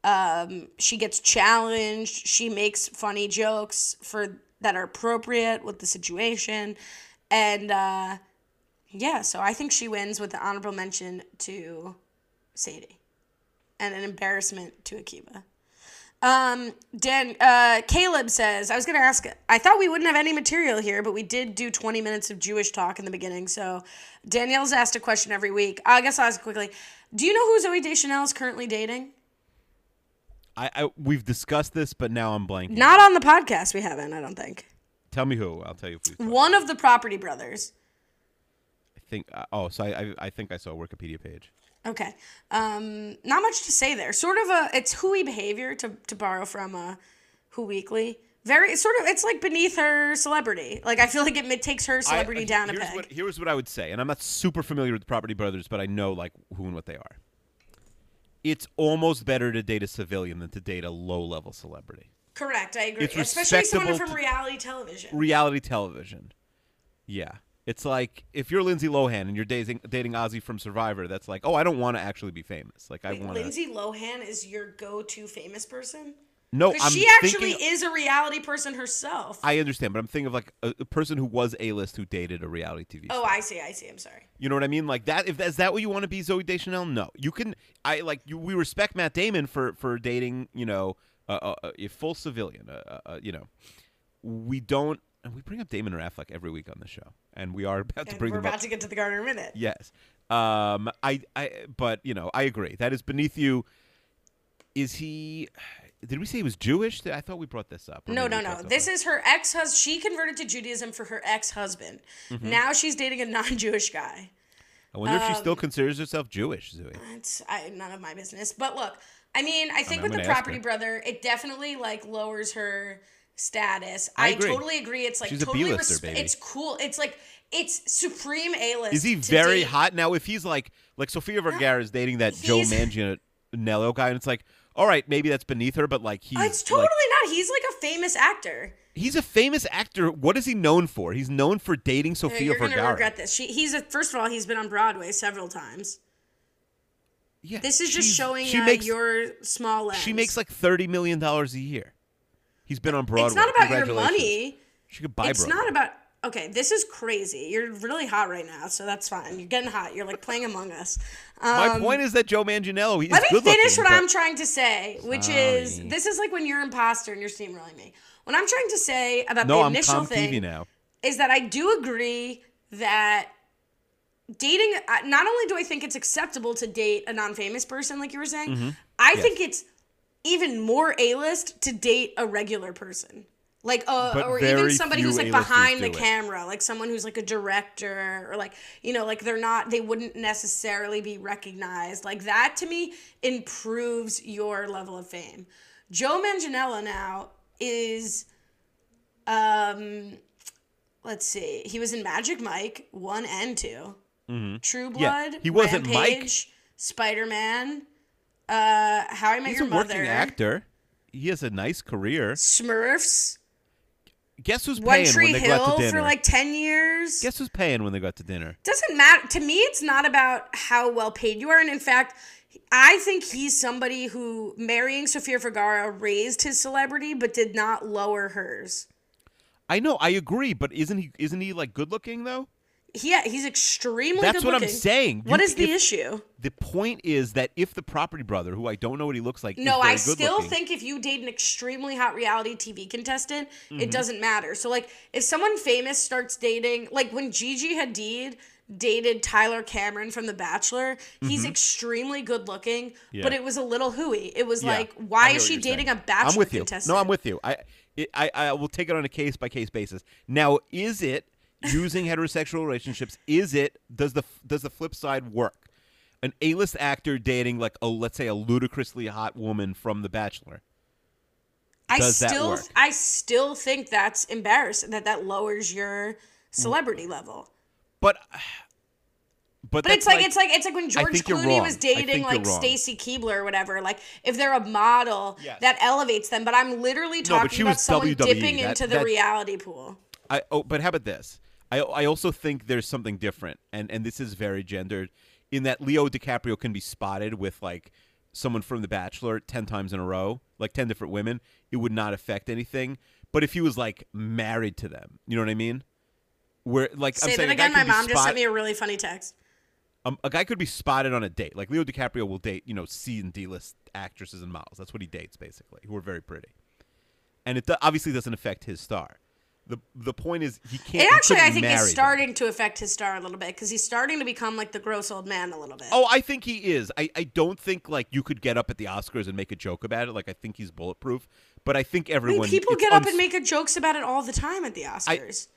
[0.04, 2.26] Um, she gets challenged.
[2.28, 6.78] She makes funny jokes for that are appropriate with the situation,
[7.30, 8.18] and uh,
[8.90, 9.22] yeah.
[9.22, 11.96] So I think she wins with the honorable mention to
[12.56, 13.00] Sadie,
[13.80, 15.44] and an embarrassment to Akiva.
[16.24, 20.16] Um, Dan, uh, Caleb says, I was going to ask, I thought we wouldn't have
[20.16, 23.50] any material here, but we did do 20 minutes of Jewish talk in the beginning.
[23.50, 23.84] So
[24.28, 25.82] Danielle's asked a question every week.
[25.86, 26.72] I guess I'll ask quickly.
[27.14, 29.10] Do you know who Zooey Deschanel is currently dating?
[30.56, 32.78] I, I we've discussed this, but now I'm blanking.
[32.78, 33.74] Not on the podcast.
[33.74, 34.68] We haven't, I don't think.
[35.12, 35.62] Tell me who.
[35.62, 36.26] I'll tell you if we.
[36.26, 37.74] One of the property brothers.
[38.96, 39.28] I think.
[39.34, 41.52] Uh, oh, so I, I, I think I saw a Wikipedia page.
[41.86, 42.16] Okay.
[42.52, 44.14] Um, not much to say there.
[44.14, 46.96] Sort of a, it's hooey behavior to, to borrow from uh,
[47.50, 50.82] Who Weekly, Very it's sort of it's like beneath her celebrity.
[50.84, 52.96] Like I feel like it, it takes her celebrity I- down a peg.
[52.96, 55.68] What, here's what I would say, and I'm not super familiar with the Property Brothers,
[55.68, 57.18] but I know like who and what they are.
[58.44, 62.12] It's almost better to date a civilian than to date a low-level celebrity.
[62.34, 63.06] Correct, I agree.
[63.06, 65.18] Especially someone from reality television.
[65.18, 66.34] Reality television,
[67.06, 67.32] yeah.
[67.66, 71.42] It's like if you're Lindsay Lohan and you're dating dating Ozzy from Survivor, that's like,
[71.46, 72.90] oh, I don't want to actually be famous.
[72.90, 73.34] Like I want.
[73.36, 76.16] Lindsay Lohan is your go-to famous person?
[76.56, 79.40] No, I'm she actually thinking, is a reality person herself.
[79.44, 82.44] I understand, but I'm thinking of like a, a person who was A-list who dated
[82.44, 83.08] a reality TV.
[83.10, 83.32] oh, star.
[83.32, 83.60] I see.
[83.60, 83.88] I see.
[83.88, 84.28] I'm sorry.
[84.38, 84.86] You know what I mean?
[84.86, 85.28] Like that.
[85.28, 86.86] If is that what you want to be, Zooey Deschanel?
[86.86, 87.56] No, you can.
[87.84, 88.38] I like you.
[88.38, 90.50] We respect Matt Damon for for dating.
[90.54, 90.96] You know,
[91.28, 92.70] a, a, a full civilian.
[93.24, 93.48] You know,
[94.22, 95.00] we don't.
[95.24, 98.08] And we bring up Damon Affleck every week on the show, and we are about
[98.08, 98.60] to And bring we're about up.
[98.60, 99.54] to get to the Garner minute.
[99.56, 99.92] Yes.
[100.30, 100.90] Um.
[101.02, 101.22] I.
[101.36, 101.52] I.
[101.78, 102.76] But you know, I agree.
[102.80, 103.66] That is beneath you.
[104.76, 105.48] Is he?
[106.06, 107.06] Did we say he was Jewish?
[107.08, 108.04] I thought we brought this up.
[108.08, 108.62] No, no, no.
[108.64, 109.78] This is her ex husband.
[109.78, 112.00] She converted to Judaism for her ex husband.
[112.30, 112.50] Mm-hmm.
[112.50, 114.32] Now she's dating a non Jewish guy.
[114.94, 116.96] I wonder if she um, still considers herself Jewish, Zooey.
[117.16, 118.54] It's I, none of my business.
[118.54, 118.98] But look,
[119.34, 123.02] I mean, I think I'm with the property brother, it definitely like lowers her
[123.36, 124.10] status.
[124.18, 124.50] I agree.
[124.50, 125.02] totally agree.
[125.06, 126.20] It's like She's a totally B-lister, baby.
[126.20, 126.78] It's cool.
[126.80, 127.18] It's like
[127.52, 128.94] it's supreme A list.
[128.94, 130.14] Is he very hot now?
[130.14, 134.28] If he's like like Sofia Vergara is dating that Joe He's- Manganiello guy, and it's
[134.28, 134.44] like,
[134.76, 137.32] all right, maybe that's beneath her, but like he's It's totally like, not.
[137.34, 138.74] He's like a famous actor.
[138.96, 140.12] he's a famous actor.
[140.12, 141.14] What is he known for?
[141.14, 142.92] He's known for dating Sofia You're gonna Vergara.
[142.92, 143.32] regret this.
[143.34, 146.00] She, he's a first of all, he's been on Broadway several times.
[147.42, 150.02] yeah, This is just she's- showing she uh, makes your small lens.
[150.02, 151.93] she makes like thirty million dollars a year.
[152.74, 153.28] He's been on Broadway.
[153.28, 154.58] It's not about your money.
[154.88, 155.28] She could buy.
[155.30, 155.62] It's Broadway.
[155.62, 155.90] not about.
[156.24, 157.50] Okay, this is crazy.
[157.52, 159.38] You're really hot right now, so that's fine.
[159.38, 159.94] You're getting hot.
[159.94, 160.98] You're like playing Among Us.
[161.40, 163.00] My Um, point is that Joe Manganiello.
[163.04, 166.32] He's Let me finish what but- I'm trying to say, which is this is like
[166.32, 167.94] when you're an imposter and you're steamrolling me.
[168.24, 170.66] What I'm trying to say about No, the I'm initial Tom thing now.
[171.04, 172.42] is that I do agree
[172.72, 173.28] that
[174.38, 174.74] dating.
[174.88, 178.20] uh, Not only do I think it's acceptable to date a non-famous person, like you
[178.20, 178.70] were saying, Mm-hmm.
[178.98, 179.66] I think it's
[180.24, 183.26] even more A-list to date a regular person.
[183.66, 185.94] Like, uh, or even somebody who's like A-listers behind the it.
[185.96, 189.80] camera, like someone who's like a director, or like you know, like they're not, they
[189.80, 192.04] wouldn't necessarily be recognized.
[192.04, 195.48] Like that to me improves your level of fame.
[195.92, 197.30] Joe Manganiello now
[197.60, 198.26] is
[199.28, 200.18] um
[201.06, 203.68] let's see he was in magic mike 1 and 2
[204.62, 205.00] true Mm-hmm.
[205.00, 205.96] Yeah, blood he wasn't Mike.
[205.96, 207.84] Rampage, spider-man
[208.50, 210.64] uh how i met He's your a mother working actor.
[211.12, 212.34] He has a nice career.
[212.34, 213.38] smurfs
[214.42, 215.98] Guess who's one paying tree when they go out hill to dinner?
[216.00, 218.58] for like 10 years Guess who's paying when they go out to dinner?
[218.64, 222.16] doesn't matter to me it's not about how well paid you are and in fact
[222.72, 228.30] i think he's somebody who marrying sofia vergara raised his celebrity but did not lower
[228.30, 228.88] hers
[229.70, 231.12] I know, I agree, but isn't he?
[231.18, 232.50] Isn't he like good looking though?
[233.02, 235.24] Yeah he's extremely That's what I'm saying.
[235.26, 238.68] What You- is the if- issue The point is that if the property brother, who
[238.68, 241.22] I don't know what he looks like, no i still looking, think if you date
[241.22, 243.80] an extremely hot reality tv contestant Mm-hmm.
[243.82, 248.36] it doesn't matter so like if someone famous starts dating like when gigi hadid
[248.78, 253.18] dated tyler cameron from the bachelor he's extremely good looking Mm-hmm.
[253.18, 253.24] Yeah.
[253.24, 255.98] but it was a little hooey it was Yeah, like why is she dating saying.
[255.98, 256.60] a bachelor I'm with you.
[256.62, 257.40] contestant No, I'm with you.
[257.44, 257.58] I,
[257.96, 260.04] it, I, I will take it on a case by case basis.
[260.28, 261.28] Now, is it
[261.64, 263.18] using heterosexual relationships?
[263.28, 265.56] Is it does the does the flip side work?
[266.22, 270.62] An A-list actor dating like a let's say a ludicrously hot woman from The Bachelor.
[271.90, 272.62] I does that still work?
[272.76, 276.16] I still think that's embarrassing that that lowers your
[276.52, 277.50] celebrity level.
[278.00, 278.18] But
[279.70, 282.46] but, But it's like, it's like it's like when George Clooney was dating like.
[282.46, 283.82] Stacy Keibler or whatever.
[283.82, 285.60] Like if they're a model, Yes.
[285.62, 286.46] that elevates them.
[286.46, 288.26] But I'm literally talking she about someone WWE.
[288.26, 289.98] dipping That- into the reality pool.
[290.30, 291.40] I oh, but how about this?
[291.74, 295.10] I I also think there's something different, and and this is very gendered,
[295.52, 297.92] in that Leo DiCaprio can be spotted with like
[298.32, 301.40] someone from The Bachelor ten times in a row, like ten different women.
[301.72, 302.98] It would not affect anything.
[303.32, 305.84] But if he was like married to them, you know what I mean?
[306.64, 307.88] Where like I'm saying that a guy again.
[307.88, 309.36] My could be just sent me a really funny text.
[310.06, 311.56] um, a guy could be spotted on a date.
[311.56, 314.78] Like Leo DiCaprio will date, you know, C and D list actresses and models.
[314.78, 316.50] That's what he dates basically, who are very pretty.
[317.46, 319.20] And it do- obviously doesn't affect his star.
[319.66, 321.06] The the point is he can't.
[321.06, 321.88] It actually, I think, is them.
[321.88, 324.80] starting to affect his star a little bit because he's starting to become like the
[324.80, 325.88] gross old man a little bit.
[325.92, 326.92] Oh, I think he is.
[326.98, 329.56] I, I don't think like you could get up at the Oscars and make a
[329.56, 330.12] joke about it.
[330.12, 331.30] Like I think he's bulletproof.
[331.64, 334.04] But I think I mean, everyone people get up uns- and make jokes about it
[334.04, 335.48] all the time at the Oscars.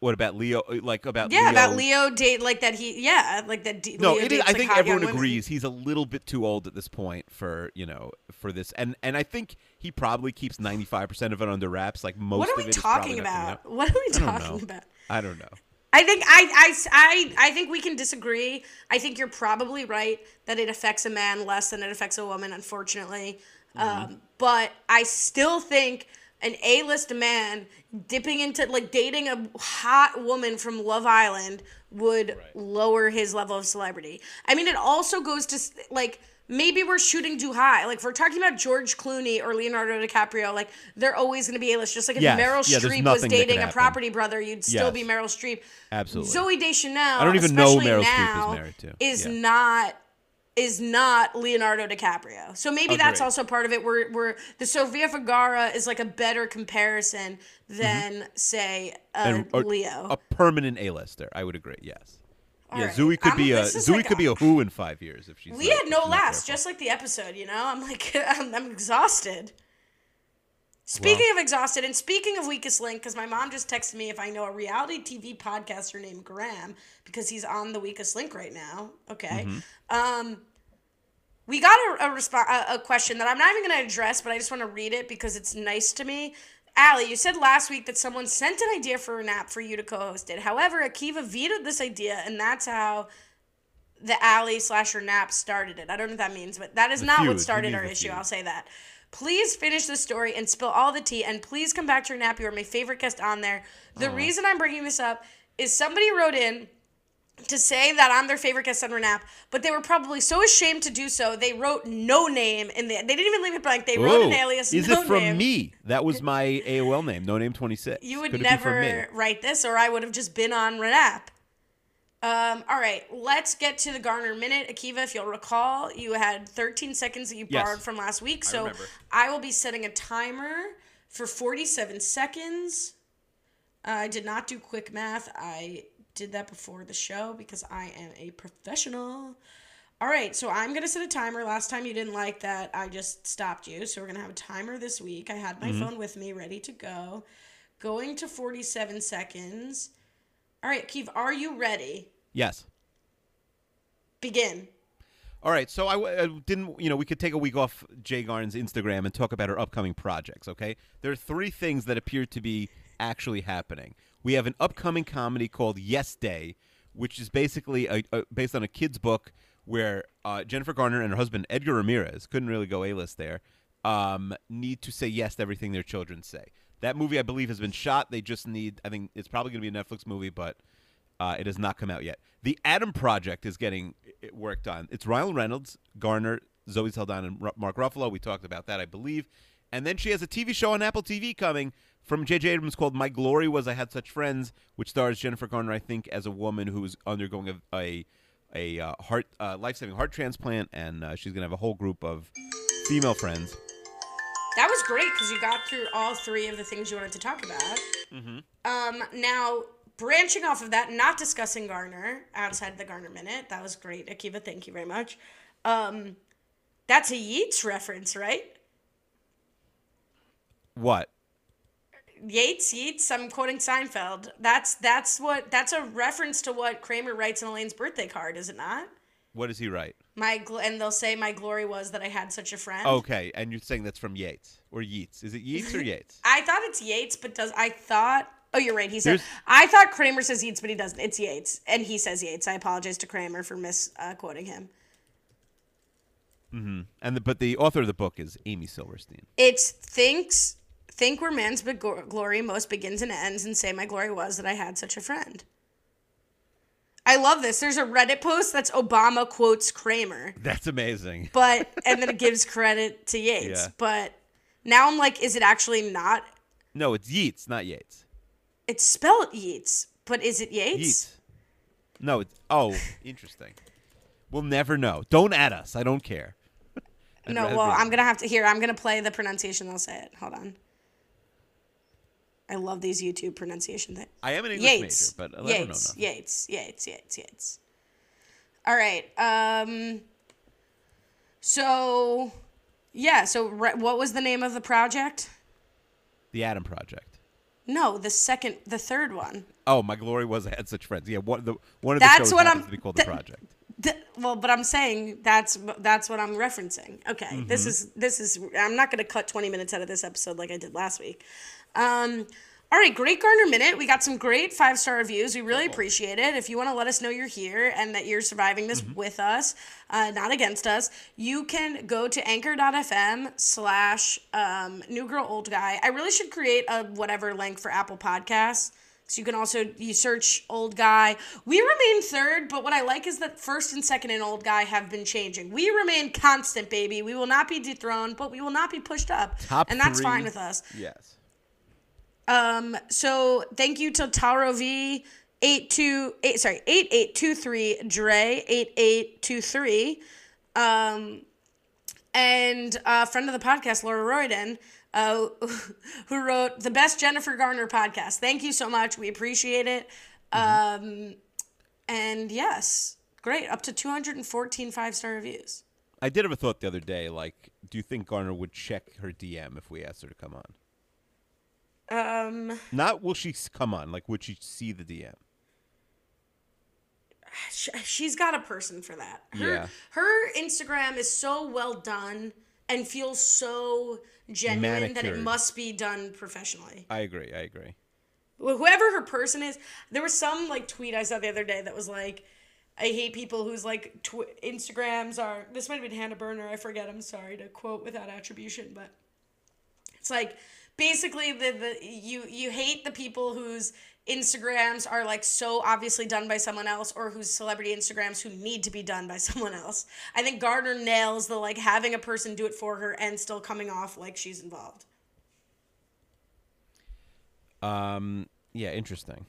[0.00, 0.62] What about Leo?
[0.82, 1.50] Like about Yeah, Leo?
[1.50, 2.74] about Leo date like that.
[2.74, 3.82] He yeah, like that.
[3.82, 6.66] D- No, Leo it is, I think everyone agrees he's a little bit too old
[6.66, 10.58] at this point for you know for this, and and I think he probably keeps
[10.58, 12.02] ninety five percent of it under wraps.
[12.02, 13.70] Like most What are we it is probably talking about?
[13.70, 14.84] What are we talking about?
[15.10, 15.48] I don't know.
[15.92, 18.64] I think I, I, I, I think we can disagree.
[18.90, 22.24] I think you're probably right that it affects a man less than it affects a
[22.24, 23.40] woman, unfortunately.
[23.76, 24.12] Mm-hmm.
[24.12, 26.06] Um, but I still think
[26.42, 27.66] an A-list man
[28.08, 33.66] dipping into like dating a hot woman from Love Island would lower his level of
[33.66, 34.20] celebrity.
[34.46, 35.58] I mean, it also goes to
[35.90, 37.86] like maybe we're shooting too high.
[37.86, 41.60] Like if we're talking about George Clooney or Leonardo DiCaprio, like they're always going to
[41.60, 41.94] be A-list.
[41.94, 42.38] Just like if Yes.
[42.40, 44.94] Meryl Yeah, Streep was nothing that could dating a property brother, you'd still Yes.
[44.94, 45.62] be Meryl Streep.
[45.92, 46.32] Absolutely.
[46.32, 47.20] Zooey Deschanel.
[47.20, 48.94] I don't even know Meryl Streep is married to.
[49.00, 49.32] Is Yeah.
[49.32, 49.96] not
[50.56, 52.56] is not Leonardo DiCaprio.
[52.56, 53.84] So maybe that's also part of it.
[53.84, 59.34] Where where the Sofia Vergara is like a better comparison than say uh, Mm-hmm.
[59.54, 60.06] And a- Leo.
[60.10, 61.28] a permanent A-lister.
[61.32, 61.76] I would agree.
[61.82, 62.18] Yes.
[62.74, 62.94] yeah, right.
[62.94, 65.28] Zooey could I'm- be a Zooey like could be a- a who in five years
[65.28, 65.56] if she's.
[65.56, 66.52] we had no she's not laughs, careful.
[66.54, 67.36] just like the episode.
[67.36, 69.52] You know, I'm like I'm, I'm exhausted.
[70.92, 74.18] Speaking of exhausted, and speaking of weakest link, because my mom just texted me if
[74.18, 78.52] I know a reality TV podcaster named Graham because he's on the weakest link right
[78.52, 78.90] now.
[79.08, 79.96] Okay, Mm-hmm.
[79.96, 80.38] um,
[81.46, 84.20] we got a a, respo- a a question that I'm not even going to address,
[84.20, 86.34] but I just want to read it because it's nice to me.
[86.76, 89.76] Allie, you said last week that someone sent an idea for an app for you
[89.76, 90.40] to co-host it.
[90.40, 93.06] However, Akiva vetoed this idea, and that's how
[94.02, 95.88] the alley slasher nap started it.
[95.88, 97.28] I don't know what that means, but that is not feud.
[97.28, 98.08] what started our issue.
[98.08, 98.14] feud.
[98.14, 98.66] I'll say that.
[99.10, 102.18] Please finish the story and spill all the tea, and please come back to your
[102.18, 102.38] nap.
[102.38, 103.64] You are my favorite guest on there.
[103.96, 104.14] The oh.
[104.14, 105.24] reason I'm bringing this up
[105.58, 106.68] is somebody wrote in
[107.48, 109.20] to say that I'm their favorite guest on Renap,
[109.50, 112.96] but they were probably so ashamed to do so, they wrote no name and the.
[112.96, 113.86] They didn't even leave it blank.
[113.86, 114.72] They wrote an oh, alias.
[114.72, 115.38] Is no it from name.
[115.38, 115.72] me?
[115.84, 117.24] That was my AOL name.
[117.24, 118.04] No name twenty six.
[118.04, 118.86] You would Could it be from me?
[118.88, 121.22] never write this, or I would have just been on Renap.
[122.22, 124.68] Um, all right, let's get to the Garner minute.
[124.68, 127.62] Akiva, if you'll recall, you had 13 seconds that you Yes.
[127.64, 128.44] borrowed from last week.
[128.44, 128.84] So remember.
[129.10, 130.52] I will be setting a timer
[131.08, 132.92] for 47 seconds.
[133.86, 135.30] Uh, I did not do quick math.
[135.34, 135.84] I
[136.14, 139.34] did that before the show because I am a professional.
[140.02, 141.42] All right, so I'm gonna set a timer.
[141.44, 143.86] Last time you didn't like that, I just stopped you.
[143.86, 145.30] So we're gonna have a timer this week.
[145.30, 147.24] I had my phone with me, ready to go.
[147.78, 149.90] Going to 47 seconds.
[150.62, 152.08] All right, Keith, are you ready?
[152.32, 152.66] Yes.
[154.20, 154.68] Begin.
[155.42, 157.82] All right, so I, w- I didn't, you know, we could take a week off
[158.02, 160.76] Jay Garn's Instagram and talk about her upcoming projects, okay?
[161.00, 162.68] There are three things that appear to be
[162.98, 163.94] actually happening.
[164.22, 166.56] We have an upcoming comedy called Yes Day,
[166.92, 169.32] which is basically a, a, based on a kid's book
[169.64, 173.40] where uh, Jennifer Garner and her husband Edgar Ramirez couldn't really go A-list there,
[173.82, 176.52] um, need to say yes to everything their children say.
[176.80, 178.10] That movie, I believe, has been shot.
[178.10, 180.56] They just need, I think it's probably going to be a Netflix movie, but
[181.18, 182.18] uh, it has not come out yet.
[182.42, 183.94] The Adam Project is getting
[184.32, 184.88] worked on.
[184.90, 186.40] It's Ryan Reynolds, Garner,
[186.70, 188.10] Zoe Saldana, and Ru- Mark Ruffalo.
[188.10, 189.28] We talked about that, I believe.
[189.72, 192.48] And then she has a TV show on Apple TV coming from J.J.
[192.48, 196.08] Abrams called My Glory Was I Had Such Friends, which stars Jennifer Garner, I think,
[196.08, 198.06] as a woman who's undergoing a a,
[198.54, 201.74] a uh, heart uh, life saving heart transplant, and uh, she's gonna have a whole
[201.74, 202.30] group of
[202.88, 203.54] female friends.
[204.60, 207.18] That was great because you got through all three of the things you wanted to
[207.18, 207.80] talk about.
[208.12, 208.38] Mm-hmm.
[208.66, 209.62] Um, now,
[209.96, 213.48] branching off of that, not discussing Garner outside the Garner minute.
[213.48, 214.44] That was great, Akiva.
[214.44, 215.16] Thank you very much.
[215.64, 216.14] Um,
[216.88, 218.54] that's a Yeats reference, right?
[220.74, 221.08] What?
[222.22, 223.10] Yates, Yeats.
[223.10, 224.28] I'm quoting Seinfeld.
[224.40, 228.50] That's that's what that's a reference to what Kramer writes in Elaine's birthday card, is
[228.50, 228.88] it not?
[229.32, 229.94] What does he write?
[230.16, 232.86] My gl- and they'll say my glory was that I had such a friend.
[232.86, 235.22] Okay, and you're saying that's from Yates or Yeats?
[235.22, 236.20] Is it Yeats or Yates?
[236.24, 238.28] I thought it's Yates, but does I thought?
[238.52, 238.90] Oh, you're right.
[238.90, 240.98] He said There's- I thought Kramer says Yates, but he doesn't.
[240.98, 242.48] It's Yates, and he says Yates.
[242.48, 244.68] I apologize to Kramer for misquoting uh, him.
[246.52, 249.26] And the, but the author of the book is Amy Silverstein.
[249.36, 250.56] It's thinks
[250.90, 254.46] think where man's big glory most begins and ends, and say my glory was that
[254.46, 255.44] I had such a friend.
[257.10, 257.58] I love this.
[257.58, 261.30] There's a Reddit post that's Obama quotes Kramer, That's amazing.
[261.32, 263.64] but and then it gives credit to Yates.
[263.64, 263.68] Yeah.
[263.78, 264.14] But
[264.64, 266.22] now I'm like, is it actually not?
[266.72, 268.04] No, it's Yeats, not Yates.
[268.68, 270.78] It's spelled Yeats, but is it Yates?
[270.78, 271.16] Yeats.
[271.98, 273.54] No, it's oh, interesting.
[274.30, 275.02] We'll never know.
[275.10, 275.74] Don't add us.
[275.74, 276.36] I don't care.
[277.28, 278.44] No, well, I'm gonna have to here.
[278.44, 279.68] I'm gonna play the pronunciation.
[279.68, 280.12] They'll say it.
[280.18, 280.54] Hold on.
[282.50, 284.08] I love these YouTube pronunciation things.
[284.22, 285.18] I am an English Yates.
[285.18, 285.96] major, but I don't know Yates.
[285.96, 286.46] Yates.
[286.48, 286.86] Yates.
[286.86, 287.18] Yates.
[287.18, 287.58] Yates.
[288.66, 289.04] All right.
[289.16, 290.00] Um.
[291.40, 292.32] So,
[292.92, 293.24] yeah.
[293.24, 295.30] So, re- what was the name of the project?
[296.32, 297.18] The Adam Project.
[297.66, 299.44] No, the second, the third one.
[299.66, 301.08] Oh, my glory was I had such friends.
[301.08, 302.96] Yeah, one of the one of the That's shows what happens I'm- to be called
[302.96, 303.44] the project.
[303.82, 306.98] Th- well, but I'm saying that's that's what I'm referencing.
[307.08, 308.38] Okay, this is this is.
[308.58, 311.00] I'm not going to cut 20 minutes out of this episode like I did last
[311.00, 311.24] week.
[311.74, 312.26] Um,
[312.72, 313.76] all right, great Garner minute.
[313.76, 315.34] We got some great five star reviews.
[315.34, 316.36] We really appreciate it.
[316.36, 319.18] If you want to let us know you're here and that you're surviving this with
[319.18, 319.56] us,
[319.90, 325.80] uh, not against us, you can go to anchor.fm slash um, new girl old guy.
[325.82, 328.70] I really should create a whatever link for Apple Podcasts.
[329.08, 331.16] So you can also you search old guy.
[331.44, 334.62] We remain third, but what I like is that first and second and old guy
[334.62, 335.50] have been changing.
[335.50, 337.02] We remain constant, baby.
[337.02, 339.98] We will not be dethroned, but we will not be pushed up, Top and that's
[339.98, 340.04] three.
[340.04, 340.62] fine with us.
[340.78, 341.16] Yes.
[342.28, 345.04] Um, so thank you to Taro V.
[345.42, 350.02] Eight two eight sorry eight eight two three Dre eight eight two three,
[350.54, 351.22] um,
[352.12, 354.58] and a friend of the podcast Laura Royden,
[354.92, 355.28] uh,
[356.08, 358.18] who wrote the best Jennifer Garner podcast.
[358.18, 358.98] Thank you so much.
[358.98, 359.88] We appreciate it.
[360.30, 361.14] Um,
[361.88, 363.48] and yes, great.
[363.48, 365.64] Up to 214 five star reviews.
[366.02, 367.08] I did have a thought the other day.
[367.08, 370.34] Like, do you think Garner would check her DM if we asked her to come
[370.34, 370.44] on?
[371.90, 373.90] Um, Not will she come on?
[373.90, 375.14] Like, would she see the DM?
[377.50, 379.24] sh- she's got a person for that.
[379.32, 379.66] Her, Yeah.
[379.90, 382.32] her Instagram is so well done
[382.68, 384.00] and feels so
[384.30, 386.86] genuine that it must be done professionally.
[386.90, 387.32] I agree.
[387.34, 387.74] I agree.
[388.38, 389.58] Whoever her person is,
[389.90, 392.24] there was some like tweet I saw the other day that was like,
[392.78, 396.48] "I hate people whose like tw- Instagrams are." This might have been Hannah Berner.
[396.48, 396.88] I forget.
[396.88, 398.94] I'm sorry to quote without attribution, but
[399.98, 400.36] it's like
[400.76, 403.72] basically the, the you you hate the people whose
[404.08, 408.62] Instagrams are like so obviously done by someone else or whose celebrity Instagrams who need
[408.64, 409.86] to be done by someone else.
[410.14, 413.40] I think Garner nails the like having a person do it for her and still
[413.40, 414.84] coming off like she's involved.
[417.62, 418.26] Um.
[418.52, 418.72] Yeah.
[418.72, 419.26] Interesting.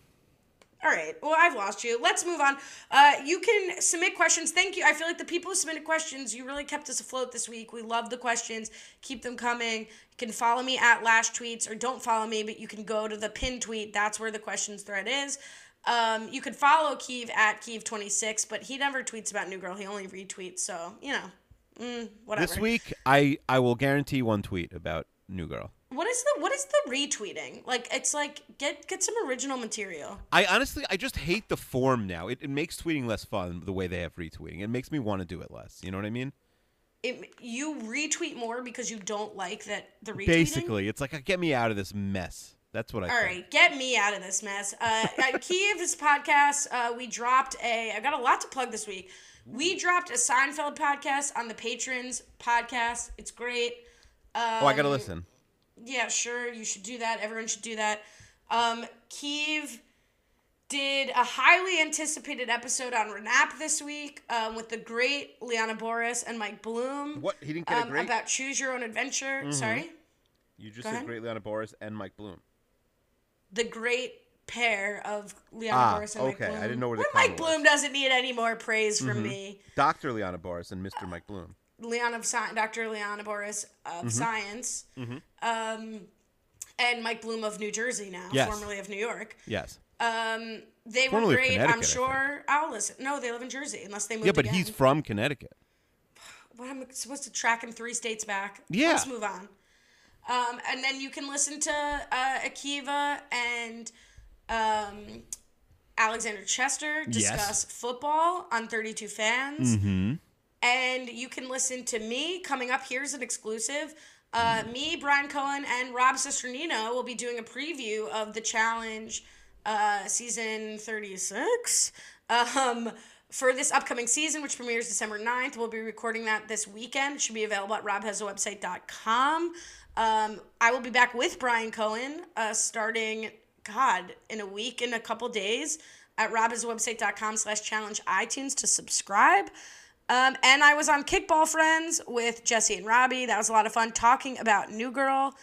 [0.83, 1.15] All right.
[1.21, 1.99] Well, I've lost you.
[2.01, 2.57] Let's move on.
[2.89, 4.51] Uh, you can submit questions.
[4.51, 4.83] Thank you.
[4.85, 7.71] I feel like the people who submitted questions, you really kept us afloat this week.
[7.71, 8.71] We love the questions.
[9.01, 9.81] Keep them coming.
[9.81, 13.07] You can follow me at Lash Tweets or don't follow me, but you can go
[13.07, 13.93] to the pin tweet.
[13.93, 15.37] That's where the questions thread is.
[15.85, 19.75] Um, you could follow Keeve at Keeve26, but he never tweets about New Girl.
[19.75, 20.59] He only retweets.
[20.59, 21.31] So, you know,
[21.79, 22.47] mm, whatever.
[22.47, 25.71] This week, I I will guarantee one tweet about New Girl.
[25.91, 27.65] What is the what is the retweeting?
[27.67, 30.19] Like it's like get get some original material.
[30.31, 32.27] I honestly, I just hate the form now.
[32.29, 34.61] It, it makes tweeting less fun the way they have retweeting.
[34.61, 35.81] It makes me want to do it less.
[35.83, 36.31] You know what I mean?
[37.03, 40.27] it, you retweet more because you don't like that the retweeting.
[40.27, 42.55] Basically, it's like get me out of this mess.
[42.73, 43.07] That's what I.
[43.09, 43.27] All think.
[43.27, 44.73] right, get me out of this mess.
[44.79, 47.91] Uh, at Kiev's podcast, uh, we dropped a.
[47.95, 49.09] I got a lot to plug this week.
[49.45, 53.09] We dropped a Seinfeld podcast on the patrons podcast.
[53.17, 53.73] It's great.
[54.35, 55.25] Oh, I gotta Um, listen.
[55.83, 56.51] Yeah, sure.
[56.51, 57.19] You should do that.
[57.21, 58.01] Everyone should do that.
[58.49, 59.81] Um, Kiev
[60.69, 66.23] did a highly anticipated episode on Renap this week um, with the great Liana Boris
[66.23, 67.21] and Mike Bloom.
[67.21, 68.05] What he didn't get a Um, great.
[68.05, 69.51] about choose your own adventure.
[69.51, 69.89] Sorry,
[70.57, 71.07] you just go said ahead.
[71.07, 72.39] great Liana Boris and Mike Bloom.
[73.51, 74.13] the great
[74.47, 76.45] pair of Liana Ah, Boris and Mike okay.
[76.45, 76.61] I Bloom.
[76.63, 77.39] didn't know where the Mike was.
[77.39, 77.45] Mm-hmm.
[77.45, 79.59] Bloom doesn't need any more praise from me.
[79.75, 81.07] Doctor Liana Boris and Mr.
[81.07, 81.55] Mike Bloom.
[81.81, 82.89] Leon of Sci- Dr.
[82.89, 84.09] Liana Boris of Mm-hmm.
[84.09, 84.85] Science,
[85.41, 86.01] um,
[86.79, 88.47] and Mike Bloom of New Jersey now, Yes.
[88.49, 89.35] formerly of New York.
[89.45, 89.77] Yes.
[89.99, 91.59] Um, they Formerly were great.
[91.59, 92.43] I'm sure.
[92.47, 92.95] I'll listen.
[92.99, 94.25] No, they live in Jersey, unless they moved.
[94.25, 94.55] Yeah, but again.
[94.55, 95.53] he's from Connecticut.
[96.55, 98.63] What am I supposed to track him three states back?
[98.69, 98.89] Yeah.
[98.89, 99.47] Let's move on.
[100.29, 101.71] Um, and then you can listen to
[102.11, 103.91] uh, Akiva and
[104.49, 105.23] um,
[105.97, 109.77] Alexander Chester discuss football on 32 Fans.
[109.77, 110.13] Mm-hmm.
[110.61, 112.81] And you can listen to me coming up.
[112.87, 113.95] Here's an exclusive.
[114.33, 119.23] Uh, me, Brian Cohen, and Rob Cesternino will be doing a preview of the challenge
[119.65, 121.91] uh, season 36
[122.29, 122.91] um,
[123.29, 125.57] for this upcoming season, which premieres December 9th.
[125.57, 127.15] We'll be recording that this weekend.
[127.15, 129.53] It should be available at robhasawebsite.com.
[129.97, 133.31] Um, I will be back with Brian Cohen uh, starting,
[133.63, 135.79] God, in a week, in a couple days
[136.17, 139.45] at robhasawebsite.com slash challenge iTunes to subscribe.
[140.11, 143.27] Um, and I was on Kickball Friends with Jesse and Robbie.
[143.27, 145.33] That was a lot of fun talking about New Girl.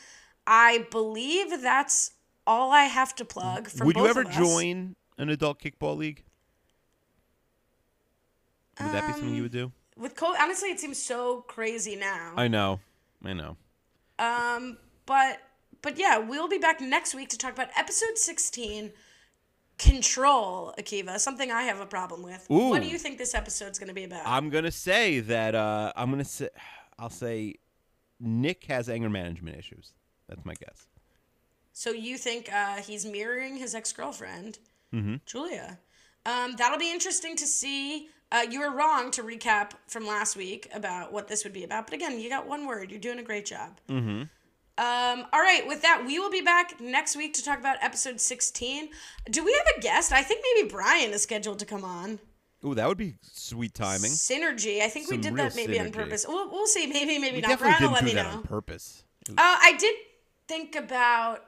[0.46, 2.10] I believe that's
[2.46, 3.68] all I have to plug.
[3.68, 6.22] From Would you ever join an adult kickball league?
[8.78, 9.72] Would that be something Um, you would do?
[9.96, 12.34] With co- honestly, it seems so crazy now.
[12.36, 12.80] I know.
[13.24, 13.56] I know.
[14.18, 14.76] Um,
[15.06, 15.40] but
[15.80, 18.92] but yeah, we'll be back next week to talk about episode sixteen.
[19.78, 22.44] Control, Akiva, something I have a problem with.
[22.48, 24.22] What do you think this episode's going to be about?
[24.26, 25.54] I'm gonna say that.
[25.54, 26.48] Uh, I'm gonna say.
[26.98, 27.54] I'll say,
[28.18, 29.92] Nick has anger management issues.
[30.28, 30.88] That's my guess.
[31.72, 34.58] So you think uh, he's mirroring his ex girlfriend,
[34.92, 35.16] Mm-hmm.
[35.26, 35.78] Julia?
[36.26, 38.08] Um, that'll be interesting to see.
[38.32, 41.86] Uh, you were wrong to recap from last week about what this would be about,
[41.86, 42.90] but again, you got one word.
[42.90, 43.78] You're doing a great job.
[43.88, 44.24] Mm-hmm.
[44.78, 48.20] Um, all right, with that, we will be back next week to talk about episode
[48.20, 48.88] 16.
[49.30, 50.12] Do we have a guest?
[50.12, 52.20] I think maybe Brian is scheduled to come on.
[52.62, 54.10] Oh, that would be sweet timing.
[54.12, 54.80] Synergy.
[54.80, 56.26] I think we did that maybe on purpose.
[56.28, 56.86] We'll, we'll see.
[56.86, 57.48] Maybe, maybe We not.
[57.50, 58.36] definitely Brian will didn't let do me that know.
[58.38, 59.04] on purpose.
[59.30, 59.94] Uh, I did
[60.48, 61.44] think about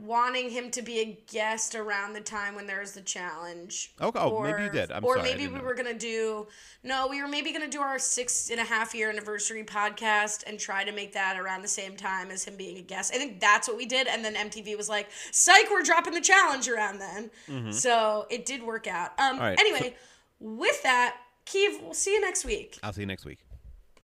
[0.00, 3.94] wanting him to be a guest around the time when there was the challenge.
[4.00, 4.90] Okay, oh, maybe you did.
[4.90, 5.64] I'm or sorry, maybe we know.
[5.64, 6.46] were gonna do.
[6.82, 10.58] No, we were maybe gonna do our six and a half year anniversary podcast and
[10.58, 13.14] try to make that around the same time as him being a guest.
[13.14, 16.20] I think that's what we did, and then MTV was like, "Psych, we're dropping the
[16.20, 19.12] challenge around then." So it did work out.
[19.18, 19.34] Um.
[19.36, 19.42] Mm-hmm.
[19.44, 19.96] Right, Anyway,
[20.40, 22.78] with that, Keith, we'll see you next week.
[22.82, 23.43] I'll see you next week.